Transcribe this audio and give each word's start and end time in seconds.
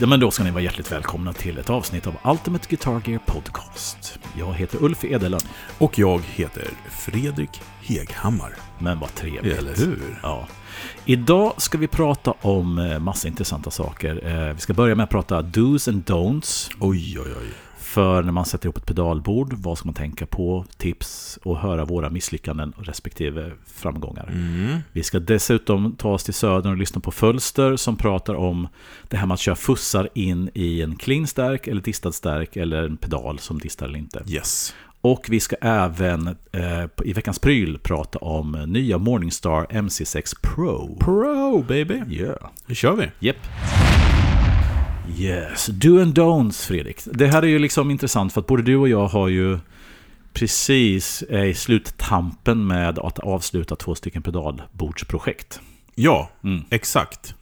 Ja, 0.00 0.06
men 0.06 0.20
då 0.20 0.30
ska 0.30 0.44
ni 0.44 0.50
vara 0.50 0.62
hjärtligt 0.62 0.92
välkomna 0.92 1.32
till 1.32 1.58
ett 1.58 1.70
avsnitt 1.70 2.06
av 2.06 2.16
Ultimate 2.24 2.66
Guitar 2.68 3.02
Gear 3.06 3.18
Podcast. 3.26 4.18
Jag 4.38 4.54
heter 4.54 4.82
Ulf 4.84 5.04
Edelund. 5.04 5.44
Och 5.78 5.98
jag 5.98 6.20
heter 6.34 6.68
Fredrik 6.90 7.60
Heghammar. 7.82 8.54
Men 8.78 8.98
vad 8.98 9.14
trevligt. 9.14 9.58
Eller 9.58 9.76
hur? 9.76 10.20
Ja. 10.22 10.46
Idag 11.04 11.52
ska 11.56 11.78
vi 11.78 11.86
prata 11.88 12.34
om 12.40 12.78
eh, 12.78 12.98
massa 12.98 13.28
intressanta 13.28 13.70
saker. 13.70 14.26
Eh, 14.26 14.54
Vi 14.54 14.60
ska 14.60 14.74
börja 14.74 14.94
med 14.94 15.04
att 15.04 15.10
prata 15.10 15.42
do's 15.42 15.88
and 15.88 16.04
don'ts. 16.04 16.70
Oj, 16.80 17.18
oj, 17.20 17.32
oj. 17.40 17.48
För 17.96 18.22
när 18.22 18.32
man 18.32 18.44
sätter 18.44 18.66
ihop 18.66 18.76
ett 18.76 18.86
pedalbord, 18.86 19.52
vad 19.52 19.78
ska 19.78 19.86
man 19.86 19.94
tänka 19.94 20.26
på, 20.26 20.64
tips 20.76 21.38
och 21.42 21.58
höra 21.58 21.84
våra 21.84 22.10
misslyckanden 22.10 22.72
respektive 22.78 23.52
framgångar. 23.66 24.28
Mm. 24.32 24.78
Vi 24.92 25.02
ska 25.02 25.18
dessutom 25.18 25.96
ta 25.98 26.12
oss 26.12 26.24
till 26.24 26.34
södern 26.34 26.72
och 26.72 26.78
lyssna 26.78 27.00
på 27.00 27.10
Fölster 27.10 27.76
som 27.76 27.96
pratar 27.96 28.34
om 28.34 28.68
det 29.08 29.16
här 29.16 29.26
med 29.26 29.34
att 29.34 29.40
köra 29.40 29.56
fussar 29.56 30.08
in 30.14 30.50
i 30.54 30.82
en 30.82 30.96
clean 30.96 31.26
stärk 31.26 31.66
eller 31.66 31.80
distad 31.80 32.12
stärk 32.12 32.56
eller 32.56 32.82
en 32.82 32.96
pedal 32.96 33.38
som 33.38 33.58
distar 33.58 33.86
eller 33.86 33.98
inte. 33.98 34.22
Yes. 34.28 34.74
Och 35.00 35.26
vi 35.28 35.40
ska 35.40 35.56
även 35.60 36.26
eh, 36.52 36.84
i 37.04 37.12
veckans 37.12 37.38
pryl 37.38 37.78
prata 37.78 38.18
om 38.18 38.52
nya 38.66 38.98
Morningstar 38.98 39.66
MC6 39.70 40.34
Pro. 40.42 40.96
Pro, 41.00 41.62
baby. 41.62 42.02
Yeah. 42.08 42.50
Nu 42.66 42.74
kör 42.74 42.96
vi. 42.96 43.26
Yep. 43.26 43.36
Yes, 45.18 45.66
do 45.66 46.02
and 46.02 46.18
don'ts 46.18 46.66
Fredrik. 46.66 47.00
Det 47.04 47.26
här 47.26 47.42
är 47.42 47.46
ju 47.46 47.58
liksom 47.58 47.90
intressant 47.90 48.32
för 48.32 48.40
att 48.40 48.46
både 48.46 48.62
du 48.62 48.76
och 48.76 48.88
jag 48.88 49.06
har 49.08 49.28
ju 49.28 49.58
precis 50.32 51.22
i 51.22 51.54
sluttampen 51.54 52.66
med 52.66 52.98
att 52.98 53.18
avsluta 53.18 53.76
två 53.76 53.94
stycken 53.94 54.22
pedalbordsprojekt. 54.22 55.60
Ja, 55.94 56.30
Mm. 56.44 56.64
exakt. 56.70 57.34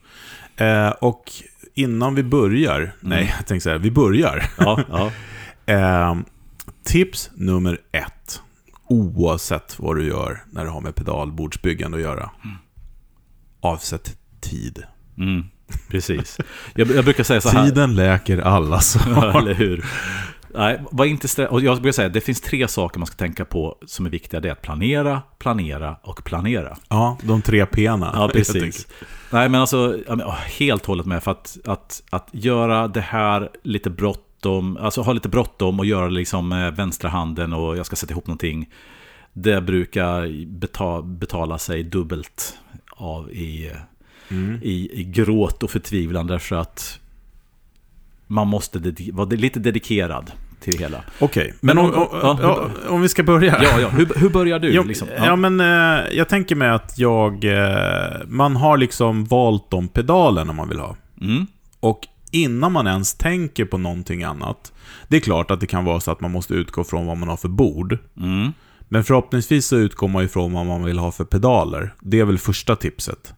Eh, 0.57 0.89
och 0.89 1.31
innan 1.73 2.15
vi 2.15 2.23
börjar, 2.23 2.91
nej, 2.99 3.33
jag 3.37 3.47
tänkte 3.47 3.63
säga, 3.63 3.77
vi 3.77 3.91
börjar. 3.91 4.43
Ja, 4.57 4.79
ja. 4.89 5.11
Eh, 5.67 6.15
tips 6.83 7.29
nummer 7.35 7.79
ett. 7.91 8.41
Oavsett 8.87 9.79
vad 9.79 9.95
du 9.95 10.07
gör 10.07 10.43
när 10.51 10.65
det 10.65 10.69
har 10.71 10.81
med 10.81 10.95
pedalbordsbyggande 10.95 11.97
att 11.97 12.03
göra. 12.03 12.29
Avsätt 13.61 14.17
tid. 14.41 14.83
Mm, 15.17 15.43
precis. 15.89 16.37
Jag, 16.75 16.91
jag 16.91 17.03
brukar 17.05 17.23
säga 17.23 17.41
så 17.41 17.49
här. 17.49 17.65
Tiden 17.65 17.95
läker 17.95 18.37
alla 18.41 18.75
Ja, 18.75 18.79
sår. 18.81 19.37
eller 19.37 19.53
hur? 19.53 19.85
Nej, 20.57 20.81
var 20.91 21.05
inte 21.05 21.27
strä- 21.27 21.47
och 21.47 21.61
jag 21.61 21.81
brukar 21.81 21.91
säga 21.95 22.09
det 22.09 22.21
finns 22.21 22.41
tre 22.41 22.67
saker 22.67 22.99
man 22.99 23.07
ska 23.07 23.15
tänka 23.15 23.45
på 23.45 23.77
som 23.85 24.05
är 24.05 24.09
viktiga. 24.09 24.39
Det 24.39 24.47
är 24.47 24.51
att 24.51 24.61
planera, 24.61 25.21
planera 25.39 25.95
och 26.03 26.23
planera. 26.23 26.77
Ja, 26.89 27.17
de 27.23 27.41
tre 27.41 27.65
P'na. 27.65 28.11
Ja, 28.13 28.29
precis. 28.33 28.87
Nej, 29.31 29.49
men 29.49 29.61
alltså, 29.61 29.97
ja, 30.07 30.37
helt 30.59 30.85
hållet 30.85 31.05
med. 31.05 31.23
För 31.23 31.31
att, 31.31 31.57
att, 31.65 32.03
att 32.09 32.27
göra 32.31 32.87
det 32.87 33.01
här 33.01 33.49
lite 33.63 33.89
bråttom, 33.89 34.77
alltså 34.77 35.01
ha 35.01 35.13
lite 35.13 35.29
bråttom 35.29 35.79
och 35.79 35.85
göra 35.85 36.05
det 36.05 36.13
liksom 36.13 36.49
med 36.49 36.75
vänstra 36.75 37.09
handen 37.09 37.53
och 37.53 37.77
jag 37.77 37.85
ska 37.85 37.95
sätta 37.95 38.11
ihop 38.11 38.27
någonting. 38.27 38.69
Det 39.33 39.61
brukar 39.61 40.45
beta, 40.47 41.01
betala 41.01 41.57
sig 41.57 41.83
dubbelt 41.83 42.57
av 42.89 43.31
i, 43.31 43.71
Mm. 44.29 44.59
i, 44.63 44.99
i 45.01 45.03
gråt 45.03 45.63
och 45.63 45.71
förtvivlan 45.71 46.27
därför 46.27 46.55
att 46.55 46.99
man 48.27 48.47
måste 48.47 48.93
vara 49.13 49.29
lite 49.29 49.59
dedikerad 49.59 50.31
till 50.59 50.79
hela. 50.79 51.03
Okej, 51.19 51.53
men 51.61 51.75
Men 51.75 51.85
om, 51.85 51.93
om- 51.93 52.07
ja, 52.21 52.37
ja, 52.41 52.69
om 52.89 53.01
vi 53.01 53.09
ska 53.09 53.23
börja. 53.23 53.63
Ja, 53.63 53.79
ja. 53.79 53.89
Hur, 53.89 54.11
hur 54.15 54.29
börjar 54.29 54.59
du? 54.59 54.69
Jo, 54.73 54.83
liksom? 54.83 55.07
ja. 55.17 55.35
men 55.35 55.59
eh, 55.59 56.03
jag 56.17 56.29
tänker 56.29 56.55
mig 56.55 56.69
att 56.69 56.99
jag... 56.99 57.43
Eh, 57.43 58.17
man 58.27 58.55
har 58.55 58.77
liksom 58.77 59.25
valt 59.25 59.69
de 59.71 59.87
pedalerna 59.87 60.53
man 60.53 60.69
vill 60.69 60.79
ha. 60.79 60.95
Mm. 61.21 61.47
Och 61.79 61.99
innan 62.31 62.71
man 62.71 62.87
ens 62.87 63.13
tänker 63.13 63.65
på 63.65 63.77
någonting 63.77 64.23
annat. 64.23 64.73
Det 65.07 65.15
är 65.17 65.21
klart 65.21 65.51
att 65.51 65.59
det 65.59 65.67
kan 65.67 65.85
vara 65.85 65.99
så 65.99 66.11
att 66.11 66.21
man 66.21 66.31
måste 66.31 66.53
utgå 66.53 66.83
från 66.83 67.05
vad 67.05 67.17
man 67.17 67.29
har 67.29 67.37
för 67.37 67.47
bord. 67.49 67.97
Mm. 68.17 68.51
Men 68.89 69.03
förhoppningsvis 69.03 69.65
så 69.67 69.75
utgår 69.75 70.07
man 70.07 70.23
ifrån 70.23 70.53
vad 70.53 70.65
man 70.65 70.83
vill 70.83 70.97
ha 70.97 71.11
för 71.11 71.23
pedaler. 71.25 71.93
Det 72.01 72.19
är 72.19 72.25
väl 72.25 72.37
första 72.37 72.75
tipset. 72.75 73.33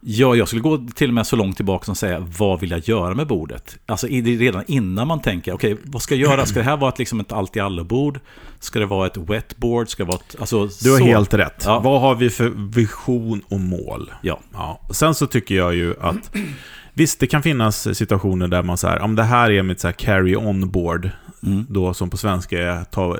Ja, 0.00 0.36
jag 0.36 0.48
skulle 0.48 0.62
gå 0.62 0.78
till 0.94 1.08
och 1.10 1.14
med 1.14 1.26
så 1.26 1.36
långt 1.36 1.56
tillbaka 1.56 1.84
som 1.84 1.94
säga 1.94 2.26
vad 2.38 2.60
vill 2.60 2.70
jag 2.70 2.88
göra 2.88 3.14
med 3.14 3.26
bordet? 3.26 3.78
Alltså 3.86 4.06
redan 4.06 4.64
innan 4.66 5.08
man 5.08 5.20
tänker, 5.20 5.52
okej, 5.52 5.76
vad 5.84 6.02
ska 6.02 6.14
jag 6.14 6.30
göra? 6.30 6.46
Ska 6.46 6.58
det 6.58 6.64
här 6.64 6.76
vara 6.76 6.92
ett, 6.92 6.98
liksom 6.98 7.20
ett 7.20 7.32
allt 7.32 7.56
i 7.56 7.60
allo-bord? 7.60 8.20
Ska 8.60 8.78
det 8.78 8.86
vara 8.86 9.06
ett 9.06 9.16
wetboard? 9.16 9.88
Ska 9.88 10.04
det 10.04 10.08
vara 10.08 10.20
ett, 10.28 10.36
alltså, 10.40 10.68
Du 10.82 10.90
har 10.90 10.98
så. 10.98 11.04
helt 11.04 11.34
rätt. 11.34 11.62
Ja. 11.66 11.80
Vad 11.80 12.00
har 12.00 12.14
vi 12.14 12.30
för 12.30 12.48
vision 12.74 13.42
och 13.48 13.60
mål? 13.60 14.10
Ja. 14.22 14.40
Ja. 14.52 14.80
Sen 14.90 15.14
så 15.14 15.26
tycker 15.26 15.54
jag 15.54 15.74
ju 15.74 15.94
att 16.00 16.34
Visst, 16.94 17.20
det 17.20 17.26
kan 17.26 17.42
finnas 17.42 17.96
situationer 17.96 18.48
där 18.48 18.62
man 18.62 18.78
säger 18.78 19.00
om 19.00 19.16
det 19.16 19.22
här 19.22 19.50
är 19.50 19.62
mitt 19.62 19.80
så 19.80 19.88
här 19.88 19.92
carry-on 19.92 20.70
board, 20.70 21.10
Mm. 21.42 21.66
då 21.68 21.94
som 21.94 22.10
på 22.10 22.16
svenska 22.16 22.62
är 22.62 22.84
ta 22.84 23.16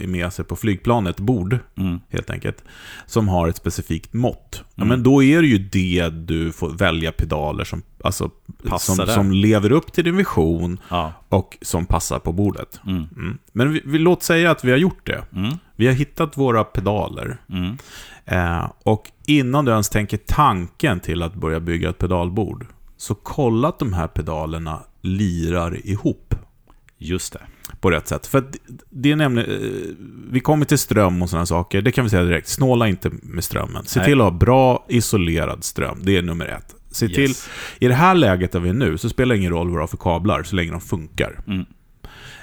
är 0.00 0.06
med 0.06 0.32
sig 0.32 0.44
på 0.44 0.56
flygplanet, 0.56 1.16
bord, 1.20 1.58
Mm. 1.76 2.00
helt 2.08 2.30
enkelt, 2.30 2.64
som 3.06 3.28
har 3.28 3.48
ett 3.48 3.56
specifikt 3.56 4.12
mått. 4.12 4.64
Ja, 4.74 4.82
Mm. 4.82 4.88
men 4.88 5.02
då 5.02 5.22
är 5.22 5.42
det 5.42 5.48
ju 5.48 5.58
det 5.58 6.08
du 6.08 6.52
får 6.52 6.70
välja 6.70 7.12
pedaler 7.12 7.64
som, 7.64 7.82
alltså, 8.04 8.30
Passar 8.68 8.94
som, 8.94 9.14
som 9.14 9.32
lever 9.32 9.72
upp 9.72 9.92
till 9.92 10.04
din 10.04 10.16
vision 10.16 10.80
Ja. 10.88 11.12
och 11.28 11.58
som 11.62 11.86
passar 11.86 12.18
på 12.18 12.32
bordet. 12.32 12.80
Mm. 12.86 13.04
Mm. 13.16 13.38
Men 13.52 13.72
vi, 13.72 13.82
vi, 13.84 13.98
låt 13.98 14.22
säga 14.22 14.50
att 14.50 14.64
vi 14.64 14.70
har 14.70 14.78
gjort 14.78 15.06
det. 15.06 15.24
Mm. 15.32 15.52
Vi 15.76 15.86
har 15.86 15.94
hittat 15.94 16.36
våra 16.36 16.64
pedaler. 16.64 17.36
Eh, 18.24 18.70
och 18.82 19.10
innan 19.26 19.64
du 19.64 19.72
ens 19.72 19.88
tänker 19.88 20.16
tanken 20.16 21.00
till 21.00 21.22
att 21.22 21.34
börja 21.34 21.60
bygga 21.60 21.90
ett 21.90 21.98
pedalbord, 21.98 22.66
så 22.96 23.14
kolla 23.14 23.68
att 23.68 23.78
de 23.78 23.92
här 23.92 24.06
pedalerna 24.06 24.80
lirar 25.00 25.86
ihop 25.86 26.34
Just 26.98 27.32
det. 27.32 27.40
På 27.84 27.90
rätt 27.90 28.08
sätt. 28.08 28.26
För 28.26 28.44
det- 28.90 29.10
är 29.12 29.16
nämligen, 29.16 29.50
eh, 29.50 29.68
vi 30.30 30.40
kommer 30.40 30.64
till 30.64 30.78
ström 30.78 31.22
och 31.22 31.30
sådana 31.30 31.46
saker, 31.46 31.82
det 31.82 31.92
kan 31.92 32.04
vi 32.04 32.10
säga 32.10 32.22
direkt, 32.22 32.48
snåla 32.48 32.88
inte 32.88 33.10
med 33.22 33.44
strömmen. 33.44 33.84
Se 33.86 33.98
Nej. 34.00 34.08
till 34.08 34.20
att 34.20 34.24
ha 34.24 34.38
bra 34.38 34.86
isolerad 34.88 35.64
ström, 35.64 35.98
det 36.02 36.16
är 36.16 36.22
nummer 36.22 36.46
ett. 36.46 36.74
Se 36.90 37.06
Yes. 37.06 37.14
till, 37.14 37.34
i 37.84 37.88
det 37.88 37.94
här 37.94 38.14
läget 38.14 38.52
där 38.52 38.60
vi 38.60 38.68
är 38.68 38.72
nu, 38.74 38.98
så 38.98 39.08
spelar 39.08 39.34
det 39.34 39.38
ingen 39.38 39.52
roll 39.52 39.66
vad 39.68 39.76
du 39.76 39.80
har 39.80 39.86
för 39.86 39.96
kablar, 39.96 40.42
så 40.42 40.56
länge 40.56 40.70
de 40.70 40.80
funkar. 40.80 41.40
Mm. 41.46 41.64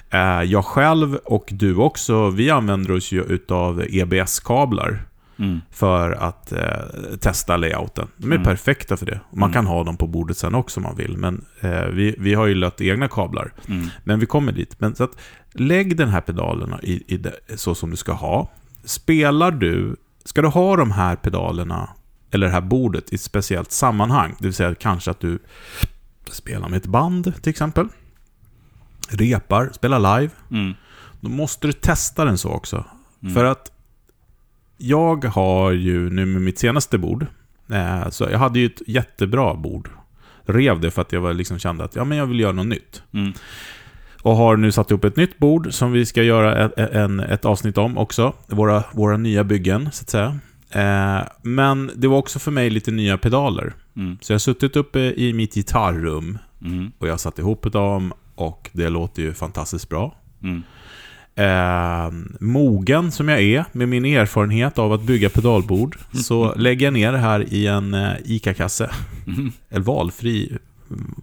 Eh, 0.09 0.43
jag 0.51 0.65
själv 0.65 1.15
och 1.15 1.49
du 1.51 1.75
också, 1.75 2.29
vi 2.29 2.49
använder 2.49 2.91
oss 2.91 3.11
ju 3.11 3.23
utav 3.23 3.83
EBS-kablar 3.89 5.03
Mm. 5.41 5.61
för 5.71 6.11
att 6.11 6.51
eh, 6.51 7.17
testa 7.19 7.57
layouten. 7.57 8.07
De 8.17 8.31
är 8.31 8.35
Mm. 8.35 8.45
perfekta 8.45 8.97
för 8.97 9.05
det. 9.05 9.19
Man 9.31 9.43
Mm. 9.49 9.53
kan 9.53 9.65
ha 9.65 9.83
dem 9.83 9.97
på 9.97 10.07
bordet 10.07 10.37
sen 10.37 10.55
också 10.55 10.79
om 10.79 10.83
man 10.83 10.95
vill, 10.95 11.17
men 11.17 11.45
eh, 11.61 11.85
vi, 11.85 12.15
vi 12.19 12.33
har 12.33 12.45
ju 12.47 12.55
lött 12.55 12.81
egna 12.81 13.07
kablar. 13.07 13.53
Mm. 13.67 13.87
Men 14.03 14.19
vi 14.19 14.25
kommer 14.25 14.51
dit. 14.51 14.79
Men 14.79 14.95
så 14.95 15.03
att, 15.03 15.11
lägg 15.53 15.97
den 15.97 16.09
här 16.09 16.21
pedalerna 16.21 16.79
i, 16.83 17.03
i 17.13 17.17
det, 17.17 17.35
så 17.55 17.75
som 17.75 17.89
du 17.89 17.95
ska 17.97 18.11
ha. 18.13 18.51
Spelar 18.83 19.51
du, 19.51 19.95
ska 20.25 20.41
du 20.41 20.47
ha 20.47 20.75
de 20.75 20.91
här 20.91 21.15
pedalerna, 21.15 21.89
eller 22.31 22.47
det 22.47 22.53
här 22.53 22.61
bordet, 22.61 23.11
i 23.11 23.15
ett 23.15 23.21
speciellt 23.21 23.71
sammanhang, 23.71 24.35
det 24.39 24.45
vill 24.45 24.53
säga 24.53 24.75
kanske 24.75 25.11
att 25.11 25.19
du 25.19 25.39
spelar 26.31 26.69
med 26.69 26.77
ett 26.77 26.85
band 26.85 27.33
till 27.41 27.49
exempel, 27.49 27.87
repar, 29.09 29.69
spelar 29.73 30.19
live, 30.19 30.33
Mm. 30.51 30.73
då 31.21 31.29
måste 31.29 31.67
du 31.67 31.73
testa 31.73 32.25
den 32.25 32.37
så 32.37 32.49
också. 32.49 32.85
Mm. 33.23 33.33
För 33.33 33.45
att 33.45 33.70
jag 34.81 35.25
har 35.25 35.71
ju 35.71 36.09
nu 36.09 36.25
med 36.25 36.41
mitt 36.41 36.59
senaste 36.59 36.97
bord, 36.97 37.25
eh, 37.71 38.09
så 38.09 38.23
jag 38.31 38.39
hade 38.39 38.59
ju 38.59 38.65
ett 38.65 38.81
jättebra 38.87 39.53
bord. 39.53 39.89
Rev 40.45 40.79
det 40.79 40.91
för 40.91 41.01
att 41.01 41.11
jag 41.11 41.21
var 41.21 41.33
liksom 41.33 41.59
kände 41.59 41.83
att 41.83 41.95
ja, 41.95 42.03
men 42.03 42.17
jag 42.17 42.25
vill 42.25 42.39
göra 42.39 42.51
något 42.51 42.67
nytt. 42.67 43.03
Mm. 43.13 43.33
Och 44.21 44.35
har 44.35 44.57
nu 44.57 44.71
satt 44.71 44.91
upp 44.91 45.03
ett 45.03 45.15
nytt 45.15 45.37
bord 45.37 45.73
som 45.73 45.91
vi 45.91 46.05
ska 46.05 46.23
göra 46.23 46.65
ett, 46.65 46.77
en, 46.77 47.19
ett 47.19 47.45
avsnitt 47.45 47.77
om 47.77 47.97
också. 47.97 48.33
Våra, 48.47 48.83
våra 48.91 49.17
nya 49.17 49.43
byggen, 49.43 49.89
så 49.91 50.03
att 50.03 50.09
säga. 50.09 50.39
Eh, 50.69 51.27
men 51.41 51.91
det 51.95 52.07
var 52.07 52.17
också 52.17 52.39
för 52.39 52.51
mig 52.51 52.69
lite 52.69 52.91
nya 52.91 53.17
pedaler. 53.17 53.73
Mm. 53.95 54.17
Så 54.21 54.31
jag 54.31 54.35
har 54.35 54.39
suttit 54.39 54.75
uppe 54.75 54.99
i 54.99 55.33
mitt 55.33 55.53
gitarrum 55.53 56.37
Mm. 56.65 56.91
och 56.97 57.07
jag 57.07 57.13
har 57.13 57.17
satt 57.17 57.39
ihop 57.39 57.71
dem 57.73 58.13
och 58.35 58.69
det 58.73 58.89
låter 58.89 59.21
ju 59.21 59.33
fantastiskt 59.33 59.89
bra. 59.89 60.15
Mm. 60.43 60.63
Eh, 61.35 62.11
mogen 62.39 63.11
som 63.11 63.29
jag 63.29 63.41
är 63.41 63.65
med 63.71 63.89
min 63.89 64.05
erfarenhet 64.05 64.79
av 64.79 64.93
att 64.93 65.01
bygga 65.01 65.29
pedalbord 65.29 65.97
så 66.13 66.53
lägger 66.57 66.85
jag 66.85 66.93
ner 66.93 67.11
det 67.11 67.17
här 67.17 67.53
i 67.53 67.67
en 67.67 67.93
eh, 67.93 68.11
ICA-kasse. 68.25 68.89
Mm. 69.27 69.51
En 69.69 69.83
valfri, 69.83 70.57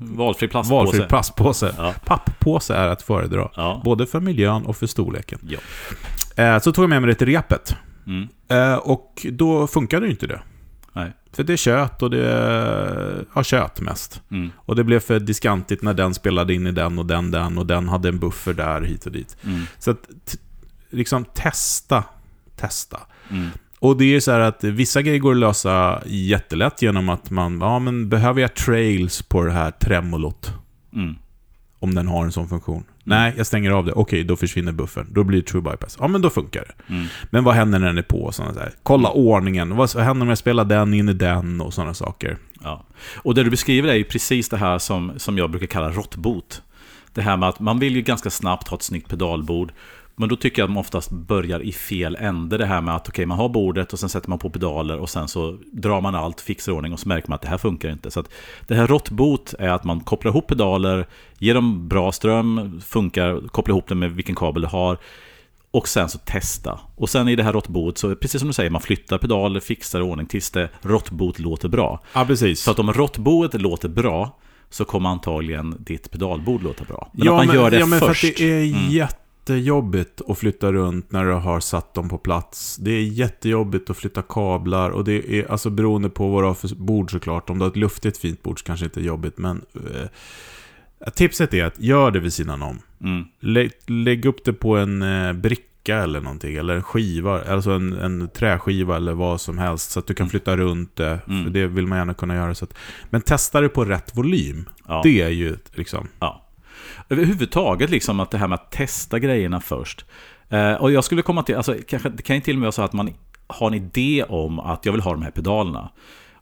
Valfri 0.01 0.49
plastpåse. 0.49 0.75
valfri 0.85 1.01
plastpåse. 1.09 1.75
Ja. 1.79 1.95
Papppåse 2.05 2.75
är 2.75 2.89
att 2.89 3.03
föredra. 3.03 3.49
Ja. 3.55 3.81
Både 3.85 4.07
för 4.07 4.21
miljön 4.21 4.67
och 4.67 4.77
för 4.77 4.87
storleken. 4.87 5.39
Ja. 5.49 5.59
Eh, 6.45 6.59
så 6.61 6.73
tog 6.73 6.83
jag 6.83 6.89
med 6.91 7.03
mig 7.03 7.09
det 7.09 7.15
till 7.15 7.27
repet. 7.27 7.77
Mm. 8.07 8.29
Eh, 8.49 8.75
och 8.75 9.27
då 9.33 9.67
funkade 9.67 10.07
ju 10.07 10.11
inte 10.13 10.27
det. 10.27 10.41
För 11.33 11.45
det 11.45 11.53
är 11.53 11.57
kött 11.57 12.03
och 12.03 12.11
det 12.11 13.25
har 13.31 13.43
kött 13.43 13.81
mest. 13.81 14.23
Mm. 14.31 14.51
Och 14.57 14.77
det 14.77 14.85
blev 14.85 15.01
för 15.01 15.21
diskantigt 15.21 15.83
när 15.83 15.95
den 15.95 16.15
spelade 16.15 16.55
in 16.55 16.67
i 16.67 16.73
den 16.73 16.99
och 16.99 17.07
den 17.07 17.31
den 17.31 17.59
och 17.59 17.67
den 17.67 17.89
hade 17.89 18.09
en 18.09 18.19
buffer 18.19 18.53
där 18.53 18.83
hit 18.83 19.07
och 19.07 19.13
dit. 19.13 19.37
Mm. 19.45 19.63
Så 19.79 19.91
att 19.91 20.09
liksom 20.91 21.25
testa, 21.25 22.05
testa. 22.57 23.01
Mm. 23.31 23.49
Och 23.79 23.97
det 23.97 24.05
är 24.05 24.21
så 24.21 24.33
här 24.33 24.41
att 24.41 24.65
vissa 24.65 25.03
grejer 25.03 25.19
går 25.19 25.33
att 25.33 25.39
lösa 25.39 26.03
jättelätt 26.07 26.83
genom 26.83 27.09
att 27.09 27.31
man, 27.31 27.61
ja 27.61 27.79
men 27.79 28.09
behöver 28.09 28.41
jag 28.41 28.55
trails 28.55 29.23
på 29.23 29.45
det 29.45 29.53
här 29.53 29.71
tremolot? 29.71 30.53
Mm. 30.95 31.15
Om 31.79 31.95
den 31.95 32.09
har 32.09 32.25
en 32.25 32.33
sån 32.33 32.49
funktion. 32.49 32.85
Nej, 33.09 33.35
jag 33.37 33.47
stänger 33.47 33.71
av 33.71 33.87
det. 33.87 33.93
Okej, 33.93 34.25
då 34.25 34.37
försvinner 34.37 34.73
buffern. 34.73 35.07
Då 35.11 35.25
blir 35.25 35.39
det 35.39 35.47
true 35.47 35.63
bypass. 35.63 35.97
Ja, 36.01 36.09
men 36.09 36.21
då 36.21 36.31
funkar 36.31 36.61
det. 36.61 36.95
Mm. 36.95 37.07
Men 37.31 37.45
vad 37.45 37.55
händer 37.55 37.79
när 37.79 37.87
den 37.87 37.99
är 37.99 38.03
på? 38.03 38.23
och 38.23 38.35
Såna 38.35 38.53
där. 38.53 38.73
Kolla 38.83 39.11
ordningen. 39.11 39.77
Vad 39.77 39.97
händer 39.97 40.23
om 40.23 40.29
jag 40.29 40.39
spelar 40.39 40.65
den 40.65 40.95
in 40.95 41.09
i 41.09 41.13
den 41.13 41.61
och 41.61 41.75
sådana 41.75 41.95
saker. 41.95 42.37
Ja. 42.63 42.85
Och 43.17 43.35
det 43.35 43.43
du 43.43 43.51
beskriver 43.51 43.89
är 43.89 43.95
ju 43.95 44.05
precis 44.05 44.49
det 44.49 44.57
här 44.57 44.79
som, 44.79 45.13
som 45.17 45.39
jag 45.39 45.51
brukar 45.51 45.67
kalla 45.67 45.91
råttbot. 45.91 46.63
Det 47.13 47.23
här 47.23 47.37
med 47.37 47.49
att 47.49 47.61
man 47.61 47.79
vill 47.79 47.97
ju 47.97 48.03
ganska 48.03 48.31
snabbt 48.31 48.69
ha 48.69 48.77
ett 48.77 48.83
snyggt 48.83 49.09
pedalbord. 49.09 49.73
Men 50.19 50.29
då 50.29 50.37
tycker 50.37 50.63
jag 50.63 50.67
att 50.67 50.71
man 50.71 50.81
oftast 50.81 51.11
börjar 51.11 51.61
i 51.61 51.73
fel 51.73 52.17
ände. 52.21 52.59
Det 52.59 52.67
här 52.67 52.81
med 52.81 52.95
att 52.95 53.09
okay, 53.09 53.27
man 53.27 53.39
har 53.39 53.49
bordet 53.49 53.93
och 53.93 53.99
sen 53.99 54.09
sätter 54.09 54.29
man 54.31 54.39
på 54.39 54.51
pedaler 54.51 54.99
och 54.99 55.11
sen 55.11 55.29
så 55.29 55.59
drar 55.73 56.01
man 56.01 56.15
allt, 56.15 56.41
fixar 56.41 56.73
ordning 56.73 56.93
och 56.93 57.01
så 57.01 57.09
märker 57.09 57.29
man 57.29 57.35
att 57.35 57.43
det 57.43 57.49
här 57.49 57.59
funkar 57.59 57.91
inte. 57.91 58.11
Så 58.11 58.21
att 58.21 58.31
det 58.67 58.75
här 58.75 58.87
råttbot 58.87 59.55
är 59.59 59.69
att 59.69 59.85
man 59.85 60.01
kopplar 60.01 60.33
ihop 60.33 60.47
pedaler, 60.47 61.07
ger 61.39 61.55
dem 61.55 61.89
bra 61.89 62.13
ström, 62.13 62.81
funkar, 62.87 63.49
kopplar 63.49 63.73
ihop 63.73 63.89
det 63.89 63.95
med 63.95 64.13
vilken 64.13 64.35
kabel 64.35 64.63
du 64.63 64.69
har. 64.69 64.99
Och 65.71 65.89
sen 65.89 66.09
så 66.09 66.19
testa. 66.19 66.81
Och 66.97 67.09
sen 67.09 67.29
i 67.29 67.37
det 67.37 67.43
här 67.43 67.53
råttboet 67.53 67.99
så, 67.99 68.15
precis 68.15 68.41
som 68.41 68.49
du 68.49 68.55
säger, 68.55 68.71
man 68.71 68.81
flyttar 68.81 69.19
pedaler, 69.19 69.61
fixar 69.61 70.01
ordning 70.01 70.27
tills 70.27 70.51
det 70.51 70.69
råttboet 70.83 71.39
låter 71.39 71.69
bra. 71.69 72.01
Ja, 72.13 72.25
precis. 72.25 72.61
Så 72.61 72.71
att 72.71 72.79
om 72.79 72.93
råttboet 72.93 73.61
låter 73.61 73.89
bra 73.89 74.39
så 74.71 74.85
kommer 74.85 75.09
antagligen 75.09 75.77
ditt 75.79 76.11
pedalbord 76.11 76.63
låta 76.63 76.85
bra. 76.85 77.11
Men 77.13 77.27
ja, 77.27 77.33
att 77.33 77.37
man 77.37 77.47
men, 77.47 77.57
gör 77.57 77.71
det 77.71 77.79
ja, 77.79 77.87
men 77.87 78.01
först. 78.01 78.21
för 78.21 78.29
att 78.29 78.37
det 78.37 78.45
är 78.45 78.65
Mm. 78.65 79.09
Jättejobbigt 79.57 80.21
att 80.29 80.39
flytta 80.39 80.73
runt 80.73 81.13
när 81.13 81.25
du 81.25 81.33
har 81.33 81.61
satt 81.61 81.95
dem 81.95 82.09
på 82.09 82.19
plats. 82.19 82.77
Det 82.77 82.91
är 82.91 83.03
jättejobbigt 83.03 83.91
att 83.91 83.97
flytta 83.97 84.23
kablar 84.23 84.91
och 84.91 85.05
det 85.05 85.31
är 85.39 85.51
alltså 85.51 85.71
beroende 85.71 86.09
på 86.11 86.29
vad 86.29 86.43
du 86.43 86.47
har 86.47 86.55
för 86.55 86.75
bord 86.75 87.11
såklart. 87.11 87.51
Om 87.51 87.59
du 87.59 87.65
har 87.65 87.71
ett 87.71 87.77
luftigt 87.77 88.19
fint 88.19 88.43
bord 88.43 88.59
så 88.61 88.65
kanske 88.65 88.85
inte 88.87 89.01
är 89.01 89.05
jobbigt, 89.05 89.39
men 89.39 89.63
eh, 89.75 91.11
tipset 91.15 91.55
är 91.55 91.65
att 91.65 91.81
gör 91.81 92.11
det 92.11 92.21
vid 92.21 92.33
sidan 92.33 92.63
om. 92.63 92.79
Mm. 93.05 93.25
Lägg, 93.41 93.71
lägg 93.87 94.25
upp 94.27 94.45
det 94.45 94.53
på 94.53 94.77
en 94.77 95.03
eh, 95.03 95.33
bricka 95.33 95.97
eller 95.97 96.21
någonting, 96.21 96.57
eller 96.57 96.75
en 96.75 96.83
skiva, 96.83 97.43
alltså 97.45 97.71
en, 97.71 97.93
en 97.93 98.29
träskiva 98.29 98.97
eller 98.97 99.13
vad 99.15 99.41
som 99.41 99.59
helst, 99.59 99.91
så 99.91 99.99
att 99.99 100.07
du 100.07 100.15
kan 100.15 100.25
Mm. 100.25 100.31
flytta 100.31 100.57
runt 100.57 100.97
det. 100.97 101.21
Mm. 101.29 101.45
För 101.45 101.51
det 101.51 101.67
vill 101.67 101.87
man 101.87 101.99
gärna 101.99 102.15
kunna 102.15 102.35
göra. 102.35 102.55
Så 102.55 102.65
att, 102.65 102.75
men 103.11 103.21
testa 103.21 103.61
det 103.61 103.69
på 103.69 103.85
rätt 103.85 104.17
volym. 104.17 104.69
Ja. 104.89 105.01
Det 105.05 105.21
är 105.23 105.29
ju 105.29 105.57
liksom... 105.75 106.09
Ja. 106.21 106.45
Överhuvudtaget 107.09 107.91
liksom 107.91 108.21
att 108.21 108.31
det 108.31 108.39
här 108.39 108.49
med 108.49 108.55
att 108.55 108.71
testa 108.71 109.19
grejerna 109.19 109.61
först. 109.61 110.05
Eh, 110.49 110.73
och 110.73 110.93
jag 110.93 111.05
skulle 111.05 111.23
komma 111.23 111.43
till, 111.43 111.57
alltså 111.57 111.75
kanske, 111.87 112.09
det 112.09 112.23
kan 112.23 112.37
ju 112.37 112.43
till 112.43 112.55
och 112.55 112.59
med 112.59 112.67
vara 112.67 112.73
så 112.73 112.83
att 112.83 112.93
man 112.93 113.11
har 113.47 113.67
en 113.67 113.75
idé 113.75 114.25
om 114.29 114.61
att 114.61 114.87
jag 114.87 114.93
vill 114.93 115.01
ha 115.01 115.13
de 115.13 115.23
här 115.23 115.31
pedalerna. 115.31 115.91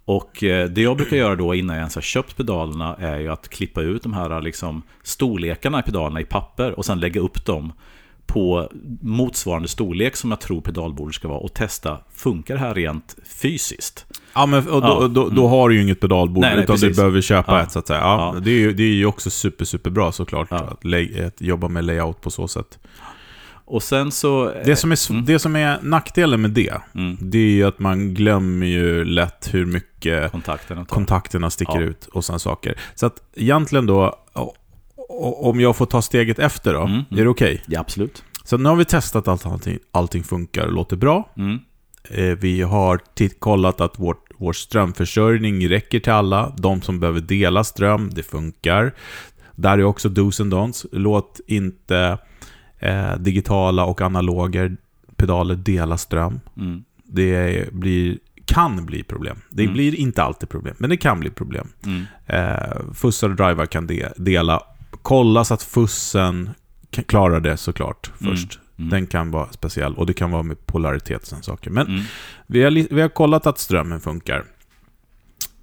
Och 0.04 0.44
eh, 0.44 0.68
det 0.68 0.82
jag 0.82 0.96
brukar 0.96 1.16
göra 1.16 1.36
då 1.36 1.54
innan 1.54 1.76
jag 1.76 1.80
ens 1.80 1.94
har 1.94 2.02
köpt 2.02 2.36
pedalerna 2.36 2.96
är 2.96 3.18
ju 3.18 3.32
att 3.32 3.48
klippa 3.48 3.80
ut 3.80 4.02
de 4.02 4.12
här 4.12 4.40
liksom 4.40 4.82
storlekarna 5.02 5.80
i 5.80 5.82
pedalerna 5.82 6.20
i 6.20 6.24
papper 6.24 6.78
och 6.78 6.84
sen 6.84 7.00
lägga 7.00 7.20
upp 7.20 7.46
dem 7.46 7.72
på 8.26 8.70
motsvarande 9.00 9.68
storlek 9.68 10.16
som 10.16 10.30
jag 10.30 10.40
tror 10.40 10.60
pedalbordet 10.60 11.14
ska 11.14 11.28
vara 11.28 11.38
och 11.38 11.54
testa, 11.54 11.98
funkar 12.14 12.54
det 12.54 12.60
här 12.60 12.74
rent 12.74 13.16
fysiskt? 13.40 14.06
Ja, 14.34 14.46
men 14.46 14.68
och 14.68 14.80
då, 14.82 14.98
Ja. 15.02 15.08
då, 15.08 15.28
då 15.28 15.48
har 15.48 15.68
du 15.68 15.74
ju 15.74 15.82
inget 15.82 16.00
pedalbord, 16.00 16.40
Nej, 16.42 16.54
nej, 16.54 16.64
utan 16.64 16.76
du 16.76 16.80
precis. 16.82 16.96
behöver 16.96 17.20
köpa 17.20 17.52
Ja. 17.56 17.62
ett 17.62 17.72
så 17.72 17.78
att 17.78 17.86
säga. 17.86 18.00
Ja, 18.00 18.32
Ja. 18.34 18.40
Det, 18.40 18.50
är 18.50 18.58
ju, 18.58 18.72
det 18.72 18.82
är 18.82 18.94
ju 18.94 19.06
också 19.06 19.30
super, 19.30 19.64
super 19.64 19.90
bra 19.90 20.12
såklart, 20.12 20.52
att, 20.52 20.84
lay, 20.84 21.22
att 21.24 21.40
jobba 21.40 21.68
med 21.68 21.84
layout 21.84 22.20
på 22.20 22.30
så 22.30 22.48
sätt. 22.48 22.78
Och 23.68 23.82
sen 23.82 24.12
så... 24.12 24.52
Det 24.64 24.76
som, 24.76 24.92
är, 24.92 25.10
Mm. 25.10 25.24
det 25.24 25.38
som 25.38 25.56
är 25.56 25.78
nackdelen 25.82 26.40
med 26.40 26.50
det, 26.50 26.74
Mm, 26.94 27.16
det 27.20 27.38
är 27.38 27.50
ju 27.50 27.64
att 27.64 27.78
man 27.78 28.14
glömmer 28.14 28.66
ju 28.66 29.04
lätt 29.04 29.48
hur 29.54 29.66
mycket 29.66 30.32
kontakterna 30.32 30.84
tar. 30.84 30.94
kontakterna 30.94 31.50
sticker 31.50 31.80
ut 31.80 32.06
och 32.06 32.24
sådana 32.24 32.38
saker. 32.38 32.78
Så 32.94 33.06
att 33.06 33.16
egentligen 33.36 33.86
då, 33.86 34.14
om 35.08 35.60
jag 35.60 35.76
får 35.76 35.86
ta 35.86 36.02
steget 36.02 36.38
efter 36.38 36.74
då, 36.74 36.80
Mm, 36.80 36.92
mm. 36.92 37.04
är 37.10 37.24
det 37.24 37.28
okej? 37.30 37.62
Ja, 37.66 37.80
absolut. 37.80 38.24
Så 38.44 38.56
nu 38.58 38.68
har 38.68 38.76
vi 38.76 38.84
testat 38.84 39.28
att 39.28 39.46
allting, 39.46 39.78
allting 39.90 40.22
funkar 40.24 40.66
och 40.66 40.72
låter 40.72 40.96
bra. 40.96 41.32
Mm, 41.36 41.58
Eh, 42.10 42.24
Vi 42.38 42.62
har 42.62 43.00
titt- 43.14 43.40
kollat 43.40 43.80
att 43.80 43.98
vårt, 43.98 44.24
vår 44.38 44.52
strömförsörjning 44.52 45.68
räcker 45.68 46.00
till 46.00 46.12
alla. 46.12 46.52
De 46.58 46.82
som 46.82 47.00
behöver 47.00 47.20
dela 47.20 47.64
ström, 47.64 48.10
det 48.14 48.22
funkar. 48.22 48.94
Där 49.54 49.78
är 49.78 49.84
också 49.84 50.08
dos 50.08 50.40
and 50.40 50.52
don'ts. 50.54 50.86
Låt 50.92 51.40
inte 51.46 52.18
eh, 52.78 53.16
digitala 53.16 53.84
och 53.84 54.00
analoga 54.00 54.70
pedaler 55.16 55.54
dela 55.54 55.98
ström. 55.98 56.40
mm, 56.56 56.84
Det 57.04 57.72
blir, 57.72 58.18
kan 58.44 58.86
bli 58.86 59.02
problem. 59.02 59.36
Det 59.50 59.62
Mm. 59.62 59.74
blir 59.74 59.94
inte 59.94 60.22
alltid 60.22 60.48
problem, 60.48 60.74
men 60.78 60.90
det 60.90 60.96
kan 60.96 61.20
bli 61.20 61.30
problem. 61.30 61.68
mm. 61.86 62.04
Eh, 62.26 62.92
fussar 62.94 63.28
och 63.28 63.36
drivar 63.36 63.66
kan 63.66 63.86
de, 63.86 64.04
dela. 64.16 64.62
Kolla 65.06 65.44
så 65.44 65.54
att 65.54 65.62
fussen 65.62 66.50
klarar 67.06 67.40
det 67.40 67.56
såklart 67.56 68.10
Mm. 68.20 68.32
först. 68.36 68.58
Mm. 68.78 68.90
Den 68.90 69.06
kan 69.06 69.30
vara 69.30 69.52
speciell 69.52 69.94
och 69.94 70.06
det 70.06 70.12
kan 70.14 70.30
vara 70.30 70.42
med 70.42 70.66
polaritet 70.66 71.32
och 71.38 71.44
saker. 71.44 71.70
Men 71.70 71.86
Mm. 71.86 72.02
vi 72.46 72.62
har, 72.62 72.94
vi 72.94 73.00
har 73.00 73.08
kollat 73.08 73.46
att 73.46 73.58
strömmen 73.58 74.00
funkar. 74.00 74.44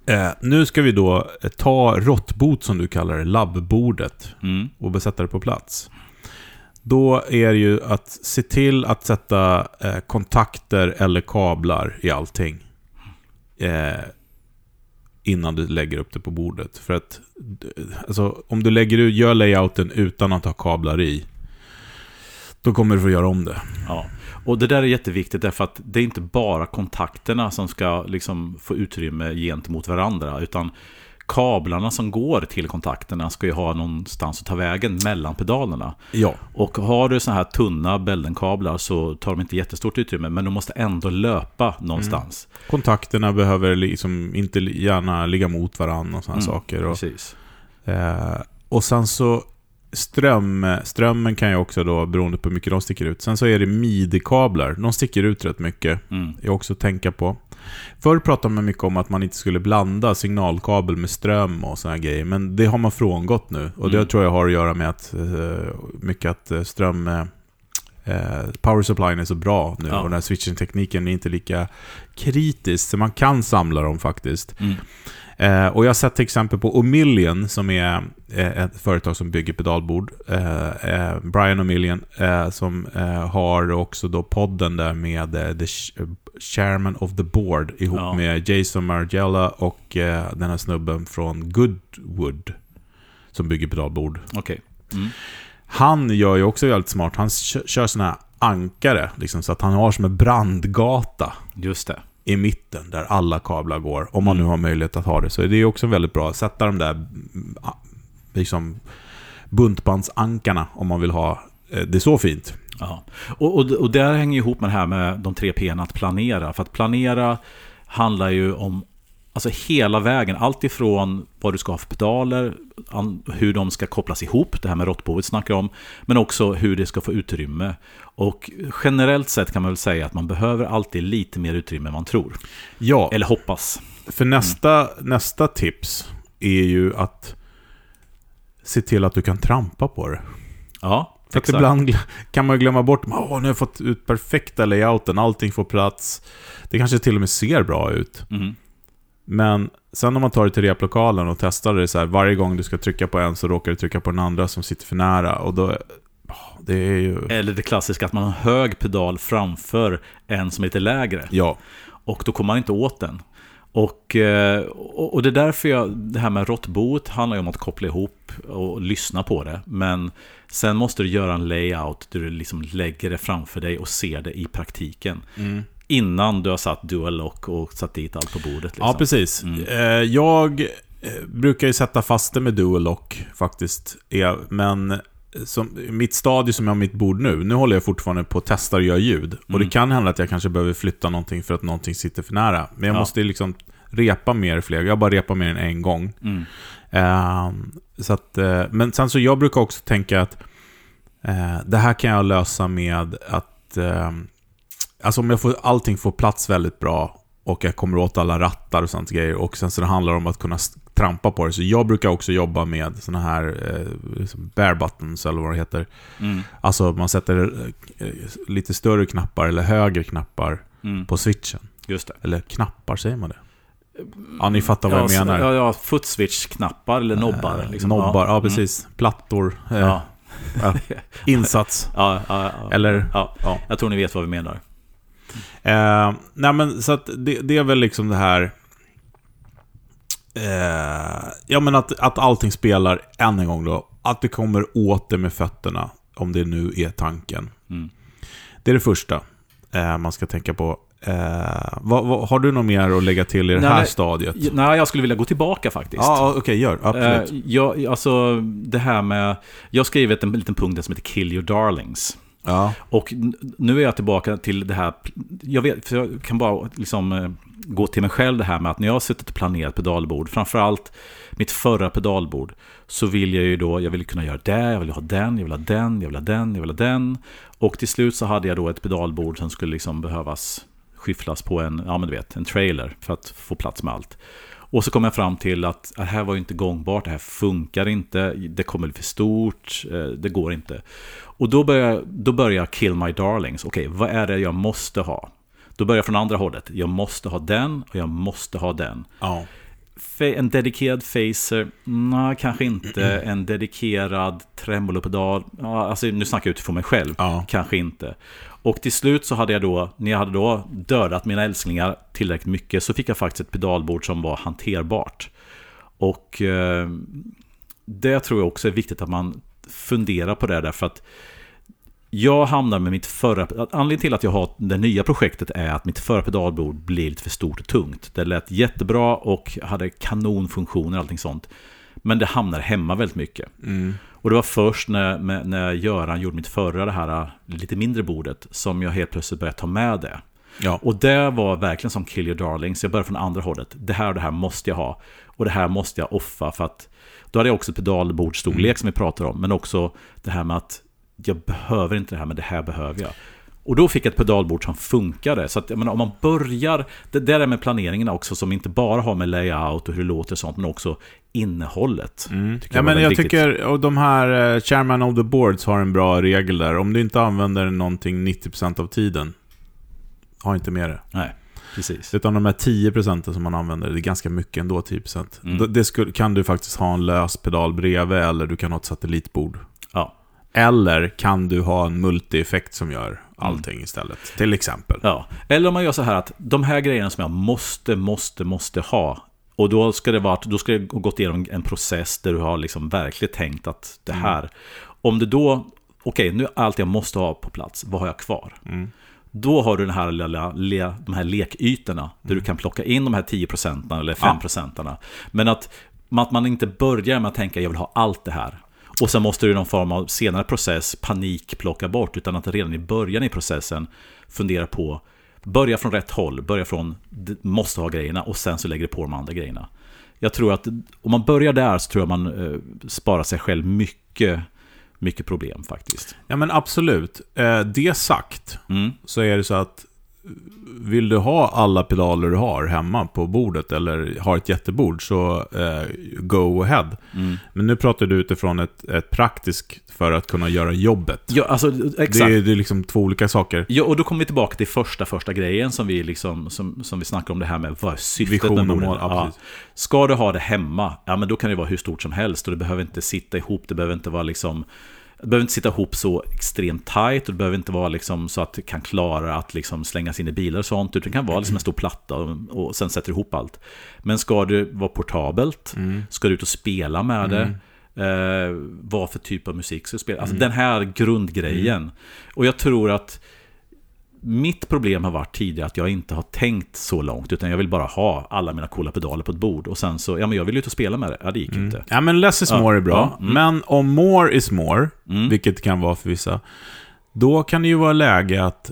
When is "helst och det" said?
452.12-452.56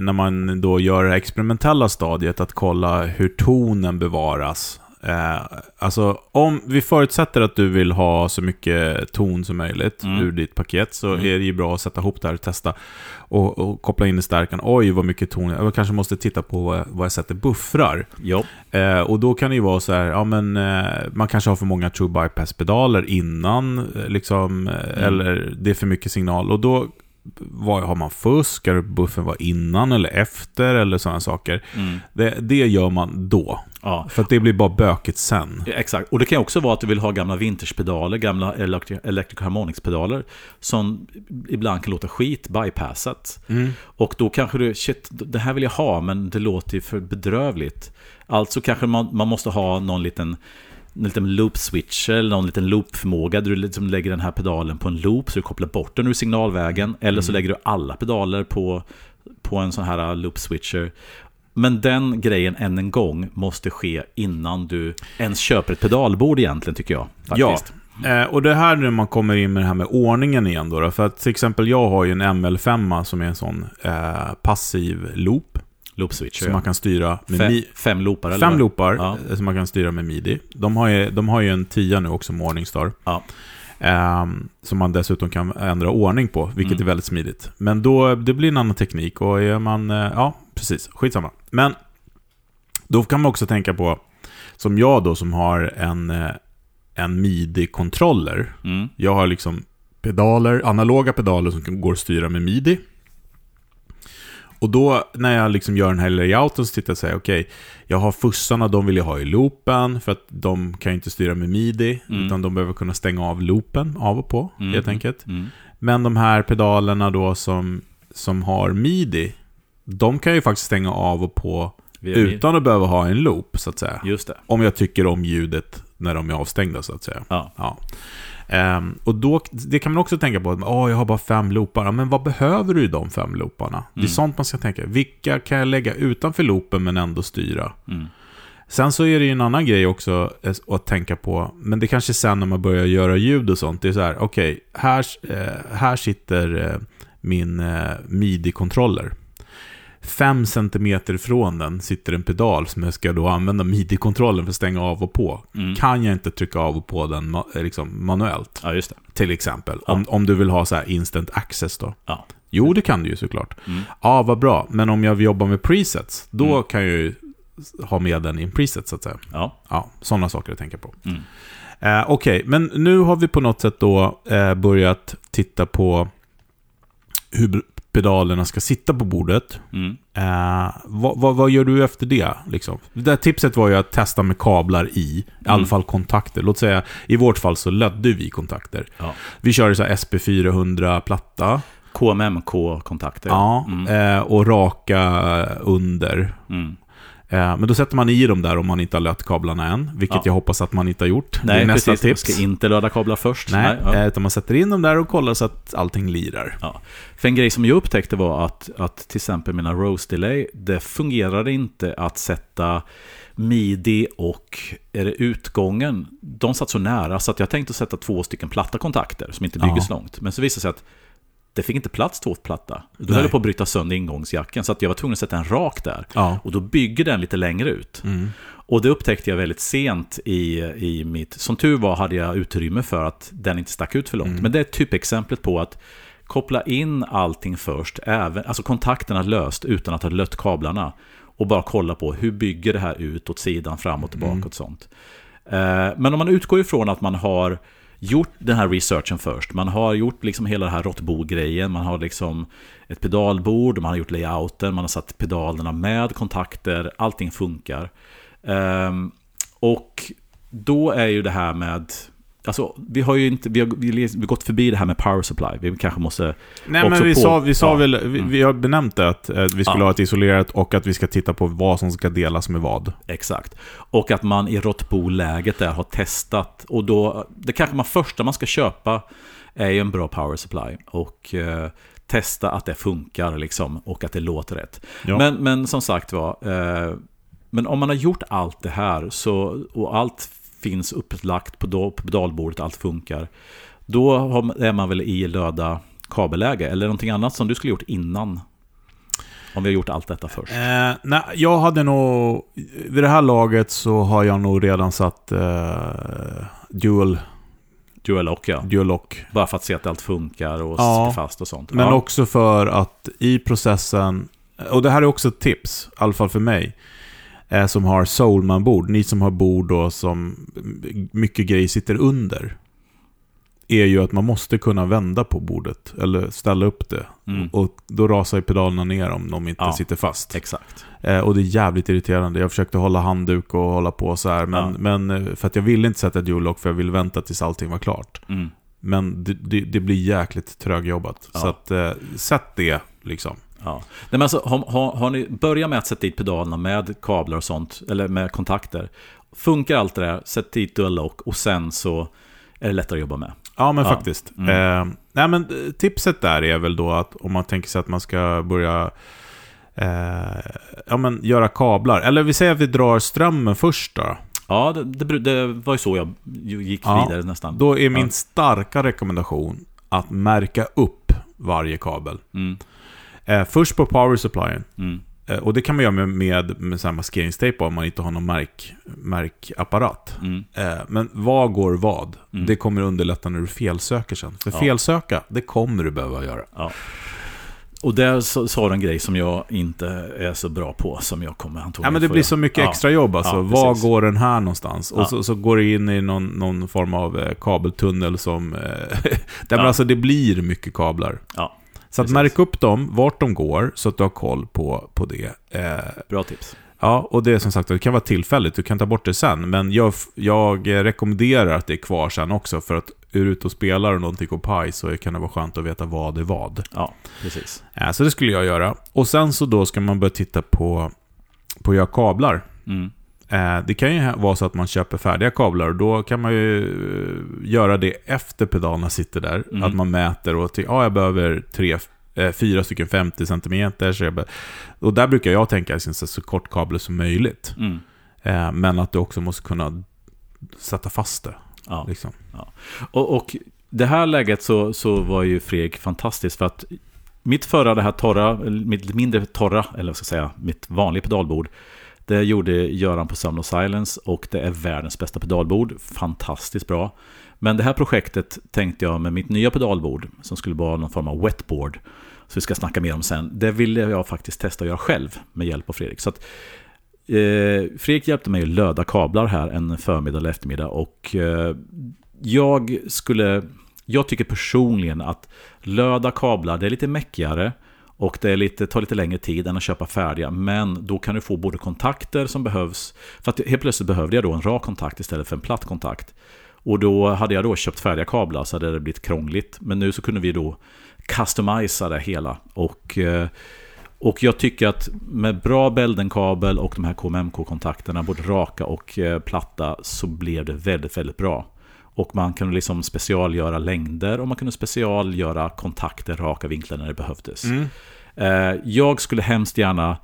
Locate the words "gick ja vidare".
366.62-367.22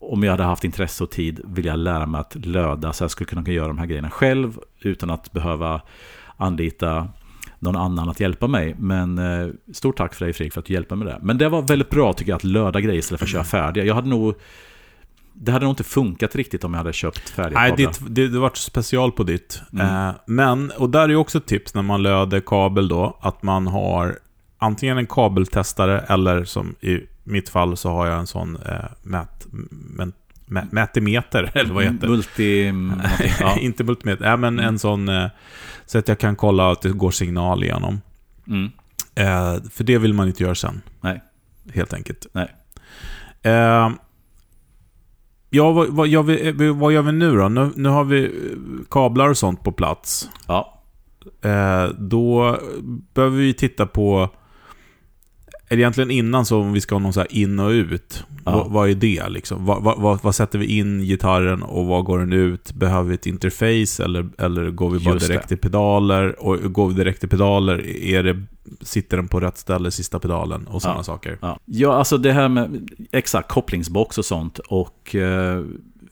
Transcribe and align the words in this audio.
om 0.00 0.22
jag 0.22 0.30
hade 0.30 0.42
haft 0.42 0.64
intresse 0.64 1.04
och 1.04 1.10
tid, 1.10 1.40
vilja 1.44 1.76
lära 1.76 2.06
mig 2.06 2.20
att 2.20 2.34
löda 2.34 2.92
så 2.92 3.04
jag 3.04 3.10
skulle 3.10 3.28
kunna 3.28 3.48
göra 3.48 3.68
de 3.68 3.78
här 3.78 3.86
grejerna 3.86 4.10
själv 4.10 4.58
utan 4.80 5.10
att 5.10 5.32
behöva 5.32 5.80
anlita 6.36 7.08
någon 7.58 7.76
annan 7.76 8.08
att 8.08 8.20
hjälpa 8.20 8.46
mig. 8.46 8.74
Men 8.78 9.18
eh, 9.18 9.48
stort 9.72 9.96
tack 9.96 10.14
för 10.14 10.24
dig 10.24 10.32
Fredrik 10.32 10.52
för 10.52 10.60
att 10.60 10.66
du 10.66 10.72
hjälpte 10.72 10.96
mig 10.96 11.06
med 11.06 11.14
det. 11.14 11.20
Men 11.22 11.38
det 11.38 11.48
var 11.48 11.62
väldigt 11.62 11.90
bra 11.90 12.12
tycker 12.12 12.32
jag 12.32 12.36
att 12.36 12.44
löda 12.44 12.80
grejer 12.80 12.98
istället 12.98 13.18
för 13.18 13.26
att 13.26 13.32
köra 13.32 13.44
färdiga. 13.44 13.84
Jag 13.84 13.94
hade 13.94 14.08
nog... 14.08 14.34
Det 15.36 15.52
hade 15.52 15.64
nog 15.64 15.72
inte 15.72 15.84
funkat 15.84 16.36
riktigt 16.36 16.64
om 16.64 16.72
jag 16.72 16.78
hade 16.78 16.92
köpt 16.92 17.28
färdiga 17.28 17.58
Nej, 17.58 17.70
kablar. 17.70 17.86
ditt, 17.86 18.00
det, 18.08 18.28
det 18.28 18.38
vart 18.38 18.56
special 18.56 19.12
på 19.12 19.22
ditt. 19.22 19.62
Mm. 19.72 20.08
Eh, 20.08 20.14
men, 20.26 20.70
och 20.78 20.90
där 20.90 21.00
är 21.00 21.08
ju 21.08 21.16
också 21.16 21.38
ett 21.38 21.46
tips 21.46 21.74
när 21.74 21.82
man 21.82 22.02
löder 22.02 22.40
kabel 22.40 22.88
då, 22.88 23.18
att 23.20 23.42
man 23.42 23.66
har 23.66 24.18
antingen 24.58 24.98
en 24.98 25.06
kabeltestare 25.06 26.00
eller 26.00 26.44
som 26.44 26.74
i 26.80 27.00
mitt 27.24 27.48
fall 27.48 27.76
så 27.76 27.90
har 27.90 28.06
jag 28.06 28.18
en 28.18 28.26
sån 28.26 28.56
eh, 28.56 28.84
mät, 29.02 29.46
men, 29.70 30.12
mä, 30.46 30.66
mätimeter, 30.70 31.50
eller 31.54 31.74
vad 31.74 31.84
heter 31.84 32.08
Multi... 32.08 32.72
Ja. 33.40 33.58
Inte 33.58 33.84
multimeter, 33.84 34.24
ja, 34.24 34.36
men 34.36 34.58
en 34.58 34.78
sån 34.78 35.08
eh, 35.08 35.26
så 35.86 35.98
att 35.98 36.08
jag 36.08 36.18
kan 36.18 36.36
kolla 36.36 36.70
att 36.70 36.82
det 36.82 36.90
går 36.90 37.10
signal 37.10 37.64
igenom. 37.64 38.00
Mm. 38.46 38.70
Eh, 39.14 39.62
för 39.70 39.84
det 39.84 39.98
vill 39.98 40.14
man 40.14 40.28
inte 40.28 40.42
göra 40.42 40.54
sen. 40.54 40.82
Nej. 41.00 41.22
Helt 41.74 41.92
enkelt. 41.92 42.26
Nej. 42.32 42.54
Eh, 43.42 43.90
ja, 45.50 45.72
vad, 45.72 45.88
vad, 45.88 46.08
gör 46.08 46.22
vi, 46.22 46.70
vad 46.70 46.92
gör 46.92 47.02
vi 47.02 47.12
nu 47.12 47.36
då? 47.36 47.48
Nu, 47.48 47.70
nu 47.76 47.88
har 47.88 48.04
vi 48.04 48.24
eh, 48.24 48.30
kablar 48.90 49.28
och 49.28 49.38
sånt 49.38 49.62
på 49.62 49.72
plats. 49.72 50.30
Ja. 50.46 50.82
Eh, 51.42 51.88
då 51.98 52.58
behöver 53.14 53.36
vi 53.36 53.54
titta 53.54 53.86
på... 53.86 54.30
Är 55.68 55.76
det 55.76 55.82
egentligen 55.82 56.10
innan 56.10 56.46
så 56.46 56.60
om 56.60 56.72
vi 56.72 56.80
ska 56.80 56.94
ha 56.94 57.00
någon 57.00 57.12
så 57.12 57.20
här 57.20 57.34
in 57.34 57.58
och 57.58 57.68
ut? 57.70 58.24
Ja. 58.44 58.52
Vad, 58.52 58.70
vad 58.70 58.90
är 58.90 58.94
det 58.94 59.28
liksom? 59.28 59.64
Vad, 59.64 59.82
vad, 59.82 60.22
vad, 60.22 60.34
sätter 60.34 60.58
vi 60.58 60.78
in 60.78 61.00
gitarren 61.00 61.62
och 61.62 61.86
vad 61.86 62.04
går 62.04 62.18
den 62.18 62.32
ut? 62.32 62.72
Behöver 62.72 63.08
vi 63.08 63.14
ett 63.14 63.26
interface 63.26 64.04
eller, 64.04 64.28
eller 64.38 64.70
går 64.70 64.90
vi 64.90 65.04
bara 65.04 65.14
Just 65.14 65.28
direkt 65.28 65.48
till 65.48 65.58
pedaler? 65.58 66.44
Och 66.44 66.72
går 66.72 66.88
vi 66.88 66.94
direkt 66.94 67.20
till 67.20 67.28
pedaler, 67.28 67.86
är 67.86 68.22
det, 68.22 68.42
sitter 68.80 69.16
den 69.16 69.28
på 69.28 69.40
rätt 69.40 69.58
ställe, 69.58 69.90
sista 69.90 70.18
pedalen 70.18 70.66
och 70.66 70.82
sådana 70.82 70.98
Ja. 70.98 71.04
saker? 71.04 71.38
Ja. 71.42 71.58
ja, 71.64 71.94
alltså 71.94 72.18
det 72.18 72.32
här 72.32 72.48
med 72.48 72.90
exakt 73.12 73.48
kopplingsbox 73.50 74.18
och 74.18 74.24
sånt. 74.24 74.58
Och 74.58 75.14
eh, 75.14 75.64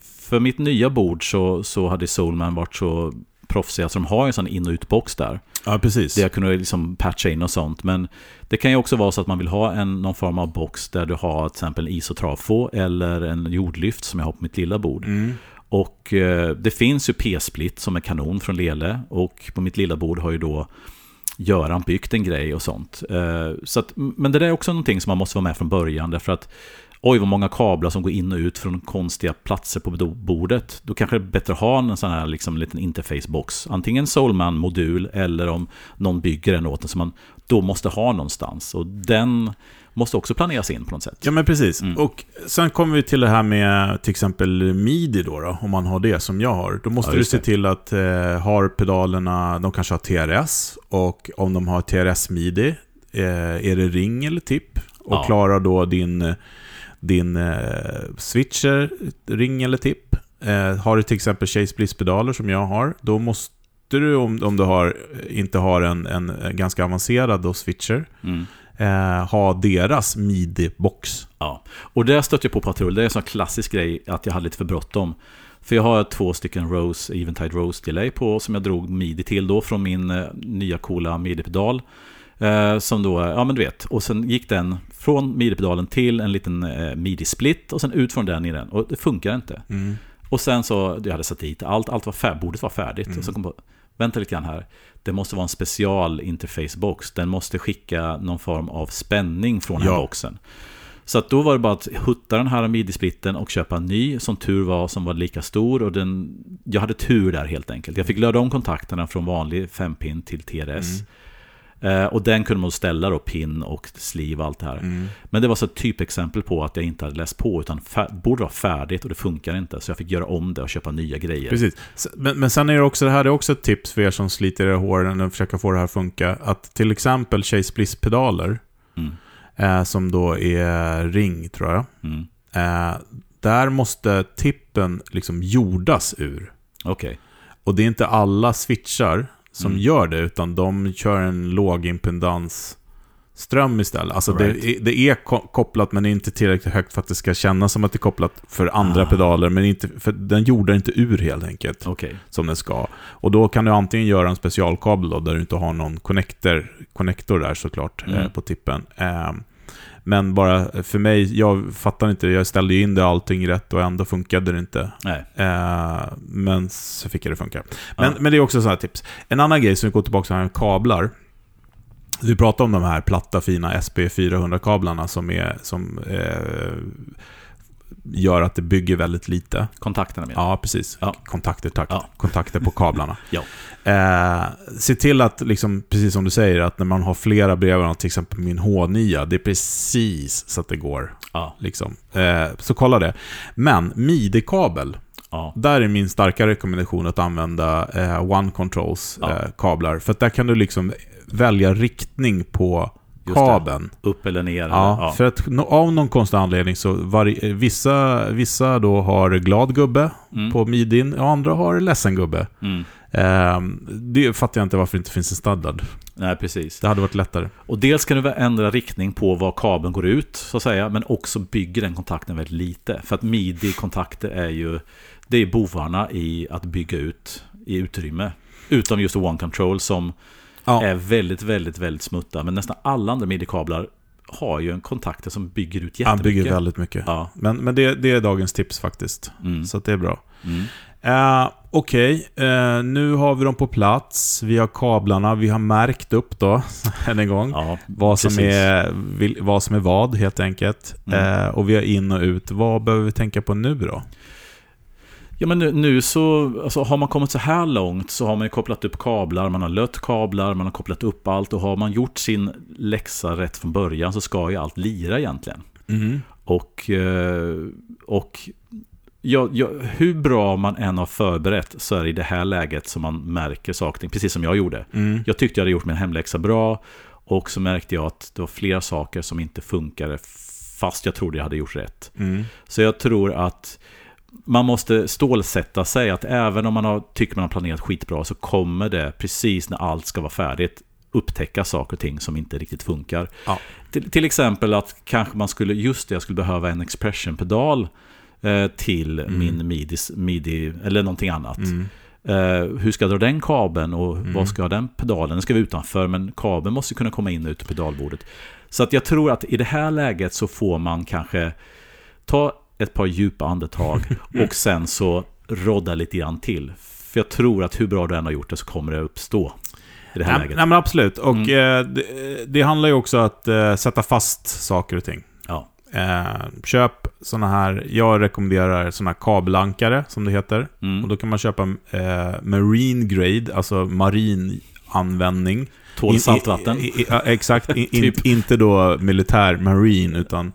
för 0.02 0.40
mitt 0.40 0.58
nya 0.58 0.90
bord 0.90 1.30
så, 1.30 1.62
så 1.62 1.88
hade 1.88 2.06
Soulman 2.06 2.54
varit 2.54 2.74
så 2.74 3.12
proffsiga 3.46 3.88
så 3.88 3.98
de 3.98 4.07
har 4.07 4.26
en 4.26 4.33
sån 4.33 4.46
in 4.46 4.66
och 4.66 4.72
utbox 4.72 5.14
där. 5.14 5.40
Ja, 5.66 5.78
precis. 5.78 6.14
Där 6.14 6.22
jag 6.22 6.33
kunde 6.33 6.57
liksom 6.57 6.96
patcha 6.96 7.28
in 7.28 7.42
och 7.42 7.50
sånt. 7.50 7.85
Men 7.85 8.09
det 8.48 8.57
kan 8.57 8.70
ju 8.70 8.76
också 8.76 8.96
vara 8.96 9.12
så 9.12 9.20
att 9.20 9.26
man 9.26 9.38
vill 9.38 9.48
ha 9.48 9.72
en, 9.72 10.02
någon 10.02 10.14
form 10.14 10.38
av 10.38 10.52
box 10.52 10.88
där 10.88 11.07
du 11.07 11.14
har 11.14 11.48
till 11.48 11.55
exempel 11.55 11.87
en 11.87 11.92
isotrafo 11.92 12.68
eller 12.72 13.20
en 13.20 13.52
jordlyft 13.52 14.05
som 14.05 14.20
jag 14.20 14.26
har 14.26 14.33
på 14.33 14.42
mitt 14.42 14.57
lilla 14.57 14.78
bord. 14.78 15.05
Mm. 15.05 15.35
Och 15.68 16.12
eh, 16.12 16.50
det 16.50 16.70
finns 16.70 17.09
ju 17.09 17.12
P-split 17.12 17.78
som 17.78 17.96
är 17.96 18.00
kanon 18.00 18.40
från 18.40 18.57
Lele. 18.57 19.00
Och 19.09 19.50
på 19.55 19.61
mitt 19.61 19.76
lilla 19.76 19.96
bord 19.96 20.18
har 20.18 20.31
ju 20.31 20.38
då 20.38 20.66
Göran 21.37 21.83
byggt 21.87 22.14
en 22.14 22.24
grej 22.24 22.55
och 22.55 22.62
sånt. 22.62 23.02
Eh, 23.11 23.52
så 23.64 23.81
att, 23.81 23.92
men 23.94 24.33
det 24.33 24.38
där 24.38 24.46
är 24.46 24.52
också 24.52 24.72
någonting 24.72 25.00
som 25.00 25.11
man 25.11 25.18
måste 25.18 25.37
vara 25.38 25.42
med 25.42 25.57
från 25.57 25.68
början. 25.68 26.11
Därför 26.11 26.33
att 26.33 26.48
oj 27.02 27.18
vad 27.18 27.28
många 27.28 27.48
kablar 27.48 27.90
som 27.90 28.02
går 28.02 28.12
in 28.12 28.32
och 28.32 28.38
ut 28.38 28.58
från 28.58 28.80
konstiga 28.80 29.32
platser 29.32 29.80
på 29.80 29.90
bordet. 30.06 30.80
Då 30.84 30.94
kanske 30.94 31.18
det 31.18 31.24
är 31.24 31.30
bättre 31.30 31.52
att 31.52 31.58
ha 31.58 31.78
en 31.78 31.96
sån 31.96 32.10
här 32.10 32.26
liksom, 32.26 32.56
liten 32.56 32.80
interfacebox. 32.80 33.66
Antingen 33.70 34.06
Soulman-modul 34.06 35.10
eller 35.12 35.46
om 35.48 35.66
någon 35.96 36.20
bygger 36.20 36.52
den 36.52 36.66
åt 36.66 36.82
en 36.82 36.88
som 36.88 36.98
man 36.98 37.12
då 37.46 37.60
måste 37.60 37.88
ha 37.88 38.12
någonstans. 38.12 38.74
Och 38.74 38.86
den 38.86 39.50
måste 39.94 40.16
också 40.16 40.34
planeras 40.34 40.70
in 40.70 40.84
på 40.84 40.90
något 40.90 41.02
sätt. 41.02 41.18
Ja, 41.22 41.30
men 41.30 41.44
precis. 41.44 41.82
Mm. 41.82 41.96
Och 41.98 42.24
sen 42.46 42.70
kommer 42.70 42.96
vi 42.96 43.02
till 43.02 43.20
det 43.20 43.28
här 43.28 43.42
med 43.42 44.02
till 44.02 44.10
exempel 44.10 44.74
midi 44.74 45.22
då, 45.22 45.40
då 45.40 45.58
om 45.62 45.70
man 45.70 45.86
har 45.86 46.00
det 46.00 46.20
som 46.20 46.40
jag 46.40 46.54
har. 46.54 46.80
Då 46.84 46.90
måste 46.90 47.12
Ja, 47.12 47.18
du 47.18 47.24
se 47.24 47.36
det. 47.36 47.42
till 47.42 47.66
att 47.66 47.92
eh, 47.92 48.00
har 48.40 48.68
pedalerna, 48.68 49.58
de 49.58 49.72
kanske 49.72 49.94
har 49.94 49.98
TRS 49.98 50.78
och 50.88 51.30
om 51.36 51.52
de 51.52 51.68
har 51.68 51.80
TRS-midi, 51.80 52.74
eh, 53.12 53.24
är 53.70 53.76
det 53.76 53.88
ring 53.88 54.24
eller 54.24 54.40
tipp? 54.40 54.78
Och 54.98 55.14
Ja. 55.16 55.22
klarar 55.26 55.60
då 55.60 55.84
din, 55.84 56.34
din 57.02 57.36
eh, 57.36 57.54
switcher, 58.18 58.90
ring 59.26 59.62
eller 59.62 59.78
tipp? 59.78 60.16
Eh, 60.40 60.76
har 60.76 60.96
du 60.96 61.02
till 61.02 61.14
exempel 61.14 61.48
Chase 61.48 61.74
Bliss-pedaler 61.76 62.32
som 62.32 62.48
jag 62.48 62.66
har, 62.66 62.94
då 63.00 63.18
måste 63.18 63.54
du, 63.88 64.14
om, 64.16 64.42
om 64.42 64.56
du 64.56 64.62
har, 64.62 64.96
inte 65.30 65.58
har 65.58 65.82
en, 65.82 66.06
en 66.06 66.32
ganska 66.52 66.84
avancerad 66.84 67.42
då 67.42 67.54
switcher, 67.54 68.04
Mm. 68.22 68.46
eh, 68.76 69.28
ha 69.30 69.52
deras 69.54 70.16
midi-box. 70.16 71.26
Ja, 71.38 71.64
och 71.70 72.04
där 72.04 72.22
stötte 72.22 72.46
jag 72.46 72.52
på 72.52 72.60
patrull. 72.60 72.94
Det 72.94 73.02
är 73.02 73.04
en 73.04 73.10
sån 73.10 73.22
klassisk 73.22 73.72
grej 73.72 74.02
att 74.06 74.26
jag 74.26 74.32
hade 74.32 74.44
lite 74.44 74.56
för 74.56 74.64
bråttom. 74.64 75.14
För 75.60 75.76
jag 75.76 75.82
har 75.82 76.04
två 76.04 76.32
stycken 76.34 76.68
Rose, 76.68 77.14
Eventide 77.14 77.54
Rose 77.54 77.82
Delay 77.84 78.10
på 78.10 78.40
som 78.40 78.54
jag 78.54 78.62
drog 78.62 78.90
midi 78.90 79.22
till 79.22 79.46
då 79.46 79.60
från 79.60 79.82
min 79.82 80.10
eh, 80.10 80.24
nya 80.34 80.78
coola 80.78 81.18
midi-pedal. 81.18 81.82
Eh, 82.42 82.78
som 82.78 83.02
då, 83.02 83.20
ja 83.20 83.44
men 83.44 83.57
du 83.57 83.64
vet, 83.64 83.85
och 83.85 84.02
sen 84.02 84.28
gick 84.31 84.48
den 84.48 84.76
från 84.98 85.38
midi-pedalen 85.38 85.87
till 85.87 86.20
en 86.20 86.33
liten 86.33 86.62
eh, 86.62 86.94
midi-split 86.96 87.72
och 87.72 87.81
sen 87.81 87.92
ut 87.92 88.12
från 88.12 88.26
den 88.26 88.44
i 88.44 88.52
den. 88.52 88.68
Och 88.68 88.87
det 88.88 88.96
funkar 88.96 89.35
inte. 89.35 89.62
Mm. 89.68 89.94
Och 90.28 90.40
sen 90.40 90.62
så, 90.62 91.00
jag 91.05 91.12
hade 91.12 91.24
satt 91.24 91.38
dit 91.38 91.62
allt, 91.62 91.88
allt 91.88 92.07
var 92.07 92.12
färdigt, 92.12 92.40
bordet 92.40 92.62
var 92.62 92.70
färdigt. 92.70 93.18
Och 93.18 93.24
så 93.24 93.33
kom 93.33 93.42
på, 93.42 93.55
vänta 93.96 94.20
lite 94.20 94.31
grann 94.31 94.44
här. 94.44 94.66
Det 95.02 95.12
måste 95.12 95.37
vara 95.37 95.42
en 95.42 95.48
special 95.48 96.20
interfacebox. 96.20 97.11
Den 97.11 97.28
måste 97.28 97.59
skicka 97.59 98.16
någon 98.16 98.38
form 98.38 98.68
av 98.68 98.87
spänning 98.87 99.61
från 99.61 99.78
den 99.81 99.88
här 99.88 99.94
Ja. 99.94 100.00
boxen. 100.00 100.38
Så 101.05 101.18
att 101.18 101.31
då 101.31 101.42
var 101.42 101.52
det 101.52 101.59
bara 101.59 101.72
att 101.72 101.88
hutta 102.07 102.37
den 102.37 102.46
här 102.46 102.68
midi-splitten 102.68 103.37
och 103.37 103.50
köpa 103.50 103.76
en 103.76 103.87
ny, 103.87 104.18
som 104.18 104.37
tur 104.37 104.64
var, 104.64 104.88
som 104.88 105.05
var 105.05 105.14
lika 105.14 105.42
stor. 105.42 105.83
Och 105.83 105.92
den, 105.92 106.38
jag 106.64 106.81
hade 106.81 106.94
tur 106.94 107.33
där 107.33 107.44
helt 107.44 107.70
enkelt. 107.70 107.96
Jag 107.96 108.07
fick 108.07 108.18
löda 108.18 108.38
om 108.38 108.50
kontakterna 108.50 109.07
från 109.07 109.24
vanlig 109.24 109.68
5-pin 109.68 110.22
till 110.22 110.42
TRS. 110.42 110.87
Eh, 111.83 112.05
och 112.05 112.23
den 112.23 112.45
kunde 112.45 112.61
man 112.61 112.71
ställa 112.71 113.11
då, 113.11 113.18
pin 113.18 113.62
och 113.62 113.88
sleeve 113.95 114.42
och 114.42 114.47
allt 114.47 114.59
det 114.59 114.66
här. 114.66 114.79
Mm. 114.79 115.07
Men 115.25 115.42
det 115.42 115.49
var 115.49 115.55
så 115.55 115.64
ett 115.64 115.75
typexempel 115.75 116.42
på 116.42 116.64
att 116.64 116.77
jag 116.77 116.85
inte 116.85 117.05
hade 117.05 117.16
läst 117.16 117.37
på, 117.37 117.61
utan 117.61 117.81
borde 118.25 118.42
vara 118.42 118.53
färdigt 118.53 119.03
och 119.03 119.09
det 119.09 119.14
funkar 119.14 119.57
inte. 119.57 119.81
Så 119.81 119.90
jag 119.90 119.99
fick 119.99 120.11
göra 120.11 120.27
om 120.27 120.55
det 120.55 120.62
och 120.62 120.68
köpa 120.71 120.90
nya 120.90 121.18
grejer. 121.18 121.51
Precis. 121.51 121.75
Men, 122.16 122.40
men 122.40 122.51
sen 122.51 122.68
är 122.71 122.75
det 122.75 122.83
också, 122.83 123.05
det 123.05 123.11
här 123.11 123.25
är 123.25 123.29
också 123.29 123.53
ett 123.53 123.62
tips 123.62 123.92
för 123.92 124.03
er 124.03 124.11
som 124.11 124.31
sliter 124.31 124.66
i 124.66 124.75
håren 124.75 125.21
och 125.21 125.31
försöker 125.31 125.59
få 125.59 125.71
det 125.71 125.77
här 125.79 125.85
att 125.85 125.90
funka. 125.90 126.38
Att 126.42 126.75
till 126.75 126.90
exempel 126.90 127.42
Chase 127.42 127.73
Bliss-pedaler, 127.75 128.59
Mm. 128.97 129.12
eh, 129.57 129.85
som 129.85 130.11
då 130.12 130.38
är 130.38 131.09
ring, 131.09 131.49
tror 131.49 131.71
jag. 131.73 131.85
Mm. 132.03 132.27
Eh, 132.53 132.97
där 133.40 133.68
måste 133.68 134.25
tippen 134.37 135.03
liksom 135.11 135.42
jordas 135.42 136.14
ur. 136.18 136.53
Okej. 136.85 137.18
Och 137.64 137.75
det 137.75 137.83
är 137.83 137.87
inte 137.87 138.07
alla 138.07 138.53
switchar 138.53 139.27
som 139.52 139.70
Mm. 139.72 139.82
gör 139.82 140.06
det, 140.06 140.18
utan 140.18 140.54
de 140.54 140.92
kör 140.92 141.20
en 141.20 141.50
lågimpedans 141.50 142.78
ström 143.34 143.80
istället. 143.80 144.14
Alltså 144.14 144.36
Right. 144.36 144.62
det, 144.62 144.76
är- 144.76 144.80
det 144.80 144.98
är 144.98 145.14
ko- 145.14 145.48
kopplat 145.52 145.92
men 145.92 146.06
inte 146.06 146.30
tillräckligt 146.30 146.74
högt 146.74 146.92
för 146.92 147.00
att 147.00 147.06
det 147.08 147.14
ska 147.14 147.34
kännas 147.34 147.72
som 147.72 147.84
att 147.84 147.92
det 147.92 147.96
är 147.96 147.98
kopplat 147.98 148.42
för 148.48 148.70
andra 148.76 149.02
Ah. 149.02 149.06
pedaler. 149.06 149.48
Men 149.48 149.64
inte, 149.64 149.88
för 149.98 150.12
den 150.12 150.42
jordar 150.44 150.74
inte 150.74 151.00
ur 151.00 151.18
helt 151.18 151.44
enkelt 151.44 151.86
Okej. 151.86 152.16
som 152.30 152.46
den 152.46 152.56
ska. 152.56 152.86
Och 152.94 153.30
då 153.30 153.48
kan 153.48 153.64
du 153.64 153.70
antingen 153.70 154.06
göra 154.06 154.28
en 154.30 154.36
specialkabel 154.36 155.10
då, 155.10 155.20
där 155.20 155.34
du 155.34 155.40
inte 155.40 155.56
har 155.56 155.72
någon 155.72 156.00
connector, 156.00 156.72
connector 156.92 157.40
där 157.40 157.54
såklart 157.54 158.04
Mm. 158.06 158.18
eh, 158.18 158.28
på 158.28 158.40
tippen. 158.40 158.86
Eh, 158.96 159.32
men 160.04 160.34
bara 160.34 160.82
för 160.82 160.98
mig, 160.98 161.38
jag 161.38 161.74
fattar 161.74 162.10
inte, 162.10 162.28
jag 162.28 162.46
ställde 162.46 162.74
ju 162.74 162.82
in 162.82 162.94
det 162.94 163.04
allting 163.04 163.48
rätt 163.48 163.72
och 163.72 163.82
ändå 163.82 164.04
funkade 164.04 164.52
det 164.52 164.58
inte. 164.58 164.92
Eh, 165.34 166.12
men 166.18 166.68
så 166.70 167.08
fick 167.08 167.26
jag 167.26 167.32
det 167.32 167.36
funka. 167.36 167.62
Men, 167.96 168.12
Ja. 168.12 168.16
men 168.20 168.32
det 168.32 168.38
är 168.38 168.40
också 168.40 168.60
sådana 168.60 168.70
här 168.74 168.80
tips. 168.80 169.04
En 169.28 169.40
annan 169.40 169.62
grej 169.62 169.76
som 169.76 169.88
vi 169.88 169.92
går 169.92 170.02
tillbaka 170.02 170.26
till 170.26 170.34
här 170.36 170.42
med 170.42 170.52
kablar. 170.52 171.10
Vi 172.22 172.36
pratade 172.36 172.64
om 172.64 172.72
de 172.72 172.82
här 172.82 173.00
platta 173.00 173.40
fina 173.40 173.72
SP400-kablarna 173.74 175.06
som, 175.06 175.30
är, 175.30 175.58
som 175.62 175.98
eh, 175.98 176.72
gör 178.05 178.42
att 178.42 178.55
det 178.55 178.62
bygger 178.62 178.96
väldigt 178.96 179.28
lite. 179.28 179.68
Kontakterna 179.78 180.26
menar 180.26 180.42
Ja, 180.42 180.57
precis. 180.57 180.98
Ja. 181.00 181.14
Kontakter, 181.24 181.70
tack. 181.70 181.88
Ja. 181.90 182.09
Kontakter 182.16 182.61
på 182.61 182.70
kablarna. 182.70 183.16
Ja. 183.31 183.42
eh, 183.85 184.44
se 184.78 184.94
till 184.94 185.20
att, 185.20 185.40
liksom, 185.40 185.83
precis 185.90 186.12
som 186.12 186.24
du 186.24 186.31
säger, 186.31 186.61
att 186.61 186.78
när 186.78 186.87
man 186.87 187.02
har 187.02 187.14
flera 187.14 187.57
bredvid 187.57 187.76
varandra, 187.78 187.94
till 187.94 188.07
exempel 188.07 188.38
min 188.38 188.59
H9, 188.61 189.26
det 189.26 189.37
är 189.37 189.38
precis 189.38 190.44
så 190.48 190.61
att 190.61 190.68
det 190.68 190.76
går. 190.76 191.16
Ja. 191.33 191.57
Liksom. 191.59 191.96
Eh, 192.12 192.46
så 192.59 192.74
kolla 192.74 192.98
det. 192.98 193.14
Men 193.55 193.92
midi-kabel, 193.96 194.96
Ja. 195.31 195.52
där 195.57 195.81
är 195.81 195.88
min 195.88 196.09
starka 196.09 196.46
rekommendation 196.46 197.07
att 197.07 197.18
använda 197.18 197.88
eh, 197.94 198.31
One 198.31 198.50
Controls 198.50 199.18
Ja. 199.20 199.31
eh, 199.31 199.50
kablar. 199.59 199.98
För 199.98 200.14
där 200.20 200.28
kan 200.31 200.46
du 200.46 200.55
liksom 200.55 200.92
välja 201.26 201.74
riktning 201.74 202.44
på. 202.44 202.90
Kabeln. 203.35 203.90
Upp 204.00 204.26
eller 204.26 204.42
ner. 204.42 204.68
Ja, 204.68 204.98
ja. 205.00 205.12
för 205.16 205.24
att 205.24 205.48
av 205.68 205.92
någon 205.92 206.08
konstig 206.08 206.37
anledning 206.37 206.76
så 206.76 206.90
eh, 207.26 207.54
vissa, 207.54 208.28
vissa 208.30 208.78
då 208.78 209.00
har 209.00 209.30
glad 209.30 209.74
gubbe 209.74 210.11
Mm. 210.32 210.52
på 210.52 210.66
midin 210.66 211.14
och 211.14 211.28
andra 211.28 211.54
har 211.54 211.80
ledsen 211.80 212.14
gubbe. 212.14 212.46
Mm. 212.62 212.85
Ehm, 213.11 213.88
det 213.90 214.32
fattar 214.37 214.61
jag 214.61 214.66
inte 214.66 214.76
varför 214.76 214.98
det 214.98 215.00
inte 215.00 215.11
finns 215.11 215.30
en 215.32 215.37
standard. 215.37 215.82
Nej, 216.14 216.37
precis. 216.37 216.80
Det 216.80 216.88
hade 216.88 217.00
varit 217.00 217.14
lättare. 217.14 217.48
Och 217.56 217.78
dels 217.78 218.04
kan 218.04 218.22
du 218.22 218.32
ändra 218.32 218.70
riktning 218.70 219.12
på 219.12 219.35
var 219.35 219.52
kabeln 219.56 219.92
går 219.92 220.06
ut, 220.06 220.37
så 220.37 220.56
att 220.56 220.62
säga, 220.62 220.88
men 220.88 221.04
också 221.06 221.38
bygger 221.38 221.82
den 221.82 221.94
kontakten 221.94 222.37
väldigt 222.37 222.52
lite. 222.52 223.00
För 223.04 223.14
att 223.14 223.22
midi-kontakter 223.22 224.28
är 224.28 224.48
ju, 224.48 224.78
det 225.28 225.38
är 225.38 225.46
bovarna 225.46 226.11
i 226.11 226.46
att 226.50 226.64
bygga 226.64 226.98
ut 226.98 227.44
i 227.66 227.76
utrymme. 227.76 228.32
Utom 228.68 229.00
just 229.00 229.16
One 229.16 229.38
Control 229.38 229.80
som 229.80 230.12
Ja. 230.64 230.83
är 230.83 230.94
väldigt, 230.94 231.42
väldigt, 231.42 231.79
väldigt 231.79 232.03
smutta. 232.03 232.42
Men 232.42 232.55
nästan 232.55 232.77
alla 232.83 233.12
andra 233.12 233.27
midi-kablar 233.27 233.87
har 234.27 234.61
ju 234.61 234.70
en 234.70 234.81
kontakter 234.81 235.31
som 235.31 235.48
bygger 235.48 235.81
ut 235.81 236.01
Han 236.05 236.16
jättemycket. 236.16 236.25
bygger 236.44 236.53
väldigt 236.55 236.77
mycket. 236.77 237.05
Ja. 237.07 237.31
Men, 237.35 237.57
men 237.57 237.75
det, 237.75 237.94
det 237.94 238.11
är 238.11 238.20
dagens 238.20 238.53
tips 238.53 238.79
faktiskt. 238.81 239.31
Mm. 239.44 239.64
Så 239.64 239.79
det 239.79 239.92
är 239.92 239.96
bra. 239.96 240.20
Mm. 240.44 240.62
Eh, 241.03 241.51
Okej, 241.75 242.29
eh, 242.37 242.83
nu 242.83 243.12
har 243.14 243.35
vi 243.35 243.44
dem 243.44 243.55
på 243.55 243.66
plats. 243.66 244.42
Vi 244.42 244.59
har 244.59 244.66
kablarna, 244.66 245.35
vi 245.35 245.48
har 245.48 245.59
märkt 245.59 246.12
upp 246.12 246.38
då, 246.38 246.62
än 247.09 247.18
en 247.18 247.29
gång. 247.29 247.51
Ja, 247.51 247.79
vad, 247.87 248.18
som 248.18 248.29
precis. 248.29 248.55
är, 248.55 248.90
vil- 249.18 249.40
vad 249.40 249.62
som 249.62 249.77
är 249.77 249.81
vad, 249.81 250.14
helt 250.16 250.40
enkelt. 250.40 250.94
Mm. 251.07 251.42
Eh, 251.42 251.48
och 251.48 251.68
vi 251.68 251.75
har 251.75 251.83
in 251.83 252.12
och 252.12 252.20
ut. 252.20 252.51
Vad 252.51 252.83
behöver 252.85 253.05
vi 253.05 253.12
tänka 253.12 253.42
på 253.42 253.55
nu 253.55 253.75
då? 253.75 254.03
Ja, 255.42 255.46
men 255.46 255.59
nu, 255.59 255.72
nu 255.72 256.02
så, 256.02 256.52
alltså, 256.64 256.83
har 256.83 256.96
man 256.96 257.09
kommit 257.09 257.31
så 257.31 257.38
här 257.38 257.66
långt 257.66 258.11
så 258.11 258.26
har 258.26 258.37
man 258.37 258.44
ju 258.44 258.48
kopplat 258.48 258.85
upp 258.85 258.98
kablar, 258.98 259.48
man 259.48 259.62
har 259.62 259.68
lött 259.68 260.00
kablar, 260.00 260.55
man 260.55 260.66
har 260.66 260.72
kopplat 260.72 261.02
upp 261.02 261.28
allt 261.28 261.52
och 261.52 261.61
har 261.61 261.76
man 261.76 261.92
gjort 261.92 262.18
sin 262.18 262.50
läxa 262.78 263.37
rätt 263.37 263.57
från 263.57 263.72
början 263.72 264.12
så 264.12 264.20
ska 264.20 264.50
ju 264.50 264.57
allt 264.57 264.76
lira 264.76 265.18
egentligen. 265.18 265.62
Och, 266.44 266.90
eh, 266.90 267.57
och 268.07 268.50
ja, 269.20 269.48
ja, 269.52 269.68
hur 269.96 270.14
bra 270.14 270.57
man 270.57 270.76
än 270.76 270.98
har 270.98 271.07
förberett 271.07 271.74
så 271.78 271.94
är 271.94 272.02
det 272.02 272.09
i 272.09 272.12
det 272.12 272.22
här 272.22 272.44
läget 272.44 272.88
som 272.88 273.02
man 273.02 273.16
märker 273.16 273.72
saker, 273.72 274.09
precis 274.09 274.33
som 274.33 274.44
jag 274.44 274.57
gjorde. 274.57 274.87
Mm. 274.92 275.20
Jag 275.26 275.38
tyckte 275.38 275.61
jag 275.61 275.62
hade 275.62 275.72
gjort 275.72 275.85
min 275.85 275.96
hemläxa 275.96 276.38
bra 276.38 276.83
och 277.11 277.50
så 277.50 277.61
märkte 277.61 277.94
jag 277.94 278.07
att 278.07 278.33
det 278.35 278.42
var 278.42 278.46
flera 278.46 278.81
saker 278.81 279.22
som 279.22 279.40
inte 279.40 279.61
funkade 279.61 280.18
fast 280.81 281.07
jag 281.07 281.14
trodde 281.14 281.38
jag 281.38 281.44
hade 281.44 281.57
gjort 281.57 281.76
rätt. 281.76 282.12
Mm. 282.18 282.44
Så 282.68 282.83
jag 282.83 282.98
tror 282.98 283.33
att 283.33 283.78
man 284.45 284.64
måste 284.64 285.09
stålsätta 285.09 285.85
sig 285.85 286.11
att 286.11 286.25
även 286.25 286.66
om 286.66 286.75
man 286.75 286.85
har, 286.85 287.03
tycker 287.14 287.37
man 287.37 287.42
har 287.42 287.49
planerat 287.49 287.81
skitbra 287.81 288.25
så 288.25 288.35
kommer 288.35 288.88
det 288.88 289.12
precis 289.18 289.71
när 289.71 289.79
allt 289.79 290.07
ska 290.07 290.21
vara 290.21 290.31
färdigt 290.31 290.83
upptäcka 291.12 291.64
saker 291.64 291.97
och 291.97 292.01
ting 292.01 292.21
som 292.21 292.37
inte 292.37 292.59
riktigt 292.59 292.83
funkar. 292.83 293.29
Ja. 293.47 293.59
Till, 293.90 294.11
till 294.11 294.25
exempel 294.25 294.75
att 294.75 294.97
kanske 295.05 295.37
man 295.37 295.49
skulle, 295.49 295.75
just 295.75 296.09
det, 296.09 296.14
jag 296.14 296.23
skulle 296.23 296.37
behöva 296.37 296.71
en 296.71 296.81
expression-pedal 296.81 297.88
eh, 298.40 298.66
till 298.66 299.25
min 299.29 299.68
midi, 299.68 299.97
midi, 300.16 300.73
eller 300.85 301.03
någonting 301.03 301.29
annat. 301.29 301.59
Mm. 301.59 301.88
Eh, 302.25 302.79
hur 302.79 302.92
ska 302.92 303.05
jag 303.05 303.11
dra 303.11 303.18
den 303.18 303.40
kabeln 303.40 303.95
och 303.95 304.18
vad 304.18 304.49
ska 304.49 304.62
jag 304.62 304.64
ha 304.64 304.77
den 304.77 304.88
pedalen? 304.88 305.31
Den 305.31 305.42
ska 305.42 305.55
vara 305.55 305.62
utanför 305.62 306.07
men 306.07 306.33
kabeln 306.37 306.75
måste 306.75 306.95
kunna 306.95 307.11
komma 307.11 307.31
in 307.31 307.47
och 307.47 307.51
ut 307.51 307.62
ur 307.62 307.66
pedalbordet. 307.66 308.27
Så 308.68 308.83
att 308.83 308.92
jag 308.92 309.05
tror 309.05 309.31
att 309.31 309.45
i 309.45 309.57
det 309.57 309.64
här 309.64 309.90
läget 309.90 310.35
så 310.35 310.49
får 310.49 310.79
man 310.79 311.05
kanske 311.05 311.53
ta 312.25 312.62
ett 312.83 312.95
par 312.95 313.07
djupa 313.07 313.45
andetag 313.47 314.01
och 314.45 314.55
sen 314.55 314.87
så 314.87 315.25
rodda 315.49 315.95
lite 315.95 316.16
grann 316.16 316.40
till. 316.40 316.73
För 316.81 317.21
jag 317.21 317.29
tror 317.29 317.64
att 317.64 317.81
hur 317.81 317.87
bra 317.87 318.07
du 318.07 318.16
än 318.16 318.25
har 318.25 318.33
gjort 318.33 318.51
det 318.51 318.57
så 318.57 318.64
kommer 318.66 318.92
det 318.92 318.99
uppstå 318.99 319.53
i 320.14 320.18
det 320.18 320.25
här 320.25 320.33
Nej, 320.33 320.40
läget. 320.40 320.57
nej, 320.57 320.66
men 320.66 320.79
absolut. 320.79 321.18
Och 321.18 321.37
Mm. 321.37 321.49
eh, 321.51 321.92
det, 321.92 322.05
det 322.49 322.62
handlar 322.62 322.88
ju 322.88 322.95
också 322.95 323.18
om 323.18 323.25
att 323.27 323.49
eh, 323.49 323.75
sätta 323.77 324.03
fast 324.03 324.47
saker 324.47 324.97
och 324.97 325.05
ting. 325.05 325.23
Ja. 325.49 325.68
Eh, 325.95 326.42
köp 326.64 326.92
såna 327.21 327.49
här, 327.49 327.87
jag 327.90 328.21
rekommenderar 328.21 328.90
såna 328.90 329.11
här 329.11 329.16
kabelankare, 329.21 330.05
som 330.09 330.25
det 330.25 330.31
heter. 330.31 330.68
Mm. 330.83 331.03
Och 331.03 331.09
då 331.09 331.16
kan 331.16 331.29
man 331.29 331.38
köpa 331.38 331.62
eh, 331.90 332.31
marine 332.42 333.05
grade, 333.05 333.55
alltså 333.57 333.85
marin 333.85 334.61
användning. 334.88 335.66
Tål 335.97 336.18
saltvatten. 336.21 336.79
i- 336.79 336.83
i- 337.01 337.07
ja, 337.09 337.21
exakt, 337.21 337.66
Typ. 337.75 338.27
inte 338.27 338.57
då 338.57 338.97
militär 339.01 339.57
marine, 339.57 340.18
utan 340.18 340.53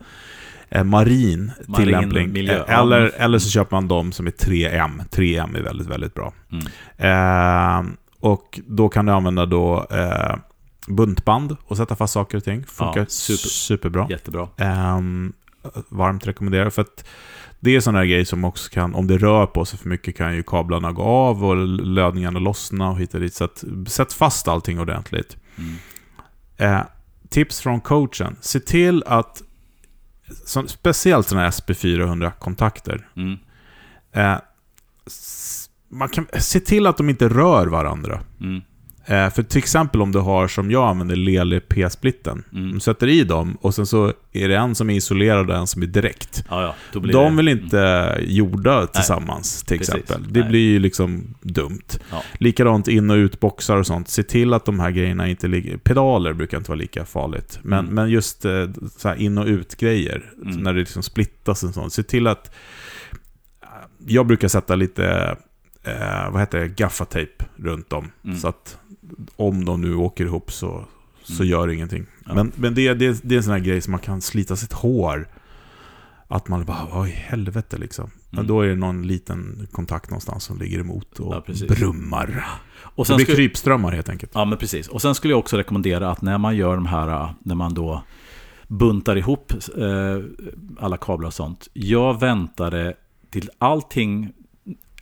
eh, 0.69 0.83
marin 0.83 1.51
Marin 1.67 1.85
tillämpning. 1.85 2.31
miljö, 2.33 2.63
Eh, 2.67 2.79
eller, 2.79 3.11
eller 3.17 3.39
så 3.39 3.49
köper 3.49 3.75
man 3.75 3.87
dem 3.87 4.11
som 4.11 4.27
är 4.27 4.31
3M. 4.31 5.01
3M 5.11 5.57
är 5.57 5.61
väldigt, 5.61 5.87
väldigt 5.87 6.13
bra. 6.13 6.33
Mm. 6.51 6.65
Eh, 6.97 7.91
och 8.19 8.59
då 8.67 8.89
kan 8.89 9.05
du 9.05 9.11
använda 9.11 9.45
då 9.45 9.87
eh, 9.91 10.35
buntband 10.87 11.57
och 11.65 11.77
sätta 11.77 11.95
fast 11.95 12.13
saker 12.13 12.37
och 12.37 12.43
ting. 12.43 12.65
Funkar 12.65 12.99
Ja, 13.01 13.05
super. 13.07 13.47
superbra. 13.49 14.07
Jättebra. 14.09 14.47
Ehm, 14.57 15.33
varmt 15.89 16.27
rekommenderar. 16.27 16.69
För 16.69 16.81
att 16.81 17.05
det 17.59 17.75
är 17.75 17.79
sådana 17.79 17.99
här 17.99 18.05
grejer 18.05 18.25
som 18.25 18.45
också 18.45 18.69
kan, 18.69 18.95
om 18.95 19.07
det 19.07 19.17
rör 19.17 19.45
på 19.45 19.65
sig 19.65 19.79
för 19.79 19.89
mycket 19.89 20.17
kan 20.17 20.35
ju 20.35 20.43
kablarna 20.43 20.91
gå 20.91 21.03
av 21.03 21.45
och 21.45 21.55
lödningarna 21.67 22.39
lossna 22.39 22.89
och 22.89 22.99
hit 22.99 23.13
och 23.13 23.19
dit. 23.19 23.33
Så 23.33 23.43
att, 23.43 23.63
sätt 23.87 24.13
fast 24.13 24.47
allting 24.47 24.79
ordentligt. 24.79 25.37
Mm. 25.57 25.75
Eh, 26.57 26.81
tips 27.29 27.59
från 27.61 27.81
coachen. 27.81 28.35
Se 28.41 28.59
till 28.59 29.03
att, 29.05 29.41
som, 30.45 30.67
speciellt 30.67 31.27
sådana 31.27 31.43
här 31.43 31.51
SP400-kontakter, 31.51 33.07
Mm. 33.15 33.37
eh, 34.11 34.37
man 35.89 36.09
kan 36.09 36.27
se 36.39 36.59
till 36.59 36.87
att 36.87 36.97
de 36.97 37.09
inte 37.09 37.29
rör 37.29 37.67
varandra. 37.67 38.21
Mm. 38.41 38.61
Eh, 39.09 39.29
för 39.29 39.43
till 39.43 39.57
exempel 39.57 40.01
om 40.01 40.11
du 40.11 40.19
har, 40.19 40.47
som 40.47 40.71
jag 40.71 40.87
använder, 40.89 41.15
Lele 41.15 41.59
P-splitten. 41.59 42.43
Mm. 42.53 42.73
Du 42.73 42.79
sätter 42.79 43.07
i 43.07 43.23
dem 43.23 43.57
och 43.61 43.75
sen 43.75 43.85
så 43.85 44.13
är 44.33 44.47
det 44.49 44.55
en 44.57 44.75
som 44.75 44.89
är 44.89 44.93
isolerad 44.95 45.49
och 45.49 45.55
en 45.55 45.67
som 45.67 45.81
är 45.81 45.85
direkt. 45.87 46.43
Ja, 46.49 46.61
ja. 46.63 46.75
De 46.93 47.07
det, 47.07 47.19
Mm. 47.19 47.37
vill 47.37 47.47
inte 47.47 48.17
gjorda 48.21 48.87
tillsammans, 48.87 49.63
till 49.63 49.77
Precis. 49.77 49.95
exempel. 49.95 50.33
Det 50.33 50.39
Nej. 50.39 50.49
blir 50.49 50.59
ju 50.71 50.79
liksom 50.79 51.35
dumt. 51.41 51.99
Ja. 52.11 52.23
Likadant 52.39 52.87
in 52.87 53.09
och 53.09 53.15
utboxar 53.15 53.77
och 53.77 53.87
sånt. 53.87 54.09
Se 54.09 54.23
till 54.23 54.53
att 54.53 54.65
de 54.65 54.79
här 54.79 54.91
grejerna 54.91 55.27
inte 55.27 55.47
ligger... 55.47 55.77
Pedaler 55.77 56.33
brukar 56.33 56.57
inte 56.57 56.71
vara 56.71 56.79
lika 56.79 57.05
farligt. 57.05 57.59
Men, 57.63 57.79
Mm. 57.79 57.95
men 57.95 58.09
just 58.09 58.45
eh, 58.45 58.67
så 58.97 59.15
in 59.15 59.37
och 59.37 59.45
ut-grejer, 59.45 60.31
Mm. 60.41 60.57
när 60.57 60.73
det 60.73 60.79
liksom 60.79 61.03
splittas 61.03 61.63
och 61.63 61.73
sånt. 61.73 61.93
Se 61.93 62.03
till 62.03 62.27
att... 62.27 62.51
Jag 64.07 64.25
brukar 64.27 64.47
sätta 64.47 64.75
lite, 64.75 65.35
eh, 65.83 66.31
vad 66.31 66.39
heter 66.41 66.59
det, 66.59 66.67
gaffatejp 66.67 67.43
runt 67.55 67.89
dem. 67.89 68.11
Mm. 68.25 68.37
Så 68.37 68.47
att 68.47 68.77
om 69.35 69.65
de 69.65 69.81
nu 69.81 69.95
åker 69.95 70.25
ihop 70.25 70.51
så, 70.51 70.85
så 71.23 71.43
Mm. 71.43 71.51
gör 71.51 71.67
det 71.67 71.73
ingenting. 71.75 72.05
Ja. 72.25 72.33
Men, 72.33 72.51
men 72.55 72.75
det, 72.75 72.93
det, 72.93 73.19
det 73.23 73.35
är 73.35 73.37
en 73.37 73.43
sån 73.43 73.53
här 73.53 73.59
grej 73.59 73.81
som 73.81 73.91
man 73.91 73.99
kan 73.99 74.21
slita 74.21 74.55
sitt 74.55 74.73
hår. 74.73 75.27
Att 76.29 76.47
man 76.47 76.65
bara, 76.65 76.87
vad 76.93 77.07
i 77.07 77.11
helvete 77.11 77.77
liksom. 77.77 78.11
Mm. 78.33 78.47
då 78.47 78.61
är 78.61 78.67
det 78.67 78.75
någon 78.75 79.07
liten 79.07 79.67
kontakt 79.71 80.09
någonstans 80.09 80.43
som 80.43 80.57
ligger 80.59 80.79
emot 80.79 81.19
och 81.19 81.35
Ja, 81.47 81.53
brummar. 81.67 82.45
Och 82.81 83.03
Det 83.03 83.07
sen 83.07 83.15
blir 83.15 83.25
skulle, 83.25 83.35
krypströmmar 83.37 83.91
helt 83.91 84.09
enkelt. 84.09 84.31
Ja, 84.35 84.45
men 84.45 84.57
precis. 84.57 84.87
Och 84.87 85.01
sen 85.01 85.15
skulle 85.15 85.31
jag 85.33 85.39
också 85.39 85.57
rekommendera 85.57 86.11
att 86.11 86.21
när 86.21 86.37
man 86.37 86.55
gör 86.55 86.75
de 86.75 86.85
här, 86.85 87.33
när 87.39 87.55
man 87.55 87.73
då 87.73 88.03
buntar 88.67 89.15
ihop 89.15 89.53
eh, 89.77 90.19
alla 90.79 90.97
kablar 90.97 91.27
och 91.27 91.33
sånt. 91.33 91.67
Jag 91.73 92.19
väntade 92.19 92.93
till 93.29 93.49
allting, 93.57 94.29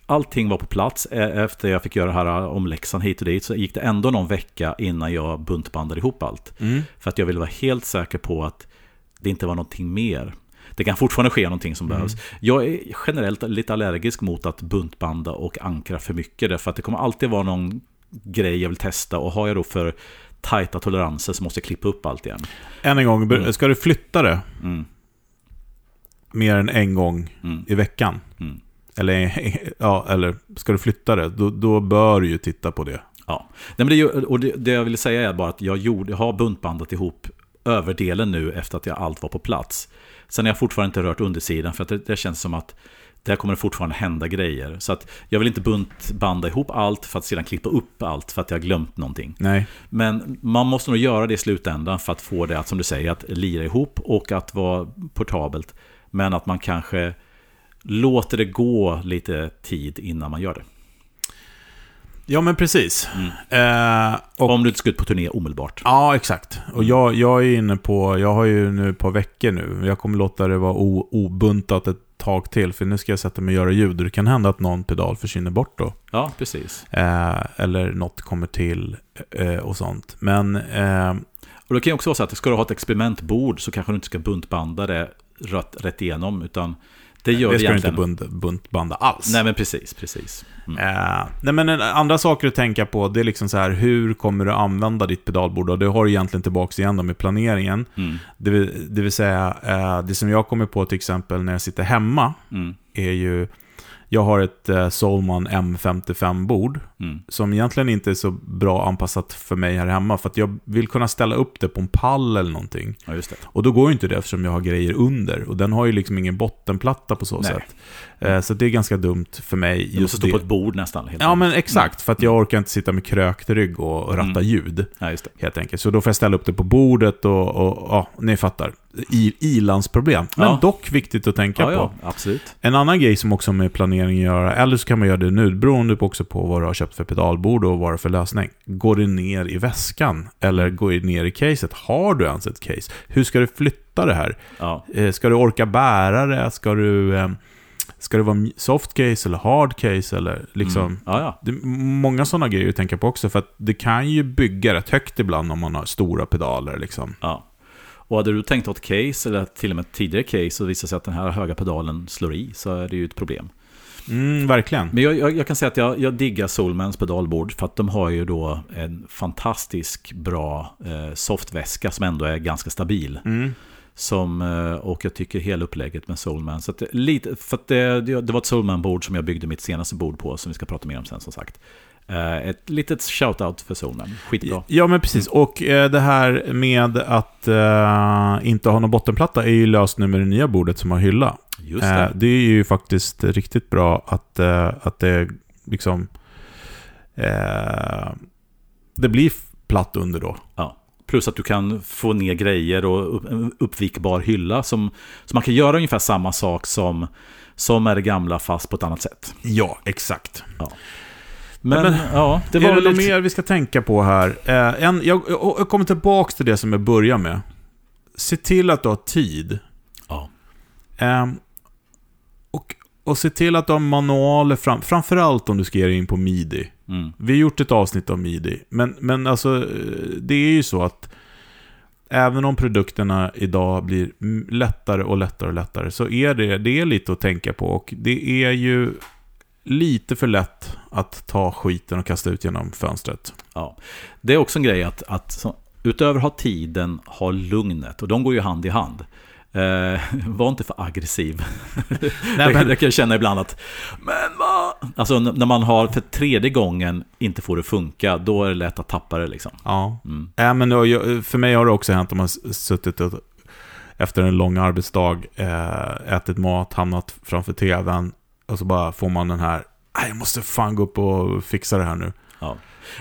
allting 0.06 0.48
var 0.48 0.58
på 0.58 0.66
plats. 0.66 1.06
E- 1.10 1.32
Efter 1.44 1.68
jag 1.68 1.82
fick 1.82 1.96
göra 1.96 2.06
det 2.06 2.12
här 2.12 2.26
äh, 2.26 2.44
omläxan 2.44 3.00
hit 3.00 3.20
och 3.20 3.24
dit 3.24 3.44
så 3.44 3.54
gick 3.54 3.74
det 3.74 3.80
ändå 3.80 4.10
någon 4.10 4.28
vecka 4.28 4.74
innan 4.78 5.12
jag 5.12 5.40
buntbandade 5.40 5.98
ihop 5.98 6.22
allt. 6.22 6.60
Mm. 6.60 6.82
För 6.98 7.10
att 7.10 7.18
jag 7.18 7.26
ville 7.26 7.38
vara 7.38 7.50
helt 7.60 7.84
säker 7.84 8.18
på 8.18 8.44
att 8.44 8.66
det 9.20 9.30
inte 9.30 9.46
var 9.46 9.54
någonting 9.54 9.94
mer. 9.94 10.34
Det 10.76 10.84
kan 10.84 10.96
fortfarande 10.96 11.30
ske 11.30 11.42
någonting 11.42 11.76
som 11.76 11.86
Mm. 11.86 11.96
behövs. 11.96 12.12
Jag 12.40 12.64
är 12.66 12.80
generellt 13.06 13.42
lite 13.42 13.72
allergisk 13.72 14.20
mot 14.20 14.46
att 14.46 14.62
buntbanda 14.62 15.30
och 15.32 15.58
ankra 15.62 15.98
för 15.98 16.14
mycket. 16.14 16.48
Därför 16.50 16.70
att 16.70 16.76
det 16.76 16.82
kommer 16.82 16.98
alltid 16.98 17.30
vara 17.30 17.42
någon 17.42 17.80
grej 18.10 18.62
jag 18.62 18.68
vill 18.68 18.76
testa. 18.78 19.18
Och 19.18 19.32
har 19.32 19.46
jag 19.46 19.56
då 19.56 19.62
för 19.64 19.94
tajta 20.40 20.78
toleranser 20.80 21.32
så 21.32 21.44
måste 21.44 21.58
jag 21.60 21.64
klippa 21.64 21.88
upp 21.88 22.06
allt 22.06 22.26
igen. 22.26 22.40
Än 22.82 22.98
en 22.98 23.06
gång, 23.06 23.22
Mm. 23.22 23.52
ska 23.52 23.68
du 23.68 23.74
flytta 23.74 24.22
det 24.22 24.38
Mm, 24.62 24.84
mer 26.32 26.56
än 26.56 26.68
en 26.68 26.94
gång 26.94 27.34
mm, 27.42 27.64
i 27.68 27.74
veckan? 27.74 28.20
Eller, 28.98 29.32
ja, 29.78 30.06
eller 30.08 30.36
ska 30.56 30.72
du 30.72 30.78
flytta 30.78 31.16
det? 31.16 31.28
Då, 31.28 31.50
då 31.50 31.80
bör 31.80 32.20
du 32.20 32.28
ju 32.28 32.38
titta 32.38 32.72
på 32.72 32.84
det. 32.84 33.00
Ja. 33.26 33.48
Nej, 33.76 33.86
men 33.86 33.88
det, 33.88 34.04
och 34.04 34.40
det, 34.40 34.52
det 34.56 34.70
jag 34.70 34.84
ville 34.84 34.96
säga 34.96 35.28
är 35.28 35.34
bara 35.34 35.48
att 35.48 35.62
jag, 35.62 35.76
gjorde, 35.76 36.12
jag 36.12 36.16
har 36.16 36.32
buntbandat 36.32 36.92
ihop 36.92 37.26
överdelen 37.64 38.30
nu 38.30 38.52
efter 38.52 38.76
att 38.76 38.86
jag 38.86 38.98
allt 38.98 39.22
var 39.22 39.28
på 39.28 39.38
plats. 39.38 39.88
Sen 40.28 40.44
har 40.44 40.50
jag 40.50 40.58
fortfarande 40.58 40.88
inte 40.88 41.08
rört 41.08 41.20
undersidan 41.20 41.72
för 41.72 41.82
att 41.82 41.88
det, 41.88 42.06
det 42.06 42.16
känns 42.16 42.40
som 42.40 42.54
att 42.54 42.74
där 43.22 43.36
kommer 43.36 43.54
det 43.54 43.60
fortfarande 43.60 43.96
hända 43.96 44.28
grejer. 44.28 44.76
Så 44.78 44.92
att 44.92 45.10
jag 45.28 45.38
vill 45.38 45.48
inte 45.48 45.60
buntbanda 45.60 46.48
ihop 46.48 46.70
allt 46.70 47.06
för 47.06 47.18
att 47.18 47.24
sedan 47.24 47.44
klippa 47.44 47.68
upp 47.68 48.02
allt 48.02 48.32
för 48.32 48.40
att 48.40 48.50
jag 48.50 48.58
har 48.58 48.62
glömt 48.62 48.96
någonting. 48.96 49.36
Nej. 49.38 49.66
Men 49.88 50.38
man 50.42 50.66
måste 50.66 50.90
nog 50.90 50.98
göra 50.98 51.26
det 51.26 51.34
i 51.34 51.36
slutändan 51.36 51.98
för 51.98 52.12
att 52.12 52.20
få 52.20 52.46
det 52.46 52.58
att, 52.58 52.68
som 52.68 52.78
du 52.78 52.84
säger, 52.84 53.10
att 53.10 53.24
lira 53.28 53.64
ihop 53.64 54.00
och 54.00 54.32
att 54.32 54.54
vara 54.54 54.88
portabelt. 55.14 55.74
Men 56.10 56.34
att 56.34 56.46
man 56.46 56.58
kanske 56.58 57.14
låter 57.88 58.36
det 58.36 58.44
gå 58.44 59.00
lite 59.04 59.50
tid 59.62 59.98
innan 59.98 60.30
man 60.30 60.40
gör 60.40 60.54
det. 60.54 60.62
Ja, 62.28 62.40
men 62.40 62.56
precis. 62.56 63.08
Eh, 63.48 64.14
och, 64.38 64.50
Om 64.50 64.62
du 64.62 64.68
inte 64.68 64.78
ska 64.78 64.90
ut 64.90 64.96
på 64.96 65.04
turné 65.04 65.28
omedelbart. 65.28 65.80
Ja, 65.84 66.16
exakt. 66.16 66.58
Och 66.74 66.84
jag, 66.84 67.14
jag 67.14 67.44
är 67.44 67.56
inne 67.58 67.76
på, 67.76 68.18
jag 68.18 68.34
har 68.34 68.44
ju 68.44 68.72
nu 68.72 68.90
ett 68.90 68.98
par 68.98 69.10
veckor 69.10 69.52
nu, 69.52 69.82
jag 69.84 69.98
kommer 69.98 70.18
låta 70.18 70.48
det 70.48 70.58
vara 70.58 70.72
o, 70.72 71.08
obuntat 71.12 71.86
ett 71.88 71.96
tag 72.16 72.50
till, 72.50 72.72
för 72.72 72.84
nu 72.84 72.98
ska 72.98 73.12
jag 73.12 73.18
sätta 73.18 73.40
mig 73.40 73.58
och 73.58 73.64
göra 73.64 73.72
ljud, 73.72 73.98
och 73.98 74.04
det 74.04 74.10
kan 74.10 74.26
hända 74.26 74.48
att 74.48 74.60
någon 74.60 74.84
pedal 74.84 75.16
försvinner 75.16 75.50
bort 75.50 75.78
då. 75.78 75.92
Ja, 76.10 76.32
precis. 76.38 76.86
Eh, 76.90 77.42
eller 77.56 77.92
något 77.92 78.20
kommer 78.22 78.46
till 78.46 78.96
eh, 79.30 79.56
och 79.56 79.76
sånt. 79.76 80.16
Men, 80.18 80.56
eh, 80.56 81.14
Och 81.68 81.74
det 81.74 81.80
kan 81.80 81.90
ju 81.90 81.94
också 81.94 82.10
vara 82.10 82.14
så 82.14 82.22
att 82.22 82.36
ska 82.36 82.50
du 82.50 82.56
ha 82.56 82.62
ett 82.62 82.70
experimentbord 82.70 83.60
så 83.60 83.70
kanske 83.70 83.92
du 83.92 83.94
inte 83.94 84.06
ska 84.06 84.18
buntbanda 84.18 84.86
det 84.86 85.10
rätt, 85.38 85.76
rätt 85.80 86.02
igenom. 86.02 86.42
Utan 86.42 86.74
det 87.26 87.32
gör 87.32 87.52
det 87.52 87.58
ska 87.58 87.68
du 87.68 87.76
inte 87.76 87.92
bunt, 87.92 88.20
buntbanda 88.28 88.94
alls. 88.94 89.32
Nej, 89.32 89.44
men 89.44 89.54
precis, 89.54 89.94
precis. 89.94 90.44
Mm. 90.66 90.78
Eh, 90.78 91.26
nej 91.42 91.52
men 91.54 91.68
en- 91.68 91.80
andra 91.82 92.18
saker 92.18 92.48
att 92.48 92.54
tänka 92.54 92.86
på, 92.86 93.08
det 93.08 93.20
är 93.20 93.24
liksom 93.24 93.48
så 93.48 93.56
här, 93.58 93.70
hur 93.70 94.14
kommer 94.14 94.44
du 94.44 94.52
använda 94.52 95.06
ditt 95.06 95.24
pedalbord? 95.24 95.70
Och 95.70 95.78
det 95.78 95.86
har 95.86 96.04
du 96.04 96.10
egentligen 96.10 96.42
tillbaka 96.42 96.82
igen 96.82 96.96
då 96.96 97.02
med 97.02 97.18
planeringen. 97.18 97.86
Mm. 97.96 98.18
Det 98.38 98.50
vill, 98.50 98.94
det 98.94 99.02
vill 99.02 99.12
säga, 99.12 99.56
eh, 99.62 100.02
det 100.02 100.14
som 100.14 100.28
jag 100.28 100.48
kommer 100.48 100.66
på 100.66 100.84
till 100.84 100.96
exempel 100.96 101.42
när 101.42 101.52
jag 101.52 101.60
sitter 101.60 101.82
hemma, 101.82 102.34
Mm. 102.52 102.74
är 102.94 103.10
ju 103.12 103.48
Jag 104.08 104.22
har 104.24 104.40
ett 104.40 104.68
eh, 104.68 104.88
Solman 104.88 105.48
M55-bord 105.48 106.80
Mm. 107.00 107.18
som 107.28 107.52
egentligen 107.52 107.88
inte 107.88 108.10
är 108.10 108.14
så 108.14 108.30
bra 108.30 108.88
anpassat 108.88 109.32
för 109.32 109.56
mig 109.56 109.76
här 109.76 109.86
hemma. 109.86 110.18
För 110.18 110.28
att 110.28 110.36
jag 110.36 110.58
vill 110.64 110.88
kunna 110.88 111.08
ställa 111.08 111.34
upp 111.34 111.60
det 111.60 111.68
på 111.68 111.80
en 111.80 111.88
pall 111.88 112.36
eller 112.36 112.50
någonting. 112.52 112.94
Ja. 113.06 113.14
Och 113.44 113.62
då 113.62 113.72
går 113.72 113.88
ju 113.88 113.92
inte 113.92 114.08
det 114.08 114.16
eftersom 114.16 114.44
jag 114.44 114.52
har 114.52 114.60
grejer 114.60 114.92
under. 114.92 115.48
Och 115.48 115.56
den 115.56 115.72
har 115.72 115.86
ju 115.86 115.92
liksom 115.92 116.18
ingen 116.18 116.36
bottenplatta 116.36 117.16
på 117.16 117.24
så 117.24 117.40
Nej. 117.40 117.44
sätt. 117.52 117.76
Eh, 118.18 118.40
så 118.40 118.54
det 118.54 118.64
är 118.66 118.70
ganska 118.70 118.96
dumt 118.96 119.26
för 119.42 119.56
mig. 119.56 119.90
Du 119.94 120.00
måste 120.00 120.16
stå 120.16 120.26
det. 120.26 120.32
på 120.32 120.38
ett 120.38 120.44
bord 120.44 120.76
nästan. 120.76 121.08
Helt 121.08 121.22
Ja, 121.22 121.34
men 121.34 121.52
exakt. 121.52 122.02
För 122.02 122.12
att 122.12 122.22
jag 122.22 122.34
orkar 122.36 122.58
inte 122.58 122.70
sitta 122.70 122.92
med 122.92 123.04
krökt 123.04 123.50
rygg 123.50 123.80
och, 123.80 124.14
ratta 124.16 124.30
Mm. 124.30 124.42
ljud. 124.42 124.86
Ja. 124.98 125.12
Helt 125.38 125.58
enkelt. 125.58 125.82
Så 125.82 125.90
då 125.90 126.00
får 126.00 126.08
jag 126.08 126.16
ställa 126.16 126.36
upp 126.36 126.44
det 126.44 126.52
på 126.52 126.62
bordet 126.64 127.24
och, 127.24 127.48
och 127.56 127.88
ja, 127.90 128.08
ni 128.20 128.36
fattar. 128.36 128.72
I, 129.10 129.34
ilandsproblem. 129.40 130.26
Men 130.36 130.48
Ja. 130.48 130.58
dock 130.62 130.92
viktigt 130.92 131.26
att 131.26 131.36
tänka 131.36 131.62
Ja, 131.62 131.68
på. 131.68 131.74
ja, 131.74 132.08
absolut. 132.08 132.56
En 132.60 132.74
annan 132.74 133.00
grej 133.00 133.16
som 133.16 133.32
också 133.32 133.52
med 133.52 133.72
planering 133.72 134.18
att 134.18 134.24
göra, 134.24 134.54
eller 134.54 134.76
så 134.76 134.86
kan 134.86 134.98
man 134.98 135.08
göra 135.08 135.16
det 135.16 135.30
nu, 135.30 135.54
beroende 135.54 135.96
på 135.96 136.06
också 136.06 136.24
på 136.24 136.46
vad 136.46 136.62
du 136.62 136.66
har 136.66 136.74
köpt 136.74 136.94
för 136.94 137.04
pedalbord 137.04 137.64
och 137.64 137.78
vad 137.78 137.90
det 137.92 137.94
är 137.94 137.98
för 137.98 138.08
lösning. 138.08 138.48
Går 138.66 138.96
det 138.96 139.06
ner 139.06 139.50
i 139.52 139.58
väskan? 139.58 140.28
Eller 140.40 140.70
går 140.70 140.90
det 140.92 141.06
ner 141.06 141.24
i 141.24 141.30
caset? 141.30 141.72
Har 141.72 142.14
du 142.14 142.24
ens 142.24 142.46
ett 142.46 142.60
case? 142.60 142.92
Hur 143.08 143.24
ska 143.24 143.40
du 143.40 143.46
flytta 143.46 144.06
det 144.06 144.14
här? 144.14 144.36
Ja, 144.58 144.84
Eh, 144.94 145.12
Ska 145.12 145.28
du 145.28 145.34
orka 145.34 145.66
bära 145.66 146.26
det? 146.26 146.50
Ska 146.50 146.74
du... 146.74 147.16
eh, 147.16 147.28
Ska 147.98 148.16
det 148.16 148.22
vara 148.22 148.46
soft 148.56 148.94
case 148.94 149.28
eller 149.28 149.38
hard 149.38 149.76
case? 149.76 150.16
Eller 150.16 150.46
liksom... 150.52 150.82
mm. 150.86 150.98
ja, 151.06 151.20
ja. 151.20 151.40
Det 151.42 151.50
är 151.50 151.66
många 151.66 152.24
sådana 152.24 152.48
grejer 152.48 152.68
att 152.68 152.76
tänka 152.76 152.96
på 152.96 153.08
också, 153.08 153.28
för 153.28 153.38
att 153.38 153.54
det 153.56 153.74
kan 153.74 154.10
ju 154.10 154.22
bygga 154.22 154.74
rätt 154.74 154.90
högt 154.90 155.18
ibland 155.20 155.52
om 155.52 155.58
man 155.58 155.74
har 155.74 155.84
stora 155.84 156.26
pedaler. 156.26 156.78
Liksom. 156.78 157.14
ja. 157.20 157.45
Och 158.08 158.16
hade 158.16 158.32
du 158.32 158.42
tänkt 158.42 158.68
åt 158.68 158.80
case, 158.80 159.28
eller 159.28 159.44
till 159.44 159.70
och 159.70 159.76
med 159.76 159.92
tidigare 159.92 160.22
case, 160.22 160.62
och 160.62 160.70
visar 160.70 160.88
sig 160.88 160.96
att 160.96 161.04
den 161.04 161.14
här 161.14 161.30
höga 161.30 161.54
pedalen 161.54 162.08
slår 162.08 162.34
i, 162.34 162.50
så 162.54 162.74
är 162.74 162.88
det 162.88 162.96
ju 162.96 163.04
ett 163.04 163.14
problem. 163.14 163.48
Mm, 164.08 164.46
verkligen. 164.46 164.88
Men 164.92 165.04
jag, 165.04 165.18
jag, 165.18 165.36
jag 165.36 165.46
kan 165.46 165.56
säga 165.56 165.68
att 165.68 165.76
jag, 165.76 165.98
jag 165.98 166.14
diggar 166.14 166.46
Solmans 166.46 166.96
pedalbord, 166.96 167.52
för 167.52 167.66
att 167.66 167.76
de 167.76 167.88
har 167.88 168.10
ju 168.10 168.24
då 168.24 168.60
en 168.76 169.06
fantastisk 169.08 170.12
bra 170.12 170.76
eh, 170.84 171.14
softväska 171.14 171.90
som 171.90 172.04
ändå 172.04 172.24
är 172.24 172.36
ganska 172.36 172.70
stabil. 172.70 173.20
Mm. 173.24 173.54
Som, 173.94 174.42
eh, 174.42 174.74
och 174.74 175.04
jag 175.04 175.14
tycker 175.14 175.38
hela 175.38 175.64
upplägget 175.64 176.08
med 176.08 176.18
Soulman. 176.18 176.62
Så 176.62 176.70
att 176.70 176.82
lite, 176.92 177.36
för 177.36 177.56
att 177.56 177.66
det 177.66 178.00
det 178.00 178.32
var 178.32 178.38
ett 178.38 178.46
Soulman-bord 178.46 179.06
som 179.06 179.14
jag 179.14 179.24
byggde 179.24 179.46
mitt 179.46 179.60
senaste 179.60 179.94
bord 179.94 180.18
på, 180.18 180.36
som 180.36 180.50
vi 180.50 180.54
ska 180.54 180.66
prata 180.66 180.88
mer 180.88 180.98
om 180.98 181.04
sen 181.04 181.20
som 181.20 181.32
sagt. 181.32 181.60
Eh, 182.08 182.48
Ett 182.48 182.70
litet 182.70 183.00
shout-out 183.00 183.64
för 183.66 183.74
Soulman. 183.74 184.10
Skitbra. 184.28 184.62
Ja, 184.66 184.86
men 184.86 185.00
precis. 185.00 185.26
Och 185.26 185.62
eh, 185.62 185.90
det 185.90 186.00
här 186.00 186.52
med 186.52 186.96
att 186.96 187.48
eh, 187.48 188.38
inte 188.42 188.70
ha 188.70 188.78
någon 188.78 188.90
bottenplatta 188.90 189.44
är 189.44 189.50
ju 189.50 189.66
löst 189.66 189.98
nu 189.98 190.06
med 190.06 190.20
det 190.20 190.26
nya 190.26 190.48
bordet 190.48 190.78
som 190.78 190.90
har 190.90 190.98
hylla. 190.98 191.36
Just 191.58 191.82
det. 191.82 192.12
det 192.14 192.26
är 192.26 192.40
ju 192.40 192.64
faktiskt 192.64 193.24
riktigt 193.24 193.70
bra 193.70 194.04
att, 194.06 194.40
att 194.82 194.98
det 194.98 195.28
liksom... 195.64 196.08
Det 198.96 199.08
blir 199.08 199.32
platt 199.66 199.96
under 199.96 200.20
då. 200.20 200.36
Ja. 200.54 200.76
Plus 201.06 201.28
att 201.28 201.36
du 201.36 201.42
kan 201.42 201.80
få 201.82 202.12
ner 202.12 202.34
grejer 202.34 202.84
och 202.84 203.22
uppvikbar 203.58 204.20
hylla. 204.20 204.62
Som, 204.62 204.90
så 205.24 205.36
man 205.36 205.42
kan 205.42 205.54
göra 205.54 205.76
ungefär 205.76 205.98
samma 205.98 206.32
sak 206.32 206.66
som, 206.66 207.06
som 207.54 207.86
är 207.86 207.94
det 207.94 208.02
gamla 208.02 208.38
fast 208.38 208.68
på 208.70 208.76
ett 208.76 208.82
annat 208.82 209.02
sätt. 209.02 209.34
Ja, 209.42 209.78
exakt. 209.84 210.44
Men, 211.66 211.82
Men, 211.82 211.94
ja, 212.12 212.42
det 212.52 212.58
är 212.58 212.62
var 212.62 212.68
det 212.68 212.74
väl 212.74 212.84
något 212.84 212.96
lite... 212.96 213.08
mer 213.10 213.20
vi 213.20 213.30
ska 213.30 213.42
tänka 213.42 213.82
på 213.82 214.02
här? 214.02 214.36
Eh, 214.44 214.84
en, 214.84 215.00
jag, 215.04 215.22
jag, 215.28 215.68
kommer 215.68 215.84
tillbaka 215.84 216.30
till 216.30 216.46
det 216.46 216.56
som 216.56 216.72
jag 216.72 216.80
börjar 216.80 217.18
med. 217.18 217.40
Se 218.16 218.36
till 218.36 218.70
att 218.70 218.82
du 218.82 218.88
har 218.88 218.96
tid. 218.96 219.58
Ja. 220.08 220.30
Ehm, 220.98 221.38
och, 222.50 222.74
och 223.04 223.18
se 223.18 223.30
till 223.30 223.56
att 223.56 223.66
du 223.66 223.72
har 223.72 223.80
manualer 223.80 224.56
fram, 224.56 224.82
framförallt 224.82 225.48
om 225.48 225.56
du 225.56 225.64
ska 225.64 225.78
ge 225.78 225.86
dig 225.86 225.96
in 225.96 226.06
på 226.06 226.16
midi. 226.16 226.72
Mm. 226.88 227.12
Vi 227.16 227.32
har 227.32 227.38
gjort 227.38 227.60
ett 227.60 227.72
avsnitt 227.72 228.10
om 228.10 228.22
midi, 228.22 228.62
men, 228.68 228.96
men 229.00 229.26
alltså 229.26 229.56
eh, 229.56 229.62
det 230.20 230.34
är 230.34 230.52
ju 230.52 230.62
så 230.62 230.82
att 230.82 231.08
även 232.10 232.44
om 232.44 232.56
produkterna 232.56 233.30
idag 233.34 233.84
blir 233.84 234.10
lättare 234.50 235.02
och 235.02 235.16
lättare 235.16 235.48
och 235.48 235.54
lättare 235.54 235.90
så 235.90 236.08
är 236.08 236.34
det, 236.34 236.58
det 236.58 236.80
är 236.80 236.84
lite 236.84 237.12
att 237.12 237.20
tänka 237.20 237.52
på 237.52 237.66
och 237.66 237.94
det 237.96 238.44
är 238.44 238.50
ju 238.50 238.92
lite 239.66 240.16
för 240.16 240.26
lätt 240.26 240.76
att 240.90 241.26
ta 241.26 241.52
skiten 241.52 241.98
och 241.98 242.06
kasta 242.06 242.30
ut 242.30 242.44
genom 242.44 242.72
fönstret. 242.72 243.34
Ja. 243.54 243.76
Det 244.20 244.32
är 244.34 244.36
också 244.36 244.58
en 244.58 244.62
grej 244.62 244.82
att, 244.82 245.02
att 245.08 245.32
så, 245.32 245.56
utöver 245.82 246.20
ha 246.20 246.30
tiden, 246.30 247.00
ha 247.06 247.30
lugnet. 247.30 248.02
Och 248.02 248.08
de 248.08 248.24
går 248.24 248.34
ju 248.34 248.40
hand 248.40 248.66
i 248.66 248.68
hand. 248.68 249.04
Eh, 249.52 250.00
var 250.26 250.48
inte 250.48 250.64
för 250.64 250.74
aggressiv. 250.78 251.44
Nej, 252.38 252.54
men- 252.54 252.68
det 252.68 252.76
kan 252.76 252.86
jag 252.86 252.92
känna 252.92 253.14
ibland 253.14 253.40
att, 253.40 253.60
men 254.00 254.38
vad? 254.38 254.92
Alltså 254.96 255.18
när 255.18 255.46
man 255.46 255.62
har 255.62 255.88
för 255.88 256.00
tredje 256.00 256.50
gången 256.50 257.04
inte 257.18 257.42
får 257.42 257.56
det 257.56 257.62
funka, 257.62 258.18
då 258.18 258.44
är 258.44 258.48
det 258.48 258.54
lätt 258.54 258.78
att 258.78 258.88
tappa 258.88 259.18
det 259.18 259.26
liksom. 259.26 259.52
Ja. 259.64 259.98
Mm. 260.04 260.30
Äh, 260.36 260.54
men 260.54 260.70
för 261.22 261.38
mig 261.38 261.54
har 261.54 261.66
det 261.66 261.72
också 261.72 261.92
hänt 261.92 262.12
om 262.12 262.18
man 262.18 262.28
suttit 262.28 263.00
och, 263.00 263.12
efter 263.96 264.22
en 264.22 264.36
lång 264.36 264.56
arbetsdag, 264.56 265.18
eh, 265.34 266.14
ätit 266.14 266.38
mat, 266.38 266.72
hamnat 266.74 267.14
framför 267.22 267.52
tvn 267.52 268.12
och 268.46 268.58
så 268.58 268.64
bara 268.64 268.92
får 268.92 269.08
man 269.08 269.28
den 269.28 269.40
här, 269.40 269.64
"Nej, 269.98 270.08
jag 270.08 270.16
måste 270.16 270.42
fan 270.42 270.74
gå 270.74 270.82
upp 270.82 270.98
och 270.98 271.44
fixa 271.44 271.78
det 271.78 271.84
här 271.84 271.96
nu. 271.96 272.12
Ja. 272.40 272.56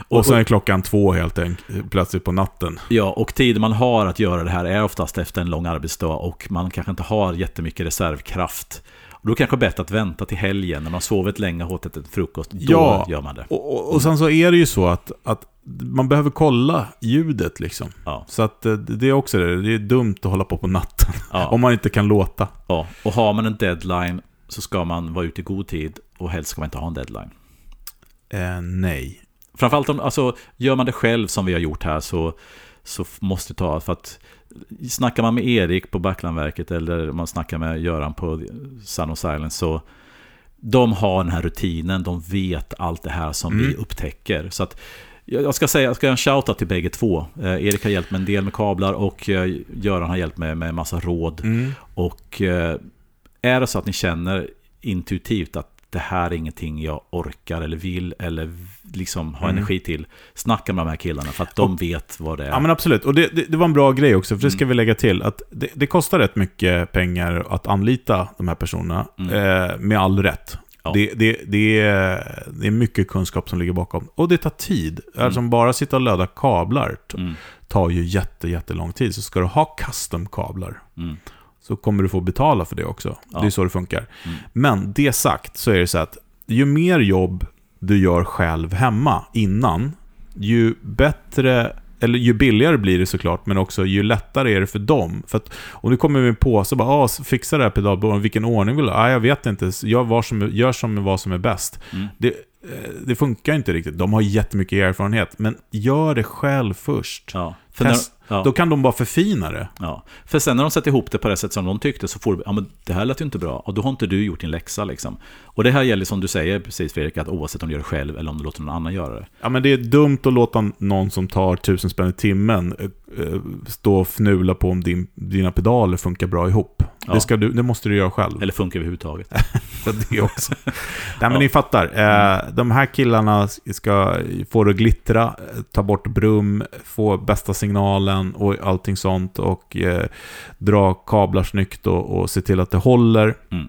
Och, 0.08 0.18
Och, 0.18 0.26
sen 0.26 0.38
är 0.38 0.44
klockan 0.44 0.82
två 0.82 1.14
helt 1.14 1.40
enkelt, 1.40 1.92
plötsligt 1.92 2.24
på 2.24 2.32
natten. 2.32 2.80
ja, 2.90 3.04
och 3.12 3.34
tiden 3.36 3.62
man 3.62 3.72
har 3.74 4.06
att 4.06 4.20
göra 4.20 4.44
det 4.44 4.50
här 4.50 4.66
är 4.66 4.84
oftast 4.84 5.18
efter 5.18 5.42
en 5.42 5.50
lång 5.50 5.66
arbetsdag 5.66 6.08
och 6.08 6.48
man 6.50 6.72
kanske 6.72 6.90
inte 6.92 7.04
har 7.04 7.34
jättemycket 7.34 7.86
reservkraft. 7.86 8.84
Då 9.22 9.36
kanske 9.36 9.56
det 9.56 9.66
är 9.66 9.70
bättre 9.70 9.84
att 9.84 9.92
vänta 9.92 10.26
till 10.26 10.38
helgen 10.38 10.84
när 10.84 10.92
man 10.92 11.02
sovit 11.02 11.40
länge 11.40 11.64
och 11.64 11.72
åt 11.72 11.86
ett 11.86 12.08
frukost. 12.12 12.52
Då 12.52 12.60
Ja. 12.74 13.06
gör 13.10 13.22
man 13.22 13.36
det. 13.36 13.46
Och, 13.50 13.74
och, 13.74 13.94
och 13.94 14.02
sen 14.02 14.18
så 14.18 14.30
är 14.30 14.52
det 14.52 14.58
ju 14.58 14.66
så 14.66 14.88
att, 14.88 15.12
att 15.24 15.42
man 15.82 16.10
behöver 16.10 16.30
kolla 16.30 16.88
ljudet 17.02 17.60
liksom. 17.60 17.88
Ja. 18.06 18.26
Så 18.28 18.42
att 18.44 18.66
eh, 18.66 18.74
det 18.74 19.08
är 19.10 19.14
också 19.14 19.38
det, 19.38 19.62
det 19.62 19.74
är 19.74 19.80
dumt 19.80 20.16
att 20.24 20.32
hålla 20.32 20.44
på 20.44 20.58
på 20.58 20.68
natten. 20.68 21.14
Ja. 21.34 21.48
Om 21.52 21.62
man 21.62 21.74
inte 21.74 21.90
kan 21.90 22.08
låta. 22.08 22.48
Ja, 22.68 22.88
och 23.04 23.14
har 23.14 23.34
man 23.34 23.46
en 23.46 23.58
deadline 23.58 24.22
så 24.48 24.62
ska 24.62 24.84
man 24.84 25.14
vara 25.14 25.26
ute 25.26 25.42
i 25.42 25.44
god 25.44 25.68
tid 25.68 26.00
och 26.18 26.30
helst 26.30 26.50
ska 26.52 26.62
man 26.62 26.68
inte 26.68 26.78
ha 26.78 26.88
en 26.88 26.94
deadline. 26.94 27.30
Eh, 28.30 28.62
nej. 28.62 29.22
Framförallt 29.54 29.90
om, 29.90 30.00
alltså, 30.00 30.36
gör 30.58 30.76
man 30.76 30.86
det 30.86 30.92
själv 30.92 31.28
som 31.28 31.46
vi 31.46 31.54
har 31.54 31.60
gjort 31.60 31.84
här 31.84 32.00
så, 32.00 32.34
så 32.84 33.06
måste 33.20 33.54
det 33.54 33.58
ta, 33.58 33.80
för 33.80 33.94
att 33.94 34.20
snackar 34.90 35.24
man 35.24 35.36
med 35.36 35.46
Erik 35.48 35.92
på 35.92 36.00
Backlandverket 36.00 36.72
eller 36.72 37.12
man 37.12 37.28
snackar 37.28 37.58
med 37.58 37.82
Göran 37.82 38.14
på 38.14 38.42
Sun 38.86 39.10
of 39.10 39.20
Silence 39.20 39.58
så 39.58 39.82
de 40.58 40.94
har 40.94 41.24
den 41.24 41.34
här 41.34 41.42
rutinen, 41.42 42.04
de 42.04 42.20
vet 42.22 42.74
allt 42.80 43.04
det 43.04 43.10
här 43.10 43.32
som 43.32 43.54
Mm. 43.54 43.68
vi 43.68 43.76
upptäcker. 43.76 44.50
Så 44.50 44.64
att 44.64 44.78
jag 45.26 45.44
jag 45.44 45.56
ska 45.56 45.68
säga, 45.68 45.86
jag 45.86 45.96
ska 45.96 46.06
göra 46.08 46.14
en 46.14 46.18
shoutout 46.18 46.58
till 46.58 46.68
bägge 46.68 46.90
två. 46.90 47.26
Eh, 47.42 47.46
Erik 47.66 47.84
har 47.84 47.90
hjälpt 47.92 48.12
mig 48.12 48.20
en 48.20 48.26
del 48.26 48.44
med 48.44 48.54
kablar 48.54 48.94
och 48.94 49.30
eh, 49.30 49.56
Göran 49.74 50.10
har 50.10 50.18
hjälpt 50.18 50.38
mig 50.38 50.56
med 50.56 50.70
en 50.70 50.76
massa 50.76 51.00
råd. 51.00 51.42
Mm. 51.44 51.72
Och 51.94 52.42
eh, 52.42 52.78
är 53.46 53.60
det 53.60 53.68
så 53.68 53.80
att 53.80 53.86
ni 53.86 53.94
känner 53.94 54.50
intuitivt 54.82 55.56
att 55.56 55.72
det 55.90 56.00
här 56.00 56.32
är 56.32 56.34
ingenting 56.36 56.82
jag 56.84 57.02
orkar 57.10 57.62
eller 57.62 57.78
vill 57.78 58.14
eller 58.20 58.54
liksom 58.94 59.34
har 59.34 59.48
Mm. 59.50 59.58
energi 59.58 59.80
till. 59.80 60.08
Snacka 60.34 60.74
med 60.74 60.86
de 60.86 60.90
här 60.90 60.96
killarna 60.98 61.30
för 61.32 61.44
att 61.44 61.56
de 61.56 61.76
vet 61.76 62.20
vad 62.20 62.38
det 62.38 62.46
är. 62.46 62.50
Ja 62.50 62.60
men 62.60 62.72
absolut, 62.72 63.06
och 63.06 63.14
det, 63.16 63.28
det, 63.36 63.46
det 63.50 63.58
var 63.58 63.66
en 63.66 63.74
bra 63.74 63.92
grej 63.92 64.16
också, 64.16 64.36
för 64.38 64.44
det 64.44 64.52
ska 64.52 64.64
Mm. 64.64 64.70
vi 64.70 64.76
lägga 64.76 64.96
till. 64.96 65.22
Att 65.22 65.42
det, 65.52 65.68
det 65.74 65.88
kostar 65.88 66.20
rätt 66.20 66.36
mycket 66.36 66.92
pengar 66.92 67.46
att 67.50 67.68
anlita 67.68 68.28
de 68.38 68.48
här 68.48 68.56
personerna, 68.56 69.08
Mm. 69.20 69.34
eh, 69.72 69.78
med 69.80 70.00
all 70.00 70.24
rätt. 70.24 70.58
Ja. 70.84 70.92
Det, 70.94 71.14
det, 71.16 71.38
det, 71.48 71.80
är, 71.80 72.44
det 72.62 72.68
är 72.68 72.72
mycket 72.72 73.08
kunskap 73.08 73.50
som 73.50 73.60
ligger 73.60 73.74
bakom. 73.74 74.08
Och 74.16 74.28
det 74.30 74.38
tar 74.38 74.50
tid. 74.50 75.00
Alltså 75.18 75.42
bara 75.42 75.74
sitta 75.74 75.96
och 75.96 76.02
löda 76.02 76.28
kablar 76.28 76.98
Mm, 77.18 77.34
tar 77.68 77.90
ju 77.90 78.04
jätte, 78.04 78.50
jättelång 78.50 78.94
tid. 78.94 79.16
Så 79.16 79.22
ska 79.22 79.40
du 79.40 79.46
ha 79.46 79.76
custom-kablar 80.10 80.82
mm, 80.98 81.18
så 81.68 81.76
kommer 81.76 82.04
du 82.04 82.10
få 82.10 82.22
betala 82.22 82.66
för 82.66 82.76
det 82.76 82.86
också. 82.86 83.18
Ja. 83.32 83.40
Det 83.40 83.46
är 83.46 83.50
så 83.50 83.64
det 83.64 83.70
funkar. 83.70 84.06
Mm. 84.24 84.38
Men 84.54 84.94
det 84.94 85.14
sagt 85.14 85.58
så 85.58 85.72
är 85.72 85.80
det 85.80 85.88
så 85.88 85.98
att 85.98 86.18
ju 86.46 86.66
mer 86.66 87.00
jobb 87.00 87.46
du 87.80 87.98
gör 87.98 88.24
själv 88.24 88.74
hemma 88.74 89.26
innan, 89.34 89.92
ju 90.34 90.76
bättre, 90.82 91.76
eller 92.00 92.20
ju 92.20 92.34
billigare 92.34 92.78
blir 92.78 93.00
det 93.00 93.06
såklart, 93.06 93.46
men 93.46 93.58
också 93.58 93.86
ju 93.86 94.04
lättare 94.04 94.56
är 94.56 94.60
det 94.60 94.68
för 94.68 94.80
dem. 94.80 95.24
För 95.28 95.38
att 95.38 95.54
om 95.72 95.92
du 95.92 95.98
kommer 95.98 96.20
med 96.20 96.30
en 96.30 96.36
påse 96.36 96.76
och 96.76 96.78
bara 96.78 96.90
ah, 96.90 97.08
fixa 97.08 97.58
det 97.58 97.64
här 97.64 97.72
pedalbordet, 97.72 98.22
vilken 98.22 98.46
ordning 98.46 98.76
vill 98.76 98.86
du? 98.86 98.92
Ah, 98.92 99.10
jag 99.10 99.20
vet 99.20 99.46
inte, 99.46 99.72
gör, 99.84 100.04
vad 100.04 100.26
som, 100.26 100.50
gör 100.52 100.72
som 100.72 101.04
vad 101.04 101.20
som 101.20 101.32
är 101.32 101.38
bäst. 101.38 101.80
mm. 101.94 102.08
Det, 102.18 102.28
eh, 102.28 102.92
det 103.06 103.16
funkar 103.16 103.54
inte 103.54 103.74
riktigt. 103.74 103.98
De 103.98 104.14
har 104.14 104.22
jättemycket 104.22 104.78
erfarenhet, 104.78 105.40
men 105.40 105.58
gör 105.72 106.16
det 106.16 106.24
själv 106.24 106.74
först. 106.74 107.32
Ja. 107.34 107.56
För, 107.76 107.86
när, 107.86 107.96
ja, 108.28 108.42
Då 108.46 108.52
kan 108.52 108.70
de 108.70 108.82
bara 108.82 108.94
förfina 108.94 109.52
det. 109.52 109.68
ja. 109.80 110.04
för 110.26 110.40
sen 110.40 110.58
när 110.58 110.64
de 110.64 110.72
sätter 110.72 110.92
ihop 110.92 111.12
det 111.12 111.18
på 111.18 111.28
det 111.28 111.38
sätt 111.38 111.54
som 111.54 111.66
de 111.66 111.80
tyckte 111.80 112.08
så 112.08 112.20
får 112.20 112.36
du, 112.36 112.44
ja 112.46 112.52
men 112.52 112.66
det 112.84 112.94
här 112.94 113.06
lät 113.06 113.22
ju 113.22 113.26
inte 113.26 113.38
bra 113.38 113.60
och 113.60 113.74
då 113.74 113.82
har 113.82 113.90
inte 113.90 114.08
du 114.08 114.26
gjort 114.26 114.42
din 114.42 114.52
läxa 114.52 114.84
liksom. 114.86 115.18
Och 115.44 115.64
det 115.64 115.72
här 115.72 115.84
gäller 115.84 116.06
som 116.06 116.22
du 116.22 116.28
säger 116.28 116.60
precis 116.60 116.94
Fredrik, 116.94 117.18
att 117.18 117.28
oavsett 117.28 117.64
om 117.64 117.70
du 117.70 117.74
gör 117.74 117.80
det 117.80 117.84
själv 117.84 118.18
eller 118.18 118.32
om 118.32 118.38
du 118.38 118.44
låter 118.44 118.62
någon 118.62 118.76
annan 118.76 118.94
göra 118.94 119.14
det. 119.20 119.28
Ja, 119.42 119.50
men 119.50 119.64
det 119.64 119.70
är 119.74 119.78
dumt 119.78 120.18
att 120.24 120.34
låta 120.34 120.72
någon 120.78 121.12
som 121.12 121.28
tar 121.28 121.56
tusen 121.56 121.90
spänn 121.90 122.10
i 122.10 122.14
timmen 122.14 122.76
eh, 122.80 122.90
stå 123.68 123.96
och 123.96 124.08
fnula 124.08 124.56
på 124.56 124.70
om 124.70 124.84
din, 124.84 125.08
dina 125.16 125.52
pedaler 125.52 125.98
funkar 125.98 126.28
bra 126.28 126.50
ihop. 126.50 126.84
Ja. 127.08 127.14
Det, 127.14 127.22
ska 127.22 127.38
du, 127.38 127.50
det 127.52 127.64
måste 127.64 127.90
du 127.90 127.96
göra 127.96 128.12
själv. 128.12 128.42
Eller 128.42 128.54
funkar 128.54 128.80
överhuvudtaget. 128.80 129.30
Det 130.10 130.22
också. 130.22 130.54
Nej, 130.66 130.74
men 131.22 131.32
Ja. 131.32 131.40
ni 131.40 131.50
fattar. 131.50 131.86
Eh, 131.86 132.54
de 132.54 132.72
här 132.72 132.86
killarna 132.86 133.48
ska 133.72 134.18
få 134.50 134.64
det 134.64 134.72
att 134.72 134.78
glittra, 134.78 135.24
eh, 135.24 135.62
ta 135.72 135.84
bort 135.84 136.08
brum, 136.08 136.64
få 136.84 137.18
bästa 137.18 137.54
signalen 137.54 138.36
och 138.36 138.56
allting 138.64 138.98
sånt. 138.98 139.40
Och 139.40 139.76
eh, 139.78 140.06
dra 140.58 140.94
kablar 140.94 141.44
snyggt 141.44 141.88
och, 141.88 142.20
och 142.20 142.30
se 142.30 142.42
till 142.42 142.60
att 142.60 142.72
det 142.72 142.78
håller. 142.78 143.38
Mm. 143.52 143.68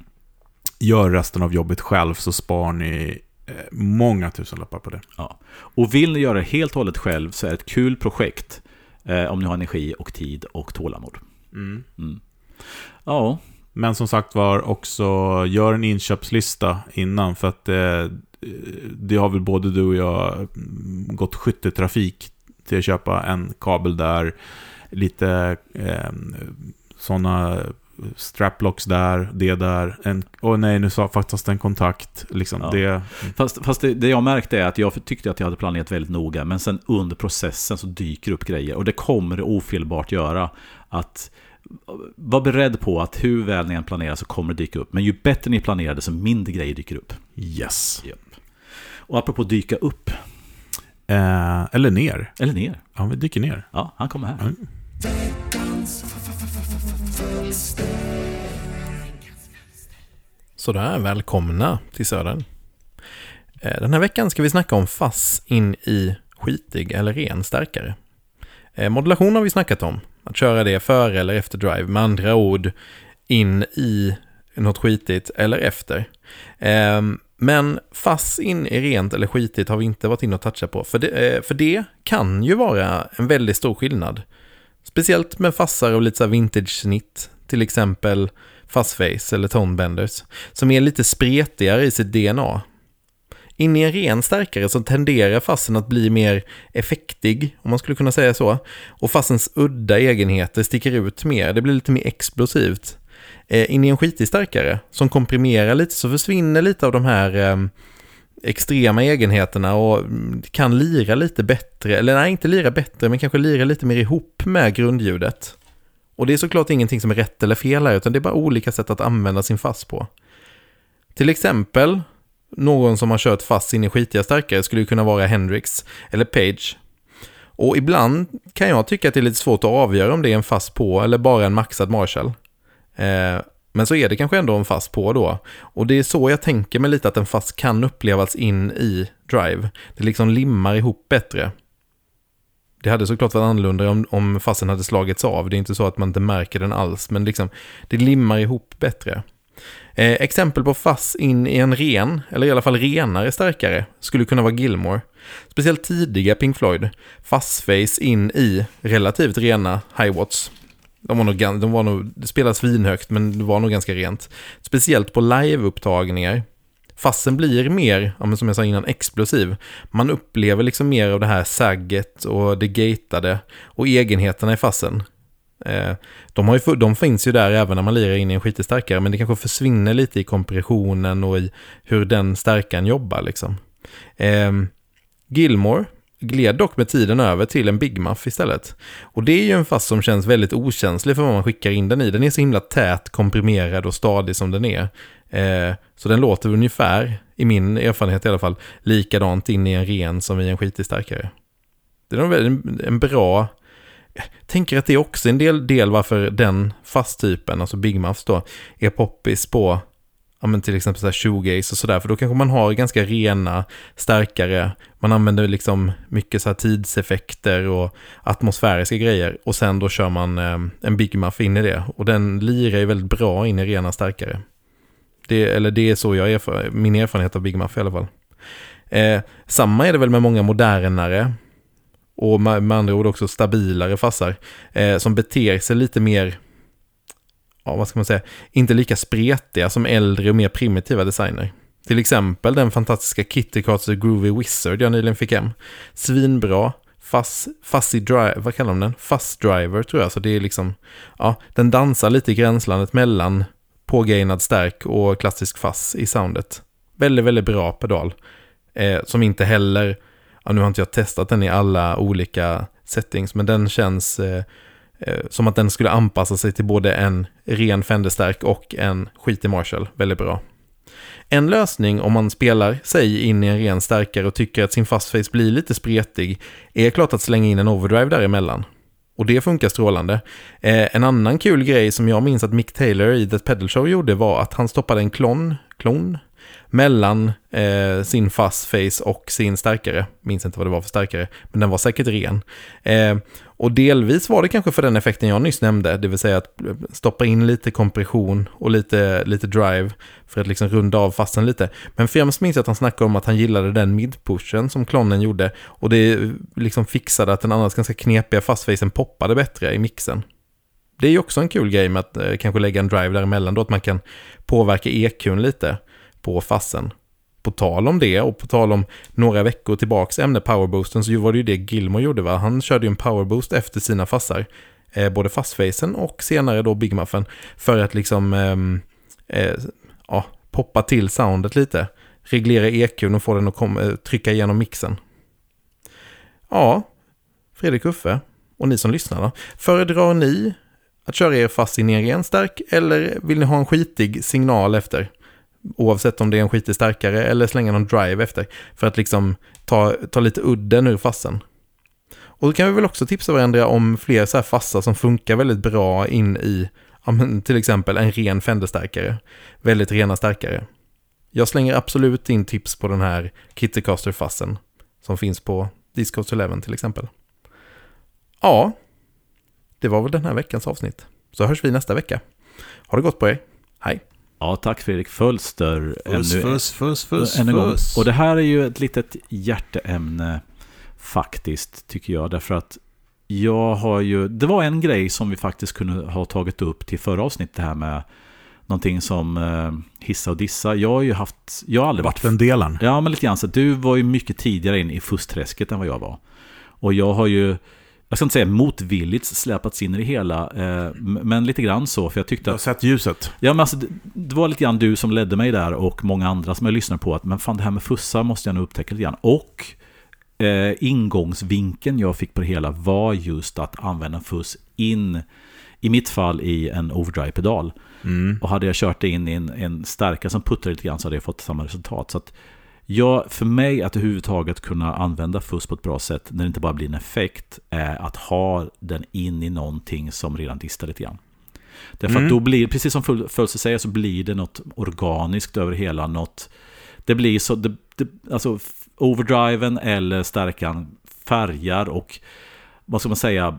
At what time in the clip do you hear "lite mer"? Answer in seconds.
101.74-102.06, 113.64-113.96, 235.76-236.38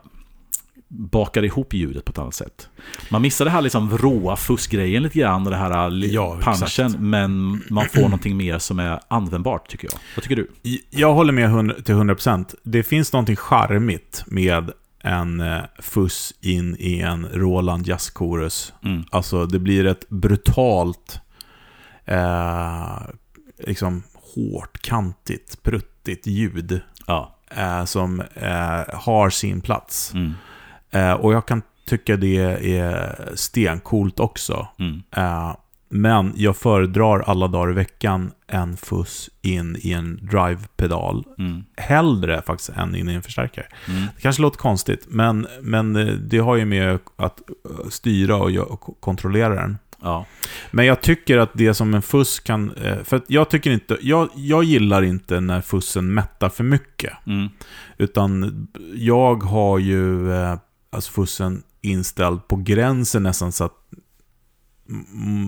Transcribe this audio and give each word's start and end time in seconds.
bakar 0.87 1.43
ihop 1.45 1.73
ljudet 1.73 2.05
på 2.05 2.11
ett 2.11 2.17
annat 2.19 2.35
sätt. 2.35 2.69
Man 3.11 3.21
missar 3.21 3.45
det 3.45 3.51
här 3.51 3.61
liksom 3.61 3.97
råa 3.97 4.35
fuskgrejen 4.35 5.03
lite 5.03 5.19
grann, 5.19 5.45
och 5.45 5.51
det 5.51 5.57
här 5.57 5.89
li- 5.89 6.13
Ja, 6.13 6.33
punchen, 6.43 6.63
exakt. 6.63 6.99
men 6.99 7.61
man 7.69 7.85
får 7.93 8.01
någonting 8.01 8.37
mer 8.37 8.59
som 8.59 8.79
är 8.79 8.99
användbart 9.07 9.67
tycker 9.69 9.87
jag. 9.91 9.99
Vad 10.15 10.23
tycker 10.23 10.35
du? 10.35 10.47
Jag 10.89 11.13
håller 11.13 11.33
med 11.33 11.85
till 11.85 11.95
100%. 11.95 12.55
Det 12.63 12.83
finns 12.83 13.13
någonting 13.13 13.35
charmigt 13.35 14.23
med 14.27 14.71
en 15.03 15.39
eh, 15.39 15.61
fuss 15.79 16.33
in 16.41 16.75
i 16.79 16.99
en 16.99 17.25
Roland 17.33 17.87
Jazz 17.87 18.11
Chorus. 18.15 18.73
Mm. 18.83 19.03
Alltså, 19.11 19.45
det 19.45 19.59
blir 19.59 19.85
ett 19.85 20.09
brutalt, 20.09 21.19
eh, 22.05 22.97
liksom 23.67 24.03
hårt, 24.35 24.81
kantigt, 24.81 25.63
pruttigt 25.63 26.27
ljud 26.27 26.81
Ja. 27.07 27.35
eh, 27.51 27.85
som 27.85 28.19
eh, 28.35 28.83
har 28.93 29.29
sin 29.29 29.61
plats. 29.61 30.13
Mm. 30.13 30.33
Eh, 30.91 31.13
och 31.13 31.33
jag 31.33 31.45
kan 31.45 31.61
tycka 31.85 32.17
det 32.17 32.37
är 32.77 33.15
stencoolt 33.35 34.19
också. 34.19 34.67
Mm. 34.79 35.03
Eh, 35.15 35.55
men 35.89 36.33
jag 36.35 36.57
föredrar 36.57 37.19
alla 37.19 37.47
dagar 37.47 37.71
i 37.71 37.73
veckan 37.73 38.31
en 38.47 38.77
fuss 38.77 39.29
in 39.41 39.77
i 39.79 39.93
en 39.93 40.19
drive-pedal. 40.21 41.23
Mm. 41.37 41.63
Hellre 41.77 42.41
faktiskt 42.41 42.69
än 42.69 42.95
in 42.95 43.09
i 43.09 43.13
en 43.13 43.21
förstärkare. 43.21 43.65
Mm. 43.87 44.01
Det 44.15 44.21
kanske 44.21 44.41
låter 44.41 44.57
konstigt, 44.57 45.05
men, 45.09 45.47
men 45.61 45.95
eh, 45.95 46.05
det 46.13 46.37
har 46.37 46.55
ju 46.55 46.65
med 46.65 46.99
att 47.15 47.41
eh, 47.49 47.89
styra 47.89 48.35
och, 48.35 49.01
kontrollera 49.01 49.55
den. 49.55 49.77
Ja. 50.01 50.25
Men 50.71 50.85
jag 50.85 51.01
tycker 51.01 51.37
att 51.37 51.49
det 51.53 51.73
som 51.73 51.93
en 51.93 52.01
fuss 52.01 52.39
kan... 52.39 52.71
eh, 52.71 53.03
För 53.03 53.21
jag 53.27 53.49
tycker 53.49 53.71
inte... 53.71 53.97
Jag, 54.01 54.29
jag 54.35 54.63
gillar 54.63 55.01
inte 55.01 55.39
när 55.39 55.61
fussen 55.61 56.13
mättar 56.13 56.49
för 56.49 56.63
mycket. 56.63 57.13
Mm. 57.25 57.49
Utan 57.97 58.67
jag 58.95 59.43
har 59.43 59.79
ju 59.79 60.29
alltså 60.97 61.11
fussen 61.11 61.63
inställd 61.81 62.47
på 62.47 62.55
gränsen 62.55 63.23
nästan 63.23 63.51
så 63.51 63.63
att 63.63 63.73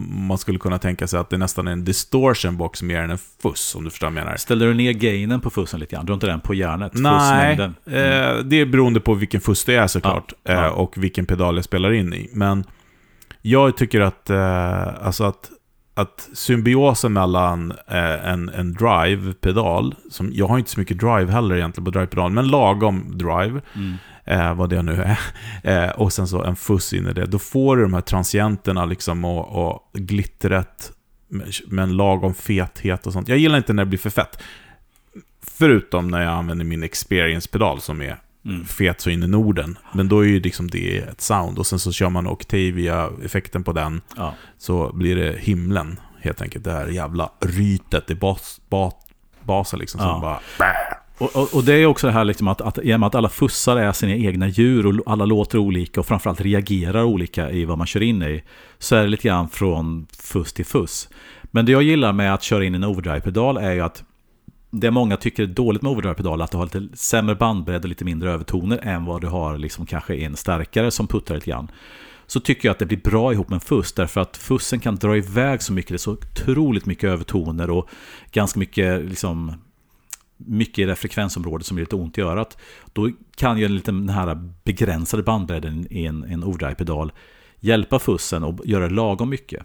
man 0.09 0.37
skulle 0.37 0.59
kunna 0.59 0.77
tänka 0.77 1.07
sig 1.07 1.19
att 1.19 1.29
det 1.29 1.37
nästan 1.37 1.67
är 1.67 1.71
en 1.71 1.85
distortion 1.85 2.57
box 2.57 2.81
mer 2.81 2.99
än 3.01 3.09
en 3.09 3.17
fuss, 3.41 3.75
om 3.75 3.83
du 3.83 3.89
förstår 3.89 4.07
vad 4.07 4.17
jag 4.17 4.25
menar. 4.25 4.37
Ställer 4.37 4.67
du 4.67 4.73
ner 4.73 4.91
gainen 4.93 5.41
på 5.41 5.49
fussen 5.49 5.79
lite 5.79 5.95
grann? 5.95 6.05
Du 6.05 6.11
har 6.11 6.15
inte 6.15 6.27
den 6.27 6.39
på 6.39 6.53
järnet? 6.53 6.91
Nej, 6.95 7.19
Fussmängden? 7.19 7.75
Mm. 7.85 8.37
eh, 8.37 8.43
det 8.43 8.55
är 8.61 8.65
beroende 8.65 8.99
på 8.99 9.13
vilken 9.13 9.41
fuss 9.41 9.65
det 9.65 9.75
är 9.75 9.87
såklart. 9.87 10.33
Ja, 10.43 10.53
ja. 10.53 10.65
Eh, 10.65 10.71
och 10.71 10.97
vilken 10.97 11.25
pedal 11.25 11.55
jag 11.55 11.65
spelar 11.65 11.91
in 11.91 12.13
i. 12.13 12.29
Men 12.33 12.63
jag 13.41 13.77
tycker 13.77 14.01
att, 14.01 14.29
eh, 14.29 15.05
alltså 15.05 15.23
att, 15.23 15.49
att 15.93 16.29
symbiosen 16.33 17.13
mellan 17.13 17.71
eh, 17.87 18.29
en, 18.29 18.49
en 18.49 18.73
drive-pedal, 18.73 19.95
som 20.09 20.31
jag 20.33 20.47
har 20.47 20.57
inte 20.57 20.71
så 20.71 20.79
mycket 20.79 20.99
drive 20.99 21.31
heller 21.31 21.55
egentligen 21.55 21.85
på 21.85 21.91
drive-pedal, 21.91 22.31
men 22.31 22.47
lagom 22.47 23.17
drive, 23.17 23.61
Mm. 23.75 23.93
Eh, 24.29 24.53
vad 24.53 24.69
det 24.69 24.81
nu 24.81 25.03
är, 25.63 25.83
eh, 25.85 25.89
och 25.89 26.13
sen 26.13 26.27
så 26.27 26.43
en 26.43 26.55
fuss 26.55 26.93
in 26.93 27.07
i 27.07 27.13
det, 27.13 27.25
då 27.25 27.39
får 27.39 27.75
du 27.77 27.81
de 27.83 27.93
här 27.93 28.01
transienterna 28.01 28.85
liksom 28.85 29.25
och, 29.25 29.65
och 29.67 29.89
glittret 29.93 30.91
med, 31.67 31.83
en 31.83 31.97
lagom 31.97 32.33
fethet 32.33 33.07
och 33.07 33.13
sånt. 33.13 33.27
Jag 33.27 33.37
gillar 33.37 33.57
inte 33.57 33.73
när 33.73 33.85
det 33.85 33.89
blir 33.89 33.99
för 33.99 34.09
fett. 34.09 34.41
Förutom 35.41 36.07
när 36.07 36.21
jag 36.21 36.31
använder 36.33 36.65
min 36.65 36.83
experience-pedal 36.83 37.81
som 37.81 38.01
är 38.01 38.17
Mm. 38.45 38.65
fet 38.65 39.01
så 39.01 39.09
in 39.09 39.23
i 39.23 39.27
Norden. 39.27 39.77
Men 39.93 40.07
då 40.09 40.19
är 40.19 40.27
ju 40.27 40.39
liksom 40.39 40.69
det 40.69 40.97
ett 40.97 41.21
sound. 41.21 41.59
Och 41.59 41.67
sen 41.67 41.79
så 41.79 41.91
kör 41.91 42.09
man 42.09 42.27
Octavia-effekten 42.27 43.63
på 43.63 43.71
den. 43.71 44.01
Ja. 44.17 44.33
Så 44.57 44.91
blir 44.93 45.15
det 45.15 45.39
himlen, 45.39 45.99
helt 46.21 46.41
enkelt. 46.41 46.63
Det 46.65 46.71
här 46.71 46.87
jävla 46.87 47.31
rytet 47.39 48.11
i 48.11 48.15
bas, 48.15 48.61
bas, 48.69 48.93
basen 49.43 49.79
liksom. 49.79 49.99
Som 49.99 50.09
Ja. 50.09 50.19
bara... 50.57 50.65
Och, 51.19 51.35
och, 51.35 51.55
och 51.55 51.63
det 51.63 51.73
är 51.73 51.85
också 51.85 52.07
det 52.07 52.13
här 52.13 52.23
liksom 52.23 52.47
att, 52.47 52.61
att, 52.61 52.77
i 52.77 52.95
och 52.95 52.99
med 52.99 53.07
att 53.07 53.15
alla 53.15 53.29
fussar 53.29 53.77
är 53.77 53.91
sina 53.91 54.15
egna 54.15 54.47
djur 54.47 54.85
och 54.87 55.11
alla 55.11 55.25
låter 55.25 55.57
olika 55.57 55.99
och 55.99 56.05
framförallt 56.05 56.41
reagerar 56.41 57.03
olika 57.03 57.51
i 57.51 57.65
vad 57.65 57.77
man 57.77 57.87
kör 57.87 58.03
in 58.03 58.23
i. 58.23 58.43
Så 58.77 58.95
är 58.95 59.01
det 59.01 59.07
lite 59.07 59.27
grann 59.27 59.49
från 59.49 60.07
fuss 60.19 60.53
till 60.53 60.65
fuss. 60.65 61.09
Men 61.43 61.65
det 61.65 61.71
jag 61.71 61.83
gillar 61.83 62.13
med 62.13 62.33
att 62.33 62.43
köra 62.43 62.65
in 62.65 62.75
en 62.75 62.83
overdrive-pedal 62.83 63.57
är 63.57 63.73
ju 63.73 63.81
att 63.81 64.03
det 64.71 64.91
många 64.91 65.17
tycker 65.17 65.43
är 65.43 65.47
dåligt 65.47 65.81
med 65.81 65.91
overdrive-pedal 65.91 66.41
att 66.41 66.51
du 66.51 66.57
har 66.57 66.65
lite 66.65 66.97
sämre 66.97 67.35
bandbredd 67.35 67.83
och 67.83 67.89
lite 67.89 68.05
mindre 68.05 68.31
övertoner 68.31 68.79
än 68.83 69.05
vad 69.05 69.21
du 69.21 69.27
har 69.27 69.57
liksom 69.57 69.85
kanske 69.85 70.15
en 70.15 70.35
starkare 70.35 70.91
som 70.91 71.07
puttar 71.07 71.35
lite 71.35 71.49
grann. 71.49 71.71
Så 72.27 72.39
tycker 72.39 72.67
jag 72.67 72.73
att 72.73 72.79
det 72.79 72.85
blir 72.85 73.01
bra 73.01 73.33
ihop 73.33 73.49
med 73.49 73.55
en 73.55 73.61
fuss, 73.61 73.93
därför 73.93 74.21
att 74.21 74.37
fussen 74.37 74.79
kan 74.79 74.95
dra 74.95 75.17
iväg 75.17 75.61
så 75.61 75.73
mycket, 75.73 75.89
det 75.89 75.95
är 75.95 75.97
så 75.97 76.11
otroligt 76.11 76.85
mycket 76.85 77.09
övertoner 77.09 77.69
och 77.69 77.89
ganska 78.31 78.59
mycket 78.59 79.05
liksom 79.05 79.53
mycket 80.39 80.79
i 80.79 80.85
det 80.85 80.95
frekvensområdet 80.95 81.67
som 81.67 81.75
blir 81.75 81.85
lite 81.85 81.95
ont 81.95 82.17
i 82.17 82.21
örat. 82.21 82.57
Då 82.93 83.11
kan 83.37 83.57
ju 83.57 83.65
en 83.65 83.75
liten, 83.75 84.07
den 84.07 84.15
här 84.15 84.51
begränsade 84.63 85.23
bandbredden 85.23 85.87
i 85.89 86.05
en, 86.05 86.23
en 86.23 86.43
overdrive-pedal 86.43 87.11
hjälpa 87.59 87.99
fussen 87.99 88.43
och 88.43 88.59
göra 88.65 88.87
lagom 88.87 89.29
mycket. 89.29 89.63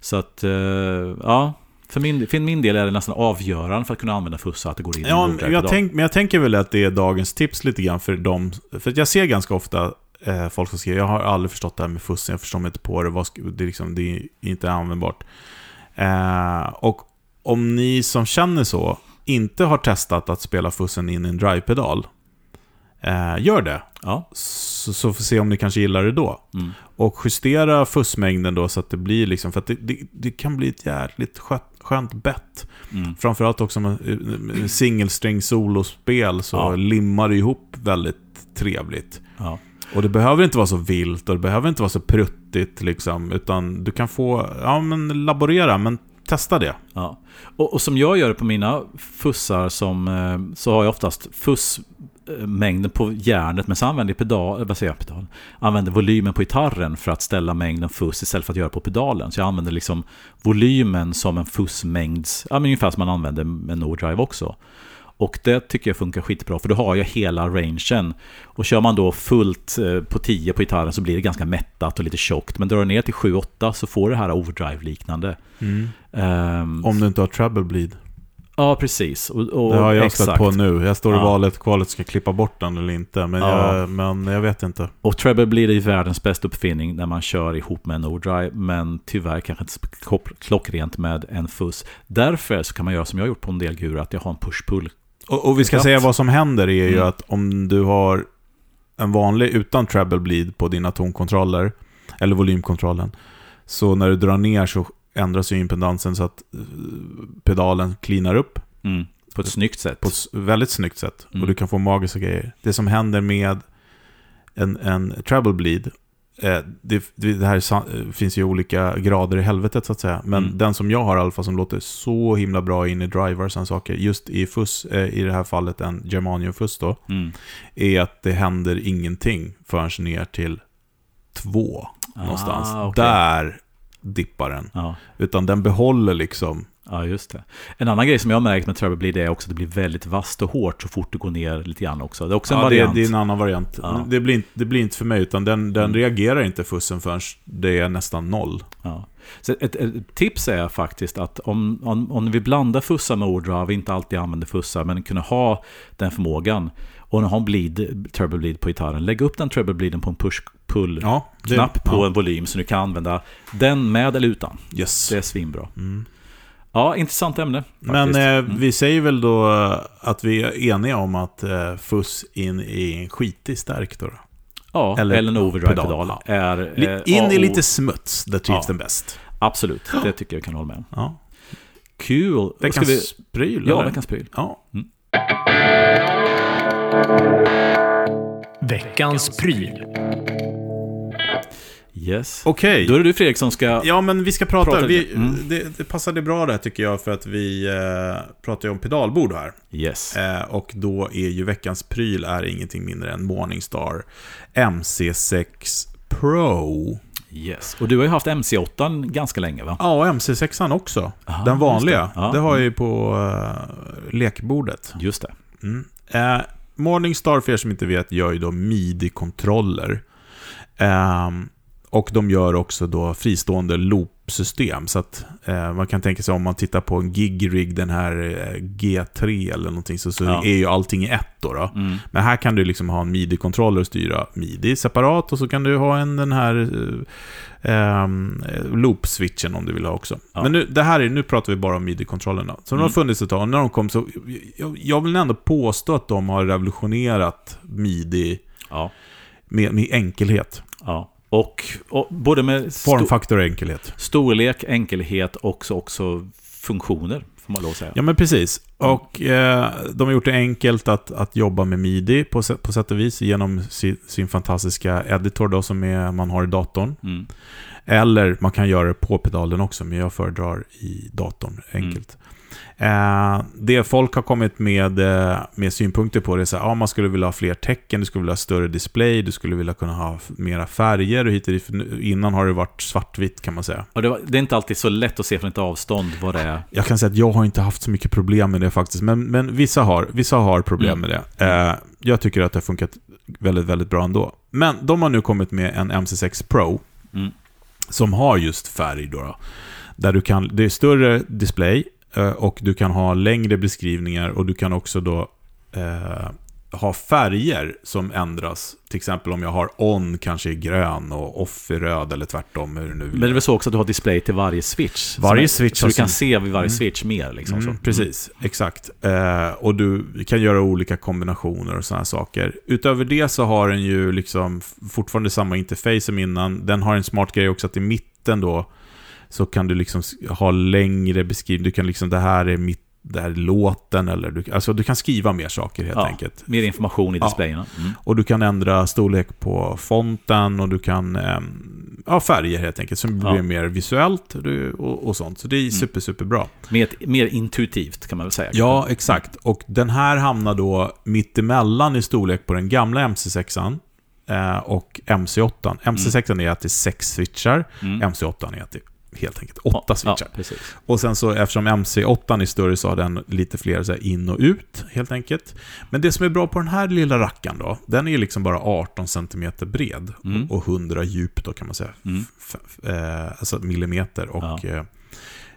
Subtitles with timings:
[0.00, 1.52] Så att, eh, ja,
[1.88, 4.76] för min, för min del är det nästan avgörande för att kunna använda fussa att
[4.76, 6.90] det går in Ja, i en jag, tänk, men jag tänker väl att det är
[6.90, 8.52] dagens tips lite grann för dem.
[8.80, 11.88] För jag ser ganska ofta eh, folk som skriver, jag har aldrig förstått det här
[11.88, 14.70] med fussen, jag förstår mig inte på det, vad, det, är liksom, det är inte
[14.70, 15.24] användbart.
[15.94, 17.00] Eh, och
[17.42, 22.06] om ni som känner så inte har testat att spela fussen in i en drive-pedal,
[23.00, 23.82] eh, gör det.
[24.02, 26.40] Ja, Så, så får vi se om ni kanske gillar det då.
[26.54, 26.70] mm.
[26.96, 30.56] Och justera fussmängden då så att det blir liksom, för att det, det, det kan
[30.56, 32.66] bli ett jävligt skönt, skönt bett.
[32.92, 33.14] Mm.
[33.16, 33.92] Framförallt också med
[34.60, 36.76] eh, singelsträng solospel så Ja.
[36.76, 38.16] limmar det ihop väldigt
[38.54, 39.20] trevligt.
[39.38, 39.58] ja.
[39.94, 43.32] Och det behöver inte vara så vilt och det behöver inte vara så pruttigt liksom,
[43.32, 46.74] utan du kan få, ja men laborera, men testa det.
[46.92, 47.18] Ja.
[47.56, 51.28] Och, och som jag gör det på mina fussar som, eh, så har jag oftast
[51.32, 55.26] fussmängden eh, på järnet men så använder jag pedal, eh, vad säger jag, pedal,
[55.58, 59.32] använder volymen på gitarren för att ställa mängden fuss istället för att göra på pedalen.
[59.32, 60.02] Så jag använder liksom
[60.42, 64.56] volymen som en fussmängds, ja men ungefär som man använder med no drive också.
[65.16, 68.14] Och det tycker jag funkar skitbra för då har jag hela rangen.
[68.44, 71.98] Och kör man då fullt eh, på 10 på gitarren så blir det ganska mättat
[71.98, 72.58] och lite tjockt.
[72.58, 75.36] Men drar du ner till 7-8 så får du det här overdrive-liknande.
[76.12, 77.96] Ehm, Om du inte har treble bleed.
[78.56, 79.30] Ja, precis.
[79.30, 80.22] Och, och Det har jag exakt.
[80.22, 80.84] stött på nu.
[80.86, 81.24] Jag står i Ja.
[81.24, 83.26] valet, kvalet ska klippa bort den eller inte.
[83.26, 83.76] Men, Ja.
[83.76, 84.88] jag, men jag vet inte.
[85.00, 88.98] Och treble blir det världens bästa uppfinning när man kör ihop med en overdrive, men
[89.06, 91.84] tyvärr kanske inte klockrent med en fuss.
[92.06, 94.20] Därför så kan man göra som jag har gjort på en del gurer, att jag
[94.20, 94.88] har en push-pull.
[95.28, 97.08] Och, och vi ska säga vad som händer är ju Mm.
[97.08, 98.24] att om du har
[98.96, 101.72] en vanlig utan treble bleed på dina tonkontroller,
[102.20, 103.12] eller volymkontrollen,
[103.66, 106.60] så när du drar ner så ändras ju impedansen så att eh,
[107.44, 109.04] pedalen cleanar upp Mm.
[109.34, 110.00] På ett snyggt sätt.
[110.00, 111.26] på ett väldigt snyggt sätt.
[111.30, 111.42] Mm.
[111.42, 112.52] Och du kan få magiska grejer.
[112.62, 113.58] Det som händer med
[114.54, 115.90] en, en treble bleed,
[116.82, 120.22] det, det, det här eh, finns ju olika grader i helvetet så att säga.
[120.24, 120.58] Men Mm.
[120.58, 123.44] den som jag har i alla fall som låter så himla bra in i driver
[123.44, 127.32] och saker, just i fuss, eh, i det här fallet en germanium-fuss då, Mm.
[127.74, 130.60] är att det händer ingenting förrän ner till
[131.32, 132.68] två någonstans.
[132.72, 133.04] Ah, okej.
[133.04, 133.60] Där
[134.00, 134.70] dippar den.
[134.74, 134.94] Ja.
[135.18, 137.44] Utan den behåller liksom ja, just det.
[137.78, 139.54] En annan grej som jag har märkt med treble blir det är också att det
[139.54, 142.26] blir väldigt vasst och hårt så fort du går ner lite grann också.
[142.28, 142.94] Det är också en Ja, det, variant.
[142.94, 143.78] det är en annan variant.
[143.82, 144.04] Ja.
[144.08, 145.94] Det, blir inte, det blir inte för mig, utan den, den Mm.
[145.96, 148.62] reagerar inte fussen förrän det är nästan noll.
[148.82, 149.06] Ja.
[149.40, 153.74] Så ett, ett tips är faktiskt att om, om, om vi blandar fussar med overdrive,
[153.74, 155.64] inte alltid använder fussar, men kunna ha
[155.96, 156.70] den förmågan.
[156.98, 160.16] Och ha en bleed, treble bleed på gitarren, lägg upp den treble bleeden på en
[160.16, 161.02] push-pull-knapp
[161.48, 162.06] Ja, det- på ja.
[162.06, 163.22] en volym så du kan använda
[163.52, 164.58] den med eller utan.
[164.76, 165.08] Yes.
[165.08, 165.68] Det är svinbra.
[165.76, 166.04] Mm.
[166.74, 167.64] Ja, intressant ämne.
[167.80, 168.18] Men faktiskt.
[168.18, 168.58] eh, Mm.
[168.58, 173.02] vi säger väl då eh, att vi är eniga om att eh, fuss in i
[173.02, 174.06] en skitig stärk då.
[174.06, 174.12] då.
[174.72, 176.88] ja, eller eller, en overdrive-pedal pedal, är...
[176.94, 178.64] Eh, In i lite smuts, där trivs Ja.
[178.66, 179.18] den bäst.
[179.38, 180.84] Absolut, det tycker jag kan hålla med om.
[180.96, 181.20] Ja.
[181.96, 182.50] Kul!
[182.60, 183.00] Veckans vi...
[183.32, 184.26] pryl, Ja, veckans pryl.
[184.36, 184.60] Ja.
[188.60, 189.84] Veckans pryl.
[192.04, 192.42] Yes.
[192.44, 192.86] Okej.
[192.86, 193.80] Då är det du Fredrik som ska...
[193.84, 194.70] Ja, men vi ska prata.
[194.70, 195.12] Prata vi.
[195.14, 195.36] Mm.
[195.48, 199.32] det, det passade bra där tycker jag, för att vi eh, pratar ju om pedalbord
[199.32, 199.52] här.
[199.72, 200.16] Yes.
[200.16, 204.02] Eh, och då är ju veckans pryl är ingenting mindre än Morningstar
[204.54, 205.46] MC6
[206.08, 206.98] Pro.
[207.30, 207.76] yes.
[207.80, 209.76] Och du har ju haft MC8 ganska länge va?
[209.78, 211.12] Ja, och MC6 också.
[211.26, 212.00] Aha, Den vanliga.
[212.00, 212.10] det.
[212.14, 212.30] Ja.
[212.32, 214.94] Det har jag ju på eh, lekbordet.
[215.00, 215.32] Just det.
[215.62, 215.84] Mm.
[216.08, 216.42] Eh,
[216.74, 220.02] Morningstar, för er som inte vet, gör ju då midi-kontroller.
[220.76, 221.48] Ehm,
[221.94, 224.86] och de gör också då fristående loop-system.
[224.86, 228.12] Så att eh, man kan tänka sig om man tittar på en gig-rig, den här
[228.16, 230.44] eh, G3 eller någonting, så, så Ja.
[230.44, 231.52] är ju allting i ett då.
[231.52, 231.70] då.
[231.74, 231.96] Mm.
[232.10, 235.62] Men här kan du liksom ha en midi-kontroller och styra midi separat och så kan
[235.62, 236.68] du ha en den här
[237.62, 240.18] eh, ehm, loop-switchen om du vill ha också.
[240.34, 240.42] Ja.
[240.42, 242.56] Men nu, det här är, nu pratar vi bara om midi-kontrollerna.
[242.64, 242.92] Så de har Mm.
[242.92, 244.06] funnits ett tag och när de kom så,
[244.56, 248.38] jag, jag vill ändå påstå att de har revolutionerat midi
[248.70, 248.90] Ja.
[249.48, 250.62] med, med enkelhet.
[250.86, 251.10] ja.
[251.34, 253.92] Och, och både med Formfaktor och enkelhet.
[253.96, 257.92] storlek, enkelhet och också, också funktioner, får man lov att säga.
[257.94, 258.60] Ja, men precis.
[258.76, 262.90] Och eh, de har gjort det enkelt att, att jobba med midi på, på sätt
[262.90, 266.96] och vis genom sin, sin fantastiska editor då, som är, man har i datorn.
[267.02, 267.26] Mm.
[267.84, 272.18] Eller man kan göra det på pedalen också, men jag föredrar i datorn enkelt.
[272.76, 276.74] Eh, det folk har kommit med, eh, med synpunkter på det är så här, ja,
[276.74, 279.74] man skulle vilja ha fler tecken, du skulle vilja ha större display, du skulle vilja
[279.74, 281.24] kunna ha mera färger.
[281.26, 281.62] Och hit och dit.
[281.62, 283.84] För Innan har det varit svartvitt kan man säga.
[283.94, 286.40] Det, var, det är inte alltid så lätt att se från ett avstånd vad det
[286.40, 286.62] är.
[286.70, 289.24] Jag kan säga att jag har inte haft så mycket problem med det faktiskt, men,
[289.24, 291.44] men vissa, har, vissa har problem med det.
[291.46, 292.90] Eh, jag tycker att det har funkat
[293.38, 294.32] väldigt, väldigt bra ändå.
[294.50, 296.80] Men de har nu kommit med en MC6 Pro,
[297.14, 297.30] Mm.
[297.88, 299.18] som har just färg då.
[299.18, 299.36] då
[299.96, 301.84] där du kan, det är större display
[302.22, 305.28] och du kan ha längre beskrivningar och du kan också då
[305.72, 306.28] eh,
[306.72, 308.76] ha färger som ändras.
[308.90, 312.76] Till exempel om jag har on kanske i grön och off i röd eller tvärtom.
[312.76, 314.62] Hur du nu Men det är väl så också att du har display till varje
[314.62, 315.18] switch?
[315.18, 316.70] Varje så, switch Så du kan se vid varje Mm.
[316.70, 317.58] switch mer liksom.
[317.58, 318.90] Mm, precis, exakt.
[319.00, 322.52] Eh, och du kan göra olika kombinationer och sådana saker.
[322.66, 324.60] Utöver det så har den ju liksom
[324.90, 326.66] fortfarande samma interface som innan.
[326.66, 328.66] Den har en smart grej också att i mitten då
[329.34, 331.64] så kan du liksom ha längre beskrivning.
[331.64, 334.82] Du kan liksom, det här är mitt, det här är låten eller du, alltså du
[334.82, 336.06] kan skriva mer saker helt Ja.
[336.06, 336.42] enkelt.
[336.46, 337.24] Mer information i Ja.
[337.26, 337.66] displayerna.
[337.78, 337.90] Mm.
[338.04, 343.00] Och du kan ändra storlek på fonten och du kan, ehm, ja färger helt enkelt,
[343.00, 343.42] som blir Ja.
[343.42, 344.34] mer visuellt
[344.78, 345.38] och, och sånt.
[345.38, 346.48] Så det är super, super bra.
[346.68, 348.50] Mer, mer intuitivt kan man väl säga.
[348.52, 349.36] Ja, exakt.
[349.36, 353.78] Och den här hamnar då mittemellan i storlek på den gamla MC6an
[354.28, 355.76] eh, och MC8.
[355.82, 358.02] MC6an är att det är sex switchar, Mm.
[358.02, 358.82] MC8 är att det är
[359.18, 360.28] helt enkelt åtta switchar.
[360.36, 360.42] Ja.
[360.86, 364.38] Och sen så eftersom MC8 är större så har den lite fler så in och
[364.38, 365.54] ut, helt enkelt.
[365.90, 368.58] Men det som är bra på den här lilla rackaren då, den är liksom bara
[368.58, 370.50] 18 cm bred Mm.
[370.50, 371.90] och 100 djup då kan man säga.
[372.04, 372.24] Mm.
[372.82, 374.84] Eh, alltså millimeter och Ja.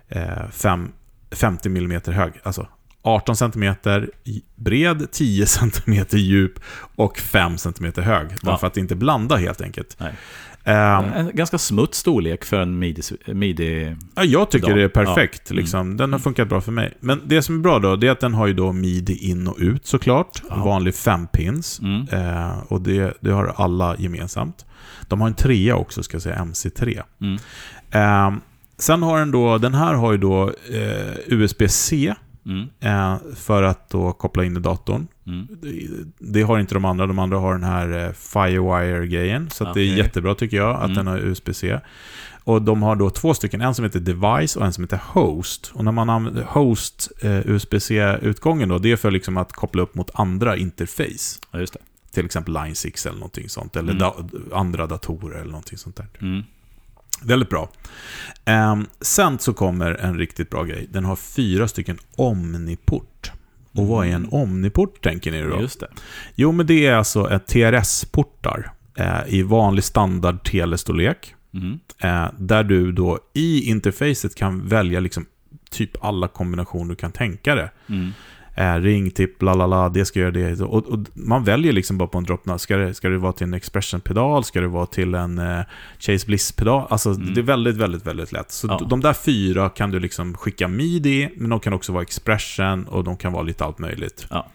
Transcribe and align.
eh, 0.09 0.23
eh, 0.23 0.49
fem, 0.51 0.91
50 1.31 1.69
millimeter 1.69 2.11
hög. 2.11 2.33
Alltså 2.43 2.67
18 3.01 3.35
cm 3.35 3.75
bred, 4.55 5.07
10 5.11 5.45
cm 5.47 6.05
djup 6.11 6.59
och 6.95 7.17
5 7.19 7.57
cm 7.57 7.91
hög. 7.95 8.27
Ja. 8.41 8.57
för 8.57 8.67
att 8.67 8.77
inte 8.77 8.95
blanda 8.95 9.35
helt 9.35 9.61
enkelt. 9.61 9.97
Ehm, 10.67 11.05
En 11.15 11.31
ganska 11.35 11.57
smutt 11.57 11.95
storlek 11.95 12.45
för 12.45 12.59
en 12.59 12.79
midi... 12.79 13.01
midi 13.27 13.95
Ja, 14.15 14.23
jag 14.23 14.51
tycker 14.51 14.65
Pedal. 14.67 14.77
det 14.79 14.83
är 14.83 14.89
perfekt. 15.05 15.41
Ja. 15.45 15.51
Mm. 15.53 15.61
Liksom. 15.61 15.97
Den 15.97 16.11
har 16.13 16.19
funkat 16.19 16.49
bra 16.49 16.61
för 16.61 16.71
mig. 16.71 16.93
Men 16.99 17.21
det 17.25 17.41
som 17.41 17.55
är 17.55 17.59
bra 17.59 17.79
då, 17.79 17.95
det 17.95 18.07
är 18.07 18.11
att 18.11 18.19
den 18.19 18.33
har 18.33 18.47
ju 18.47 18.53
då 18.53 18.73
midi 18.73 19.29
in 19.29 19.47
och 19.47 19.55
ut 19.59 19.85
såklart. 19.85 20.41
Ja. 20.49 20.55
Vanlig 20.55 20.93
5-pins. 20.93 21.79
mm. 21.81 22.07
Eh, 22.11 22.57
och 22.67 22.81
det, 22.81 23.17
det 23.19 23.31
har 23.31 23.53
alla 23.55 23.95
gemensamt. 23.97 24.65
De 25.07 25.21
har 25.21 25.27
en 25.27 25.33
trea 25.33 25.75
också, 25.75 26.03
ska 26.03 26.15
jag 26.15 26.21
säga, 26.21 26.35
MC3. 26.35 27.01
Mm. 27.21 27.37
Eh, 27.91 28.39
sen 28.77 29.03
har 29.03 29.19
den 29.19 29.31
då, 29.31 29.57
den 29.57 29.73
här 29.73 29.93
har 29.93 30.11
ju 30.11 30.17
då 30.17 30.43
eh, 30.73 31.13
USB-C 31.27 32.13
Mm. 32.45 32.67
eh, 32.79 33.17
för 33.35 33.63
att 33.63 33.89
då 33.89 34.11
koppla 34.11 34.43
in 34.45 34.57
i 34.57 34.59
datorn. 34.59 35.07
Mm. 35.27 35.47
Det, 35.61 35.87
det 36.19 36.41
har 36.41 36.59
inte 36.59 36.73
de 36.73 36.85
andra. 36.85 37.07
De 37.07 37.19
andra 37.19 37.37
har 37.37 37.53
den 37.53 37.63
här 37.63 38.05
eh, 38.05 38.11
Firewire-grejen. 38.13 39.49
Så 39.49 39.63
att 39.67 39.73
det 39.73 39.81
är 39.81 39.85
jättebra 39.97 40.35
tycker 40.35 40.57
jag 40.57 40.75
att 40.75 40.83
Mm. 40.83 40.95
den 40.95 41.07
har 41.07 41.17
USB-C. 41.17 41.79
Och 42.43 42.61
de 42.61 42.83
har 42.83 42.95
då 42.95 43.09
två 43.09 43.33
stycken, 43.33 43.61
en 43.61 43.75
som 43.75 43.85
heter 43.85 43.99
Device 43.99 44.55
och 44.55 44.65
en 44.65 44.73
som 44.73 44.83
heter 44.83 44.99
Host. 45.07 45.71
Och 45.73 45.83
när 45.85 45.91
man 45.91 46.09
använder 46.09 46.43
Host, 46.43 47.11
eh, 47.21 47.47
USB-C-utgången 47.49 48.69
då, 48.69 48.77
det 48.79 48.91
är 48.91 48.95
för 48.95 49.11
liksom 49.11 49.37
att 49.37 49.53
koppla 49.53 49.81
upp 49.81 49.95
mot 49.95 50.09
andra 50.13 50.57
interface. 50.57 51.39
Ja, 51.51 51.59
just 51.59 51.73
det. 51.73 51.79
Till 52.11 52.25
exempel 52.25 52.53
Line 52.53 52.75
6 52.75 53.05
eller 53.05 53.17
någonting 53.17 53.49
sånt. 53.49 53.75
Eller 53.75 53.91
Mm. 53.93 53.99
da 53.99 54.15
andra 54.57 54.87
datorer 54.87 55.35
eller 55.39 55.51
någonting 55.51 55.77
sånt 55.77 55.95
där. 55.95 56.07
Mm. 56.21 56.43
Väldigt 57.23 57.49
bra. 57.49 57.69
Ehm, 58.45 58.85
sen 59.01 59.39
så 59.39 59.53
kommer 59.53 59.91
en 59.93 60.17
riktigt 60.17 60.49
bra 60.49 60.63
grej. 60.63 60.87
Den 60.91 61.05
har 61.05 61.15
fyra 61.15 61.67
stycken 61.67 61.97
Omniport. 62.15 63.31
Och 63.77 63.87
vad 63.87 64.07
är 64.07 64.11
en 64.11 64.27
Omniport 64.31 65.03
tänker 65.03 65.31
ni 65.31 65.41
då? 65.41 65.61
Just 65.61 65.79
det. 65.79 65.87
Jo, 66.35 66.51
men 66.51 66.67
det 66.67 66.85
är 66.85 66.93
alltså 66.93 67.31
ett 67.31 67.47
TRS-portar 67.47 68.71
eh, 68.97 69.19
i 69.27 69.41
vanlig 69.41 69.83
standard 69.83 70.43
telestorlek. 70.43 71.35
Mm. 71.53 71.79
Eh, 71.99 72.31
där 72.37 72.63
du 72.63 72.91
då 72.91 73.19
i 73.33 73.69
interfacet 73.69 74.35
kan 74.35 74.67
välja 74.67 74.99
liksom 74.99 75.25
typ 75.71 76.03
alla 76.05 76.27
kombinationer 76.27 76.89
du 76.89 76.95
kan 76.95 77.11
tänka 77.11 77.55
dig. 77.55 77.69
Mm. 77.89 78.11
Eh, 78.57 78.75
ring, 78.75 79.11
tipp, 79.11 79.41
la 79.41 79.53
la 79.53 79.65
la, 79.67 79.89
det 79.89 80.05
ska 80.05 80.19
göra 80.19 80.31
det. 80.31 80.61
Och, 80.61 80.85
och 80.87 80.99
man 81.13 81.43
väljer 81.43 81.73
liksom 81.73 81.97
bara 81.97 82.07
på 82.07 82.17
en 82.17 82.23
droppnad. 82.23 82.61
Ska 82.61 82.77
det, 82.77 82.93
ska 82.93 83.09
det 83.09 83.17
vara 83.17 83.33
till 83.33 83.43
en 83.47 83.53
expression-pedal? 83.53 84.43
Ska 84.43 84.61
det 84.61 84.67
vara 84.67 84.85
till 84.85 85.15
en 85.15 85.37
eh, 85.39 85.61
Chase 85.99 86.25
Bliss-pedal? 86.27 86.87
Alltså 86.89 87.09
Mm. 87.09 87.33
det 87.33 87.41
är 87.41 87.43
väldigt, 87.43 87.75
väldigt, 87.75 88.05
väldigt 88.05 88.31
lätt. 88.31 88.51
Så 88.51 88.67
Ja. 88.67 88.87
de 88.89 88.99
där 89.01 89.13
fyra 89.13 89.69
kan 89.69 89.91
du 89.91 89.99
liksom 89.99 90.33
skicka 90.37 90.67
midi, 90.67 91.29
men 91.35 91.49
de 91.49 91.59
kan 91.59 91.73
också 91.73 91.91
vara 91.91 92.01
expression 92.03 92.85
och 92.87 93.03
de 93.03 93.17
kan 93.17 93.33
vara 93.33 93.43
lite 93.43 93.65
allt 93.65 93.79
möjligt. 93.79 94.27
Ja. 94.29 94.47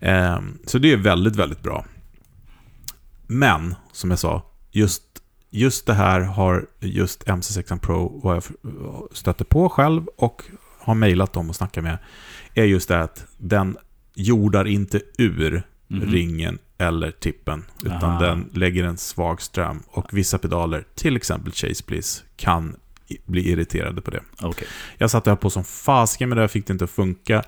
Eh, 0.00 0.38
så 0.66 0.78
det 0.78 0.92
är 0.92 0.96
väldigt, 0.96 1.36
väldigt 1.36 1.62
bra. 1.62 1.84
Men, 3.26 3.74
som 3.92 4.10
jag 4.10 4.18
sa, 4.18 4.42
just, 4.72 5.02
just 5.50 5.86
det 5.86 5.94
här 5.94 6.20
har 6.20 6.66
just 6.80 7.24
MC6 7.26 7.78
Pro, 7.80 8.20
vad 8.24 8.36
jag 8.36 8.42
stöter 9.12 9.44
på 9.44 9.68
själv 9.68 10.06
och 10.16 10.42
har 10.80 10.94
mejlat 10.94 11.32
dem 11.32 11.48
och 11.50 11.56
snackat 11.56 11.84
med, 11.84 11.98
är 12.56 12.64
just 12.64 12.88
det 12.88 13.00
att 13.02 13.26
den 13.38 13.76
jordar 14.14 14.66
inte 14.66 15.00
ur 15.18 15.62
Mhm. 15.88 16.00
ringen 16.12 16.58
eller 16.78 17.10
tippen, 17.10 17.64
utan 17.84 18.02
Aha. 18.04 18.20
den 18.20 18.50
lägger 18.54 18.84
en 18.84 18.96
svag 18.96 19.42
ström. 19.42 19.82
Och 19.88 20.06
vissa 20.12 20.38
pedaler, 20.38 20.84
till 20.94 21.16
exempel 21.16 21.52
Chase 21.52 21.84
Bliss, 21.86 22.24
kan 22.36 22.76
bli 23.26 23.50
irriterade 23.50 24.00
på 24.00 24.10
det. 24.10 24.20
Okej. 24.42 24.68
Jag 24.98 25.10
satte 25.10 25.30
här 25.30 25.36
på 25.36 25.50
som 25.50 25.64
fasken 25.64 26.28
med 26.28 26.38
det, 26.38 26.42
här, 26.42 26.48
fick 26.48 26.66
det 26.66 26.72
inte 26.72 26.84
att 26.84 26.90
funka. 26.90 27.42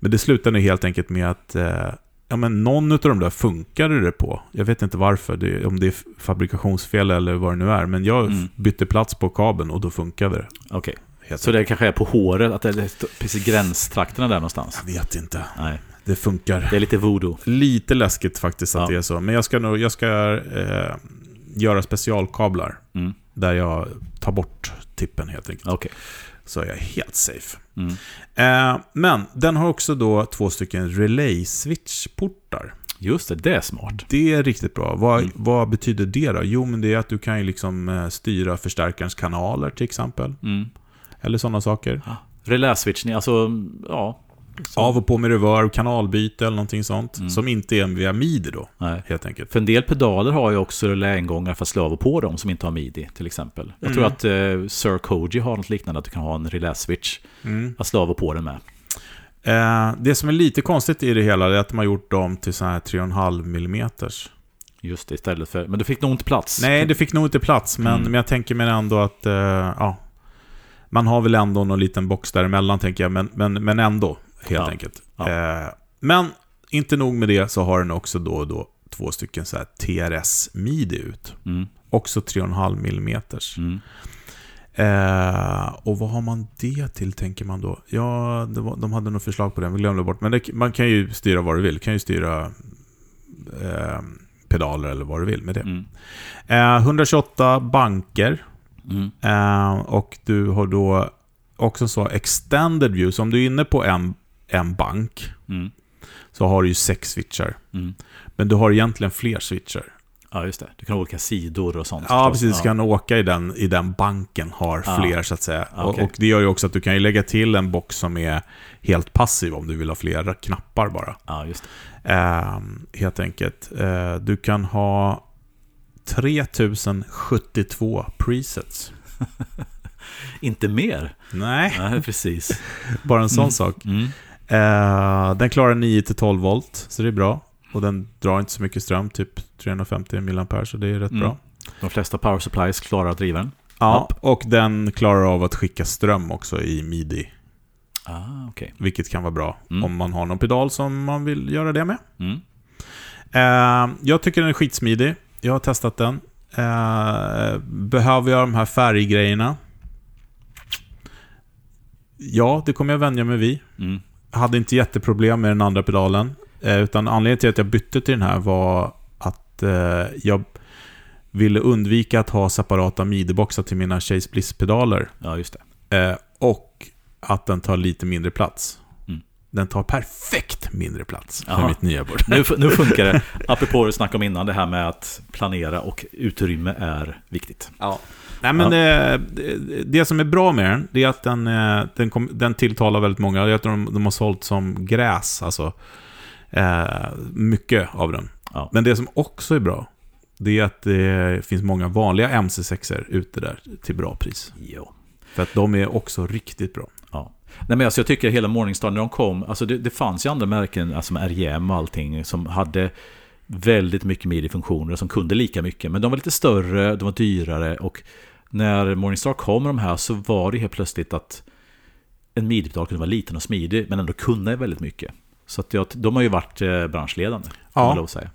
Men 0.00 0.10
det 0.10 0.18
slutade 0.18 0.60
helt 0.60 0.84
enkelt 0.84 1.08
med 1.08 1.30
att 1.30 1.54
eh, 1.54 1.88
ja, 2.28 2.36
men 2.36 2.64
någon 2.64 2.92
av 2.92 2.98
de 2.98 3.18
där 3.18 3.30
funkade 3.30 4.00
det 4.00 4.12
på. 4.12 4.42
Jag 4.52 4.64
vet 4.64 4.82
inte 4.82 4.96
varför, 4.96 5.36
det, 5.36 5.66
om 5.66 5.80
det 5.80 5.86
är 5.86 5.94
fabrikationsfel 6.18 7.10
eller 7.10 7.34
vad 7.34 7.52
det 7.52 7.56
nu 7.64 7.70
är. 7.70 7.86
Men 7.86 8.04
jag 8.04 8.26
Mm. 8.26 8.48
bytte 8.56 8.86
plats 8.86 9.14
på 9.14 9.28
kabeln 9.28 9.70
och 9.70 9.80
då 9.80 9.90
funkade 9.90 10.36
det. 10.36 10.48
Okej. 10.70 10.94
Helt 11.30 11.42
Så 11.42 11.52
det 11.52 11.64
kanske 11.64 11.86
är 11.86 11.92
på 11.92 12.04
håret, 12.04 12.52
att 12.52 12.62
det 12.62 12.68
är 12.68 12.90
precis 13.20 13.44
gränstrakterna 13.44 14.28
där 14.28 14.34
någonstans? 14.36 14.82
Jag 14.86 14.92
vet 14.94 15.14
inte. 15.14 15.44
Nej, 15.58 15.78
Det 16.04 16.16
funkar. 16.16 16.68
det 16.70 16.76
är 16.76 16.80
lite 16.80 16.96
voodoo. 16.96 17.38
Lite 17.44 17.94
läskigt 17.94 18.38
faktiskt 18.38 18.74
att 18.76 18.80
Ja. 18.82 18.88
det 18.88 18.96
är 18.96 19.02
så. 19.02 19.20
Men 19.20 19.34
jag 19.34 19.44
ska, 19.44 19.58
nog, 19.58 19.78
jag 19.78 19.92
ska 19.92 20.06
eh, 20.56 20.96
göra 21.56 21.82
specialkablar. 21.82 22.78
Mm. 22.94 23.14
Där 23.34 23.52
jag 23.52 23.88
tar 24.20 24.32
bort 24.32 24.72
tippen 24.94 25.28
helt 25.28 25.50
enkelt. 25.50 25.68
Okej. 25.68 25.90
Så 26.44 26.60
är 26.60 26.66
jag 26.66 26.76
helt 26.76 27.14
safe. 27.14 27.56
Mm. 27.76 27.92
Eh, 28.74 28.80
men 28.92 29.22
den 29.34 29.56
har 29.56 29.68
också 29.68 29.94
då 29.94 30.24
två 30.26 30.50
stycken 30.50 30.90
relay-switch-portar. 30.90 32.74
Just 32.98 33.28
det, 33.28 33.34
det 33.34 33.54
är 33.54 33.60
smart. 33.60 34.04
Det 34.08 34.32
är 34.32 34.42
riktigt 34.42 34.74
bra. 34.74 34.96
Vad, 34.96 35.18
Mm. 35.20 35.32
vad 35.34 35.68
betyder 35.68 36.06
det 36.06 36.32
då? 36.32 36.40
Jo, 36.44 36.64
men 36.64 36.80
det 36.80 36.94
är 36.94 36.98
att 36.98 37.08
du 37.08 37.18
kan 37.18 37.38
ju 37.38 37.44
liksom 37.44 37.88
eh, 37.88 38.08
styra 38.08 38.56
förstärkarens 38.56 39.14
kanaler 39.14 39.70
till 39.70 39.84
exempel. 39.84 40.34
Mm. 40.42 40.68
Eller 41.20 41.38
sådana 41.38 41.60
saker. 41.60 42.00
Relä-switchning, 42.44 43.14
alltså, 43.14 43.50
ja. 43.88 44.20
Så- 44.68 44.80
Av 44.80 44.96
och 44.96 45.06
på 45.06 45.18
med 45.18 45.30
reverb, 45.30 45.72
kanalbyte 45.72 46.46
eller 46.46 46.56
någonting 46.56 46.84
sånt. 46.84 47.18
Mm. 47.18 47.30
Som 47.30 47.48
inte 47.48 47.76
är 47.76 47.86
via 47.86 48.12
midi 48.12 48.50
då, 48.50 48.68
Nej. 48.78 49.02
helt 49.06 49.26
enkelt. 49.26 49.52
För 49.52 49.58
en 49.58 49.66
del 49.66 49.82
pedaler 49.82 50.30
har 50.32 50.50
ju 50.50 50.56
också 50.56 50.88
reläingångar 50.88 51.54
för 51.54 51.64
att 51.64 51.68
slå 51.68 51.84
av 51.84 51.92
och 51.92 52.00
på 52.00 52.20
dem 52.20 52.36
som 52.38 52.50
inte 52.50 52.66
har 52.66 52.70
midi, 52.70 53.08
till 53.14 53.26
exempel. 53.26 53.72
Jag 53.80 53.86
Mm. 53.90 53.94
tror 53.96 54.06
att 54.06 54.24
eh, 54.24 54.68
Sir 54.68 54.98
Koji 54.98 55.38
har 55.38 55.56
något 55.56 55.70
liknande, 55.70 55.98
att 55.98 56.04
du 56.04 56.10
kan 56.10 56.22
ha 56.22 56.34
en 56.34 56.50
relä-switch 56.50 57.18
Mm. 57.44 57.74
att 57.78 57.86
slå 57.86 58.00
av 58.00 58.10
och 58.10 58.16
på 58.16 58.34
den 58.34 58.44
med. 58.44 58.56
Eh, 59.42 59.94
det 59.98 60.14
som 60.14 60.28
är 60.28 60.32
lite 60.32 60.60
konstigt 60.60 61.02
i 61.02 61.14
det 61.14 61.22
hela 61.22 61.46
är 61.46 61.50
att 61.50 61.68
de 61.68 61.78
har 61.78 61.84
gjort 61.84 62.10
dem 62.10 62.36
till 62.36 62.52
så 62.52 62.64
här 62.64 62.80
3,5 62.80 63.56
mm. 63.56 63.88
Just 64.82 65.08
det, 65.08 65.14
istället 65.14 65.48
för... 65.48 65.66
Men 65.66 65.78
du 65.78 65.84
fick 65.84 66.02
nog 66.02 66.10
inte 66.10 66.24
plats. 66.24 66.62
Nej, 66.62 66.86
det 66.86 66.94
fick 66.94 67.12
nog 67.12 67.26
inte 67.26 67.40
plats, 67.40 67.78
men, 67.78 67.92
Mm. 67.92 68.02
men 68.04 68.14
jag 68.14 68.26
tänker 68.26 68.54
mig 68.54 68.68
ändå 68.68 68.98
att, 68.98 69.26
eh, 69.26 69.32
ja. 69.32 69.96
Man 70.90 71.06
har 71.06 71.20
väl 71.20 71.34
ändå 71.34 71.64
någon 71.64 71.80
liten 71.80 72.08
box 72.08 72.32
däremellan 72.32 72.78
tänker 72.78 73.04
jag, 73.04 73.12
men, 73.12 73.28
men, 73.34 73.52
men 73.52 73.78
ändå, 73.78 74.18
helt 74.40 74.50
Ja. 74.50 74.70
enkelt. 74.70 75.02
Ja. 75.16 75.30
Eh, 75.30 75.68
men 76.00 76.26
inte 76.70 76.96
nog 76.96 77.14
med 77.14 77.28
det 77.28 77.50
så 77.50 77.64
har 77.64 77.78
den 77.78 77.90
också 77.90 78.18
då 78.18 78.32
och 78.32 78.48
då 78.48 78.68
två 78.90 79.12
stycken 79.12 79.44
så 79.44 79.56
här 79.56 79.64
TRS-midi 79.64 80.96
ut. 80.98 81.34
Mm. 81.46 81.66
Också 81.90 82.20
3,5 82.20 82.78
mm. 82.78 83.20
Mm. 83.58 83.80
Eh, 84.74 85.74
och 85.82 85.98
vad 85.98 86.10
har 86.10 86.20
man 86.20 86.46
det 86.60 86.88
till, 86.88 87.12
tänker 87.12 87.44
man 87.44 87.60
då? 87.60 87.78
Ja, 87.88 88.44
var, 88.44 88.76
de 88.76 88.92
hade 88.92 89.10
något 89.10 89.22
förslag 89.22 89.54
på 89.54 89.60
det, 89.60 89.68
vi 89.68 89.78
glömde 89.78 90.02
bort. 90.02 90.20
Men 90.20 90.32
det, 90.32 90.52
man 90.52 90.72
kan 90.72 90.88
ju 90.88 91.10
styra 91.10 91.40
vad 91.40 91.56
du 91.56 91.62
vill. 91.62 91.74
Du 91.74 91.80
kan 91.80 91.92
ju 91.92 91.98
styra 91.98 92.42
eh, 93.62 94.00
pedaler 94.48 94.88
eller 94.88 95.04
vad 95.04 95.20
du 95.20 95.26
vill 95.26 95.42
med 95.42 95.54
det. 95.54 95.60
Mm. 95.60 95.84
Eh, 96.46 96.76
128 96.82 97.60
banker. 97.60 98.44
Mm. 98.90 99.10
Eh, 99.22 99.80
och 99.80 100.18
du 100.24 100.46
har 100.48 100.66
då 100.66 101.10
också 101.56 101.88
så 101.88 102.08
extended 102.08 102.92
view. 102.92 103.12
Så 103.12 103.22
om 103.22 103.30
du 103.30 103.42
är 103.42 103.46
inne 103.46 103.64
på 103.64 103.84
en, 103.84 104.14
en 104.48 104.74
bank 104.74 105.30
Mm. 105.48 105.70
så 106.32 106.46
har 106.46 106.62
du 106.62 106.68
ju 106.68 106.74
sex 106.74 107.10
switchar. 107.10 107.56
Mm. 107.74 107.94
Men 108.36 108.48
du 108.48 108.54
har 108.56 108.70
egentligen 108.72 109.10
fler 109.10 109.38
switchar. 109.40 109.84
Ja, 110.32 110.44
just 110.46 110.60
det. 110.60 110.66
Du 110.76 110.86
kan 110.86 110.92
ha 110.94 111.00
olika 111.00 111.18
sidor 111.18 111.76
och 111.76 111.86
sånt. 111.86 112.06
Ja, 112.08 112.30
precis. 112.32 112.56
Du 112.56 112.62
kan 112.62 112.80
åka 112.80 113.18
i 113.18 113.22
den, 113.22 113.54
i 113.56 113.66
den 113.66 113.92
banken, 113.92 114.50
har 114.54 114.82
Ja. 114.86 114.96
fler 115.02 115.22
så 115.22 115.34
att 115.34 115.42
säga. 115.42 115.68
Ja, 115.76 115.82
Och, 115.84 115.98
och 115.98 116.10
det 116.16 116.26
gör 116.26 116.40
ju 116.40 116.46
också 116.46 116.66
att 116.66 116.72
du 116.72 116.80
kan 116.80 117.02
lägga 117.02 117.22
till 117.22 117.54
en 117.54 117.70
box 117.70 117.96
som 117.96 118.16
är 118.16 118.42
helt 118.82 119.12
passiv 119.12 119.54
om 119.54 119.66
du 119.66 119.76
vill 119.76 119.88
ha 119.88 119.96
flera 119.96 120.34
knappar 120.34 120.88
bara. 120.88 121.16
Ja, 121.26 121.46
just 121.46 121.64
det. 122.02 122.12
Eh, 122.14 122.60
helt 122.94 123.20
enkelt. 123.20 123.70
Eh, 123.78 124.14
du 124.14 124.36
kan 124.36 124.64
ha 124.64 125.24
3072 126.04 128.04
presets. 128.18 128.92
Inte 130.40 130.68
mer. 130.68 131.14
Nej, 131.32 131.74
Nej, 131.78 132.02
precis. 132.02 132.60
bara 133.02 133.22
en 133.22 133.28
sån 133.28 133.42
Mm. 133.42 133.50
sak. 133.50 133.84
Mm. 133.84 134.04
Eh, 134.46 135.34
den 135.36 135.50
klarar 135.50 135.74
9-12 135.74 136.38
volt, 136.40 136.86
så 136.88 137.02
det 137.02 137.08
är 137.08 137.12
bra. 137.12 137.44
Och 137.72 137.80
den 137.80 138.08
drar 138.18 138.40
inte 138.40 138.52
så 138.52 138.62
mycket 138.62 138.82
ström, 138.82 139.10
typ 139.10 139.58
350 139.58 140.20
mAh, 140.20 140.64
så 140.64 140.76
det 140.76 140.88
är 140.88 140.98
rätt 141.00 141.10
Mm. 141.10 141.20
bra. 141.20 141.36
De 141.80 141.90
flesta 141.90 142.18
power 142.18 142.38
supplies 142.38 142.80
klarar 142.80 143.10
att 143.10 143.18
driva 143.18 143.38
den. 143.38 143.52
Ja, 143.78 144.08
och 144.20 144.42
den 144.46 144.92
klarar 144.92 145.34
av 145.34 145.44
att 145.44 145.54
skicka 145.54 145.84
ström 145.84 146.32
också 146.32 146.62
i 146.62 146.82
midi. 146.82 147.32
Ah, 148.04 148.48
okej. 148.48 148.74
Vilket 148.78 149.10
kan 149.10 149.22
vara 149.22 149.30
bra 149.32 149.58
Mm. 149.70 149.84
om 149.84 149.96
man 149.96 150.12
har 150.12 150.26
någon 150.26 150.38
pedal 150.38 150.70
som 150.70 151.04
man 151.04 151.24
vill 151.24 151.52
göra 151.52 151.72
det 151.72 151.84
med. 151.84 151.98
Mm. 152.20 152.40
Eh, 153.32 153.88
jag 154.02 154.22
tycker 154.22 154.40
den 154.40 154.50
är 154.50 154.54
skitsmidig. 154.54 155.14
Jag 155.40 155.52
har 155.52 155.58
testat 155.58 155.96
den. 155.96 156.20
Eh, 156.54 157.58
behöver 157.68 158.30
jag 158.30 158.42
de 158.42 158.54
här 158.54 158.66
färggrejerna? 158.66 159.56
Ja, 162.16 162.62
det 162.66 162.72
kommer 162.72 162.94
jag 162.94 162.98
vänja 162.98 163.24
mig 163.24 163.36
vid. 163.36 163.58
Mm. 163.78 164.00
hade 164.30 164.56
inte 164.56 164.76
jätteproblem 164.76 165.40
med 165.40 165.50
den 165.50 165.62
andra 165.62 165.82
pedalen. 165.82 166.36
Eh, 166.60 166.78
utan 166.78 167.08
anledningen 167.08 167.38
till 167.38 167.48
att 167.48 167.58
jag 167.58 167.66
bytte 167.66 168.00
till 168.00 168.12
den 168.12 168.22
här 168.22 168.38
var 168.38 168.94
att 169.18 169.62
eh, 169.62 170.06
jag 170.22 170.44
ville 171.30 171.60
undvika 171.60 172.20
att 172.20 172.30
ha 172.30 172.48
separata 172.48 173.04
midi-boxar 173.04 173.62
till 173.62 173.76
mina 173.76 174.00
Chase 174.00 174.28
Bliss-pedaler. 174.32 175.08
Ja, 175.18 175.36
just 175.36 175.56
det. 175.88 176.18
Och 176.38 176.88
att 177.20 177.46
den 177.46 177.60
tar 177.60 177.76
lite 177.76 178.06
mindre 178.06 178.30
plats. 178.30 178.80
Den 179.50 179.66
tar 179.66 179.82
perfekt 179.82 180.72
mindre 180.72 181.04
plats 181.04 181.44
för 181.44 181.52
Jaha. 181.52 181.68
mitt 181.68 181.82
nya 181.82 182.04
bord. 182.04 182.22
Nu, 182.26 182.44
nu 182.58 182.70
funkar 182.70 183.04
det. 183.04 183.22
Apropå 183.48 183.84
det 183.84 183.88
du 183.88 183.92
snackade 183.92 184.16
om 184.16 184.22
innan, 184.22 184.46
det 184.46 184.52
här 184.52 184.66
med 184.66 184.88
att 184.88 185.20
planera 185.32 185.80
och 185.80 186.06
utrymme 186.12 186.74
är 186.78 187.20
viktigt. 187.28 187.70
Ja. 187.78 187.98
Nej, 188.40 188.52
men 188.52 188.70
det, 188.70 189.20
det, 189.32 189.56
det 189.84 190.04
som 190.04 190.20
är 190.20 190.24
bra 190.24 190.52
med 190.52 190.70
den, 190.70 190.88
det 190.90 191.04
är 191.04 191.08
att 191.08 191.22
den, 191.22 191.46
eh, 191.46 191.84
den, 191.96 192.10
kom, 192.10 192.28
den 192.32 192.54
tilltalar 192.54 193.00
väldigt 193.00 193.18
många. 193.18 193.48
Jag 193.48 193.62
tror 193.62 193.72
de, 193.72 193.88
de 193.92 194.04
har 194.04 194.10
sålt 194.10 194.44
som 194.44 194.86
gräs, 194.86 195.42
alltså. 195.42 195.72
Eh, 196.50 197.08
mycket 197.32 197.88
av 197.92 198.12
den. 198.12 198.28
Ja. 198.54 198.70
Men 198.72 198.84
det 198.84 198.96
som 198.96 199.08
också 199.14 199.54
är 199.54 199.60
bra, 199.60 199.88
det 200.38 200.58
är 200.58 200.64
att 200.64 200.82
det 200.82 201.46
finns 201.46 201.62
många 201.62 201.88
vanliga 201.88 202.28
MC6er 202.28 203.04
ute 203.08 203.40
där 203.40 203.60
till 203.82 203.94
bra 203.94 204.16
pris. 204.16 204.52
Jo. 204.60 204.92
För 205.34 205.42
att 205.42 205.54
de 205.54 205.74
är 205.74 205.96
också 205.96 206.26
riktigt 206.26 206.74
bra. 206.74 206.86
Ja. 207.12 207.32
Nej, 207.68 207.78
men 207.78 207.84
alltså, 207.84 208.00
jag 208.00 208.06
tycker 208.06 208.30
hela 208.30 208.48
Morningstar 208.48 208.90
när 208.90 208.98
de 208.98 209.08
kom, 209.08 209.42
alltså 209.42 209.66
det, 209.66 209.78
det 209.78 209.90
fanns 209.90 210.26
ju 210.26 210.30
andra 210.30 210.46
märken, 210.46 210.94
alltså 210.94 211.12
med 211.14 211.22
RJM 211.30 211.70
och 211.70 211.76
allting, 211.76 212.24
som 212.24 212.46
hade 212.46 212.90
väldigt 213.46 214.04
mycket 214.04 214.24
midi-funktioner 214.24 214.96
som 214.96 215.08
kunde 215.08 215.34
lika 215.34 215.62
mycket. 215.62 215.90
Men 215.90 216.02
de 216.02 216.10
var 216.10 216.16
lite 216.16 216.30
större, 216.30 216.96
de 216.96 217.04
var 217.04 217.12
dyrare 217.12 217.76
och 217.76 218.02
när 218.50 218.94
Morningstar 218.94 219.32
kom 219.32 219.62
med 219.62 219.68
de 219.70 219.78
här 219.78 219.96
så 219.96 220.14
var 220.14 220.52
det 220.52 220.58
helt 220.58 220.72
plötsligt 220.72 221.14
att 221.14 221.42
en 222.34 222.48
midi-pedal 222.48 222.86
kunde 222.86 222.98
vara 222.98 223.10
liten 223.10 223.36
och 223.36 223.42
smidig 223.42 223.86
men 223.88 223.98
ändå 223.98 224.12
kunde 224.12 224.56
väldigt 224.56 224.80
mycket. 224.80 225.12
Så 225.46 225.60
att 225.60 225.74
jag, 225.74 225.86
de 225.94 226.16
har 226.16 226.22
ju 226.22 226.28
varit 226.28 226.62
eh, 226.62 226.86
branschledande, 226.86 227.48
kan 227.48 227.56
Ja. 227.74 227.86
man 227.86 227.96
lov 227.96 228.04
att 228.04 228.10
säga. 228.10 228.30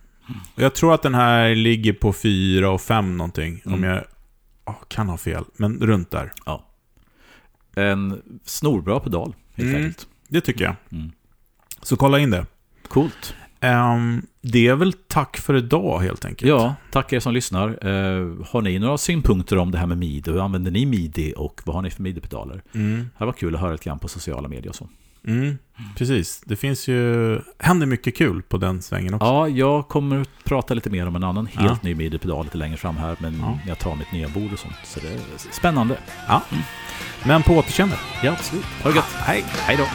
Jag 0.55 0.75
tror 0.75 0.93
att 0.93 1.01
den 1.01 1.15
här 1.15 1.55
ligger 1.55 1.93
på 1.93 2.13
4 2.13 2.69
och 2.71 2.81
5 2.81 3.17
någonting. 3.17 3.61
Om 3.65 3.73
Mm. 3.73 3.89
jag 3.89 4.03
ja, 4.65 4.73
kan 4.87 5.09
ha 5.09 5.17
fel, 5.17 5.43
men 5.57 5.79
runt 5.79 6.11
där. 6.11 6.31
Ja. 6.45 6.65
En 7.75 8.21
snorbra 8.45 8.99
pedal, 8.99 9.33
helt 9.55 9.69
Mm. 9.69 9.83
enkelt. 9.85 10.07
Det 10.27 10.41
tycker 10.41 10.63
jag. 10.65 10.75
Mm. 10.91 11.11
Så 11.81 11.95
kolla 11.97 12.19
in 12.19 12.29
det. 12.31 12.45
Coolt. 12.87 13.35
Ehm, 13.59 14.21
det 14.41 14.67
är 14.67 14.75
väl 14.75 14.93
tack 14.93 15.37
för 15.37 15.55
idag 15.55 15.99
helt 15.99 16.25
enkelt. 16.25 16.49
Ja, 16.49 16.75
tack 16.91 17.13
er 17.13 17.19
som 17.19 17.33
lyssnar. 17.33 17.67
Eh, 17.69 18.35
har 18.49 18.61
ni 18.61 18.79
några 18.79 18.97
synpunkter 18.97 19.57
om 19.57 19.71
det 19.71 19.77
här 19.77 19.87
med 19.87 19.97
midi? 19.97 20.31
Hur 20.31 20.45
använder 20.45 20.71
ni 20.71 20.85
midi 20.85 21.33
och 21.37 21.61
vad 21.65 21.75
har 21.75 21.81
ni 21.81 21.89
för 21.89 22.01
midi-pedaler? 22.03 22.61
Mm. 22.75 23.09
Det 23.17 23.25
var 23.25 23.33
kul 23.33 23.55
att 23.55 23.61
höra 23.61 23.71
lite 23.71 23.83
grann 23.85 23.99
på 23.99 24.07
sociala 24.07 24.47
medier 24.47 24.69
och 24.69 24.75
så. 24.75 24.89
Mm. 25.27 25.57
Precis. 25.97 26.41
Det 26.45 26.55
finns 26.55 26.87
ju... 26.87 27.39
händer 27.59 27.85
mycket 27.87 28.17
kul 28.17 28.41
på 28.41 28.57
den 28.57 28.81
svängen 28.81 29.13
också. 29.13 29.25
Ja, 29.25 29.47
jag 29.47 29.87
kommer 29.87 30.21
att 30.21 30.29
prata 30.43 30.73
lite 30.73 30.89
mer 30.89 31.07
om 31.07 31.15
en 31.15 31.23
annan 31.23 31.47
helt 31.47 31.71
Ja. 31.83 31.89
ny 31.89 31.95
midi-pedal 31.95 32.43
lite 32.45 32.57
längre 32.57 32.77
fram 32.77 32.97
här, 32.97 33.15
men 33.19 33.39
Ja. 33.39 33.59
jag 33.67 33.79
tar 33.79 33.95
mitt 33.95 34.11
nya 34.11 34.29
bord 34.29 34.53
och 34.53 34.59
sånt. 34.59 34.75
Så 34.83 34.99
det 34.99 35.07
är 35.07 35.19
spännande. 35.51 35.97
Men 37.27 37.43
på 37.43 37.53
återkännande. 37.53 37.97
Ja, 38.23 38.31
absolut. 38.31 38.65
Ha 38.83 38.89
det 38.89 38.95
gött. 38.95 39.15
hej. 39.25 39.45
Hej 39.67 39.77
då. 39.77 39.85